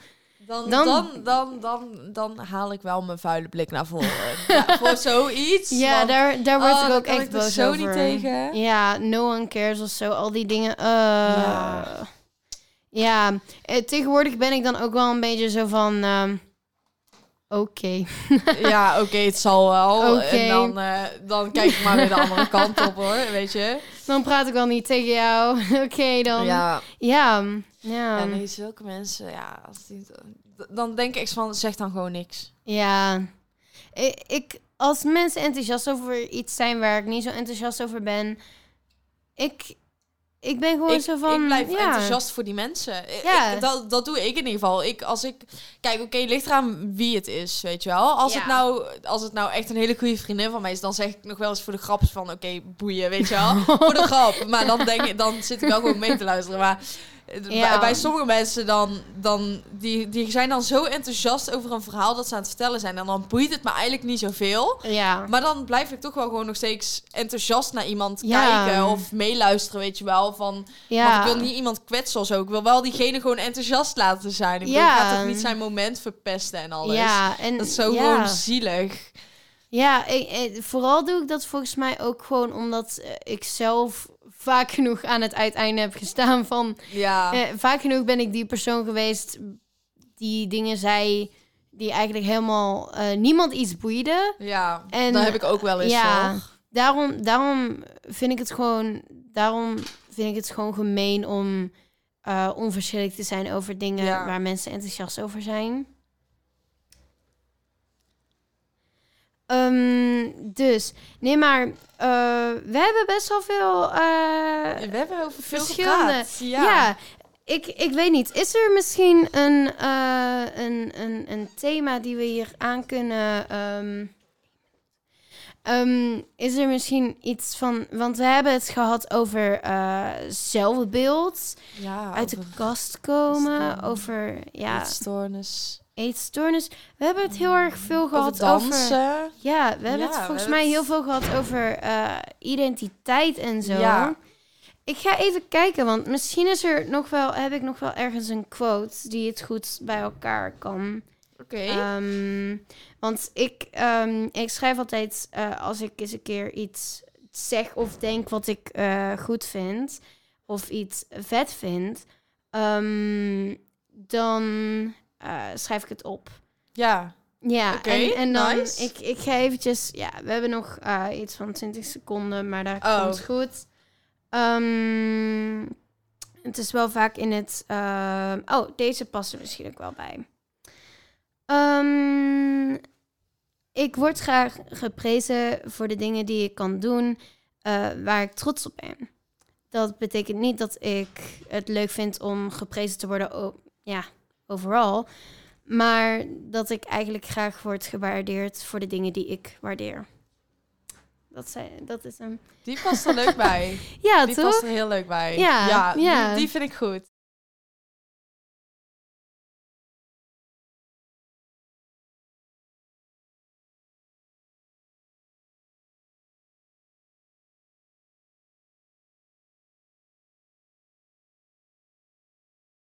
Oh. 0.48 0.56
Dan, 0.56 0.70
Dan- 0.70 0.84
dan, 0.84 1.08
dan, 1.24 1.58
dan, 1.60 1.88
dan, 2.12 2.38
haal 2.38 2.72
ik 2.72 2.82
wel 2.82 3.02
mijn 3.02 3.18
vuile 3.18 3.48
blik 3.48 3.70
naar 3.70 3.86
voren. 3.86 4.08
ja, 4.48 4.64
voor 4.78 4.96
zoiets. 4.96 5.70
Ja, 5.70 5.96
want- 5.96 6.08
daar, 6.08 6.42
daar 6.42 6.60
word 6.60 6.72
oh, 6.72 6.80
ik 6.82 6.86
daar 6.88 6.96
ook 6.96 7.06
echt 7.06 7.20
ik 7.22 7.30
boos 7.30 7.54
zo 7.54 7.68
over. 7.68 7.80
niet 7.80 7.92
tegen. 7.92 8.56
Ja, 8.58 8.96
no 8.98 9.30
one 9.32 9.48
cares 9.48 9.80
of 9.80 9.88
zo. 9.90 10.10
Al 10.10 10.32
die 10.32 10.46
dingen. 10.46 10.76
eh. 10.76 10.84
Ja. 10.84 11.86
ja. 12.90 13.32
eh, 13.62 13.76
tegenwoordig 13.84 14.36
ben 14.36 14.52
ik 14.52 14.62
dan 14.64 14.76
ook 14.80 14.92
wel 14.92 15.10
een 15.10 15.20
beetje 15.20 15.50
zo 15.50 15.66
van... 15.66 16.02
ehm, 16.02 16.36
Oké. 17.48 18.04
Ja, 18.68 19.00
oké, 19.00 19.16
het 19.16 19.38
zal 19.38 19.70
wel. 19.70 20.20
En 20.20 20.48
dan, 20.48 20.78
eh, 20.78 21.00
dan 21.22 21.50
kijk 21.52 21.70
ik 21.70 21.84
maar 21.84 21.96
weer 21.96 22.08
de 22.08 22.20
andere 22.20 22.48
kant 22.48 22.86
op 22.86 22.94
hoor, 22.94 23.16
weet 23.32 23.52
je. 23.52 23.78
Dan 24.06 24.22
praat 24.22 24.46
ik 24.46 24.52
wel 24.52 24.66
niet 24.66 24.86
tegen 24.86 25.12
jou. 25.12 25.58
Oké, 25.84 26.22
dan. 26.22 26.44
Ja. 26.44 26.80
Ja, 26.98 27.44
Ja. 27.86 28.18
ja 28.18 28.24
nee, 28.24 28.46
zulke 28.46 28.84
mensen, 28.84 29.30
ja. 29.30 29.62
Als 29.66 29.86
die, 29.86 30.06
dan 30.68 30.94
denk 30.94 31.16
ik 31.16 31.28
van, 31.28 31.54
zeg 31.54 31.74
dan 31.74 31.90
gewoon 31.90 32.12
niks. 32.12 32.52
Ja. 32.62 33.22
Ik, 33.92 34.22
ik, 34.26 34.60
als 34.76 35.02
mensen 35.02 35.42
enthousiast 35.42 35.90
over 35.90 36.28
iets 36.28 36.54
zijn 36.54 36.78
waar 36.78 36.98
ik 36.98 37.04
niet 37.04 37.22
zo 37.22 37.30
enthousiast 37.30 37.82
over 37.82 38.02
ben... 38.02 38.38
Ik, 39.34 39.76
ik 40.40 40.60
ben 40.60 40.70
gewoon 40.70 40.92
ik, 40.92 41.00
zo 41.00 41.16
van... 41.16 41.40
ik 41.40 41.46
blijf 41.46 41.70
ja. 41.70 41.84
enthousiast 41.84 42.30
voor 42.30 42.44
die 42.44 42.54
mensen. 42.54 43.04
Ja. 43.22 43.50
Ik, 43.50 43.60
dat, 43.60 43.90
dat 43.90 44.04
doe 44.04 44.18
ik 44.18 44.30
in 44.30 44.36
ieder 44.36 44.52
geval. 44.52 44.84
Ik, 44.84 45.02
als 45.02 45.24
ik, 45.24 45.42
kijk, 45.80 46.00
oké, 46.00 46.18
het 46.18 46.28
ligt 46.28 46.46
eraan 46.46 46.96
wie 46.96 47.16
het 47.16 47.26
is, 47.26 47.60
weet 47.60 47.82
je 47.82 47.88
wel. 47.88 48.10
Als, 48.10 48.32
Ja. 48.32 48.38
het 48.38 48.48
nou, 48.48 48.84
als 49.02 49.22
het 49.22 49.32
nou 49.32 49.50
echt 49.52 49.70
een 49.70 49.76
hele 49.76 49.96
goede 49.98 50.16
vriendin 50.16 50.50
van 50.50 50.62
mij 50.62 50.72
is, 50.72 50.80
dan 50.80 50.94
zeg 50.94 51.08
ik 51.08 51.18
nog 51.22 51.38
wel 51.38 51.48
eens 51.48 51.62
voor 51.62 51.72
de 51.72 51.78
grap 51.78 52.00
van, 52.12 52.30
oké, 52.30 52.60
boeien, 52.64 53.10
weet 53.10 53.28
je 53.28 53.34
wel. 53.34 53.56
voor 53.78 53.94
de 53.94 54.06
grap. 54.06 54.46
Maar 54.46 54.66
dan, 54.66 54.84
denk 54.84 55.02
ik, 55.02 55.18
dan 55.18 55.42
zit 55.42 55.62
ik 55.62 55.68
wel 55.68 55.80
gewoon 55.80 55.98
mee 55.98 56.16
te 56.16 56.24
luisteren. 56.24 56.60
Maar 56.60 56.80
Ja. 57.48 57.78
Bij, 57.80 57.94
sommige 57.94 58.24
mensen 58.24 58.66
dan, 58.66 58.98
dan 59.16 59.62
die, 59.70 60.08
die 60.08 60.30
zijn 60.30 60.48
dan 60.48 60.62
zo 60.62 60.84
enthousiast 60.84 61.54
over 61.54 61.72
een 61.72 61.82
verhaal 61.82 62.14
dat 62.14 62.28
ze 62.28 62.32
aan 62.34 62.40
het 62.40 62.48
vertellen 62.48 62.80
zijn. 62.80 62.98
En 62.98 63.06
dan 63.06 63.24
boeit 63.28 63.50
het 63.50 63.62
me 63.62 63.70
eigenlijk 63.70 64.02
niet 64.02 64.18
zoveel. 64.18 64.80
Ja. 64.82 65.26
Maar 65.28 65.40
dan 65.40 65.64
blijf 65.64 65.90
ik 65.90 66.00
toch 66.00 66.14
wel 66.14 66.24
gewoon 66.24 66.46
nog 66.46 66.56
steeds 66.56 67.02
enthousiast 67.10 67.72
naar 67.72 67.86
iemand 67.86 68.20
Ja. 68.24 68.64
kijken 68.64 68.84
of 68.86 69.12
meeluisteren, 69.12 69.80
weet 69.80 69.98
je 69.98 70.04
wel. 70.04 70.34
Van, 70.34 70.66
ja. 70.88 71.08
Want 71.08 71.26
ik 71.28 71.34
wil 71.34 71.42
niet 71.44 71.56
iemand 71.56 71.84
kwetsen 71.84 72.20
of 72.20 72.26
zo. 72.26 72.42
Ik 72.42 72.48
wil 72.48 72.62
wel 72.62 72.82
diegene 72.82 73.20
gewoon 73.20 73.36
enthousiast 73.38 73.96
laten 73.96 74.30
zijn. 74.30 74.60
Ik 74.60 74.66
Ja. 74.68 74.94
ik 74.96 75.00
ga 75.02 75.16
toch 75.16 75.26
niet 75.26 75.40
zijn 75.40 75.58
moment 75.58 76.00
verpesten 76.00 76.60
en 76.60 76.72
alles. 76.72 76.96
Ja, 76.96 77.38
en 77.38 77.56
Dat 77.58 77.66
is 77.66 77.74
zo 77.74 77.90
gewoon 77.92 78.28
zielig. 78.28 79.10
Ja, 79.68 80.06
ik, 80.06 80.28
eh, 80.28 80.62
vooral 80.62 81.04
doe 81.04 81.22
ik 81.22 81.28
dat 81.28 81.46
volgens 81.46 81.74
mij 81.74 82.00
ook 82.00 82.22
gewoon 82.24 82.52
omdat 82.52 82.98
eh, 83.02 83.10
ik 83.22 83.44
zelf 83.44 84.06
vaak 84.46 84.70
genoeg 84.70 85.02
aan 85.02 85.20
het 85.20 85.34
uiteinde 85.34 85.80
heb 85.80 85.94
gestaan 85.94 86.46
van... 86.46 86.76
Ja. 86.90 87.32
eh, 87.32 87.40
vaak 87.56 87.80
genoeg 87.80 88.04
ben 88.04 88.20
ik 88.20 88.32
die 88.32 88.46
persoon 88.46 88.84
geweest 88.84 89.38
die 90.14 90.46
dingen 90.46 90.76
zei 90.76 91.30
die 91.70 91.90
eigenlijk 91.92 92.24
helemaal 92.24 92.92
eh, 92.94 93.16
niemand 93.16 93.52
iets 93.52 93.76
boeide. 93.76 94.34
ja. 94.38 94.84
En, 94.88 95.12
dat 95.12 95.24
heb 95.24 95.34
ik 95.34 95.44
ook 95.44 95.60
wel 95.60 95.80
eens 95.80 95.92
ja, 95.92 96.36
daarom, 96.70 97.22
daarom 97.22 97.82
vind 98.00 98.32
ik 98.32 98.38
het 98.38 98.50
gewoon... 98.50 99.02
Daarom 99.32 99.74
vind 100.10 100.28
ik 100.30 100.36
het 100.36 100.50
gewoon 100.50 100.74
gemeen 100.74 101.26
om 101.26 101.72
eh 102.20 102.50
onverschillig 102.56 103.14
te 103.14 103.22
zijn 103.22 103.52
over 103.52 103.78
dingen 103.78 104.04
Ja. 104.04 104.26
waar 104.26 104.40
mensen 104.40 104.72
enthousiast 104.72 105.20
over 105.20 105.42
zijn. 105.42 105.86
Ehm, 109.46 110.30
dus, 110.36 110.92
nee, 111.20 111.36
maar 111.36 111.62
eh, 111.66 111.68
we 112.64 112.78
hebben 112.78 113.02
best 113.06 113.28
wel 113.28 113.42
veel. 113.42 113.84
eh, 113.92 114.88
We 114.90 114.96
hebben 114.96 115.24
over 115.24 115.42
veel 115.42 115.58
verschillende- 115.64 115.96
gepraat. 116.12 116.38
ja, 116.38 116.62
Ja. 116.62 116.96
ik, 117.44 117.66
ik 117.66 117.92
weet 117.92 118.10
niet. 118.12 118.32
Is 118.34 118.54
er 118.54 118.70
misschien 118.74 119.28
een, 119.30 119.72
eh, 119.78 120.42
een, 120.54 120.92
een, 121.00 121.24
een 121.28 121.48
thema 121.54 121.98
die 121.98 122.16
we 122.16 122.22
hier 122.22 122.50
aan 122.58 122.86
kunnen. 122.86 123.48
ehm, 123.48 124.06
ehm, 125.62 126.20
is 126.36 126.56
er 126.56 126.68
misschien 126.68 127.16
iets 127.20 127.56
van. 127.56 127.86
Want 127.90 128.16
we 128.16 128.24
hebben 128.24 128.52
het 128.52 128.68
gehad 128.68 129.10
over 129.12 129.60
zelfbeeld, 130.28 131.54
ja 131.80 132.12
uit 132.14 132.30
de 132.30 132.38
kast 132.56 133.00
komen, 133.00 133.82
over 133.82 134.38
ja. 134.52 134.84
Eetstoornis. 135.96 136.68
We 136.96 137.04
hebben 137.04 137.22
het 137.22 137.36
heel 137.36 137.54
erg 137.54 137.76
veel 137.78 138.02
Over 138.02 138.16
gehad 138.16 138.42
over. 138.42 138.70
dansen. 138.70 139.30
Ja, 139.36 139.76
we 139.80 139.88
hebben 139.88 139.98
Ja, 139.98 140.06
het 140.06 140.14
volgens 140.14 140.26
hebben 140.40 140.50
mij 140.50 140.60
het- 140.60 140.70
heel 140.72 140.84
veel 140.84 141.02
gehad 141.02 141.34
over 141.34 141.70
eh, 141.76 142.16
identiteit 142.38 143.38
en 143.38 143.62
zo. 143.62 143.72
Ja. 143.72 144.16
Ik 144.84 144.96
ga 144.96 145.18
even 145.18 145.48
kijken, 145.48 145.84
want 145.84 146.06
misschien 146.06 146.46
is 146.46 146.64
er 146.64 146.88
nog 146.90 147.10
wel, 147.10 147.34
heb 147.34 147.52
ik 147.52 147.62
nog 147.62 147.78
wel 147.78 147.92
ergens 147.92 148.28
een 148.28 148.48
quote 148.48 149.08
die 149.08 149.28
het 149.28 149.42
goed 149.42 149.78
bij 149.82 150.00
elkaar 150.00 150.52
kan. 150.58 151.02
Oké. 151.40 151.56
Ehm, 151.56 152.56
want 153.00 153.30
ik, 153.34 153.66
ehm, 153.70 154.28
ik 154.32 154.50
schrijf 154.50 154.78
altijd 154.78 155.26
eh, 155.30 155.60
als 155.60 155.80
ik 155.80 155.92
eens 155.96 156.12
een 156.12 156.22
keer 156.22 156.52
iets 156.52 157.02
zeg 157.30 157.74
of 157.74 157.96
denk 157.96 158.28
wat 158.28 158.46
ik 158.46 158.68
eh, 158.68 159.12
goed 159.18 159.44
vind 159.44 160.00
of 160.46 160.68
iets 160.68 161.04
vet 161.10 161.52
vind, 161.54 162.06
ehm, 162.50 163.54
dan 163.90 164.94
eh, 165.18 165.44
schrijf 165.54 165.82
ik 165.82 165.88
het 165.88 166.04
op. 166.04 166.30
ja. 166.72 167.14
Ja, 167.40 167.74
Oké, 167.74 167.90
en, 167.90 168.14
en 168.14 168.32
dan, 168.32 168.56
nice. 168.56 168.82
ik, 168.82 168.98
ik 168.98 169.18
ga 169.18 169.36
eventjes, 169.36 169.88
ja, 169.92 170.10
we 170.24 170.32
hebben 170.32 170.50
nog 170.50 170.78
eh, 170.80 171.06
iets 171.12 171.34
van 171.36 171.52
20 171.52 171.84
seconden, 171.84 172.48
maar 172.48 172.64
daar 172.64 172.76
Oh. 172.84 173.02
komt 173.02 173.20
goed. 173.24 173.66
Ehm, 174.28 175.66
het 176.42 176.58
is 176.58 176.72
wel 176.72 176.90
vaak 176.90 177.16
in 177.16 177.32
het, 177.32 177.64
ehm, 177.66 178.40
oh, 178.44 178.68
deze 178.76 179.04
past 179.04 179.32
er 179.32 179.38
misschien 179.38 179.66
ook 179.66 179.78
wel 179.78 179.92
bij. 179.96 180.26
Ehm, 181.46 182.74
ik 183.72 183.96
word 183.96 184.18
graag 184.18 184.56
geprezen 184.68 185.60
voor 185.64 185.88
de 185.88 185.96
dingen 185.96 186.26
die 186.26 186.42
ik 186.44 186.54
kan 186.54 186.78
doen, 186.80 187.18
eh, 187.60 187.88
waar 188.04 188.22
ik 188.22 188.32
trots 188.32 188.66
op 188.66 188.72
ben. 188.76 189.08
Dat 189.68 189.98
betekent 189.98 190.38
niet 190.38 190.58
dat 190.58 190.82
ik 190.84 191.40
het 191.48 191.68
leuk 191.68 191.90
vind 191.90 192.20
om 192.20 192.50
geprezen 192.50 192.98
te 192.98 193.06
worden, 193.06 193.30
o- 193.30 193.60
ja, 193.82 194.04
overal. 194.46 195.08
Maar 195.64 196.24
dat 196.30 196.70
ik 196.70 196.84
eigenlijk 196.84 197.24
graag 197.24 197.62
word 197.62 197.86
gewaardeerd 197.86 198.64
voor 198.64 198.80
de 198.80 198.86
dingen 198.86 199.12
die 199.12 199.26
ik 199.26 199.58
waardeer. 199.60 200.06
Dat, 201.28 201.50
zijn, 201.50 201.70
dat 201.82 202.04
is 202.04 202.18
hem. 202.18 202.38
Die 202.62 202.78
past 202.82 203.06
er 203.06 203.14
leuk 203.14 203.36
bij. 203.36 203.78
Ja, 204.02 204.26
Die 204.26 204.34
toch? 204.34 204.44
past 204.44 204.62
er 204.62 204.68
heel 204.68 204.88
leuk 204.88 205.06
bij. 205.06 205.38
Ja, 205.38 205.94
ja. 205.96 206.28
Die, 206.28 206.38
die 206.38 206.48
vind 206.48 206.64
ik 206.64 206.74
goed. 206.74 207.10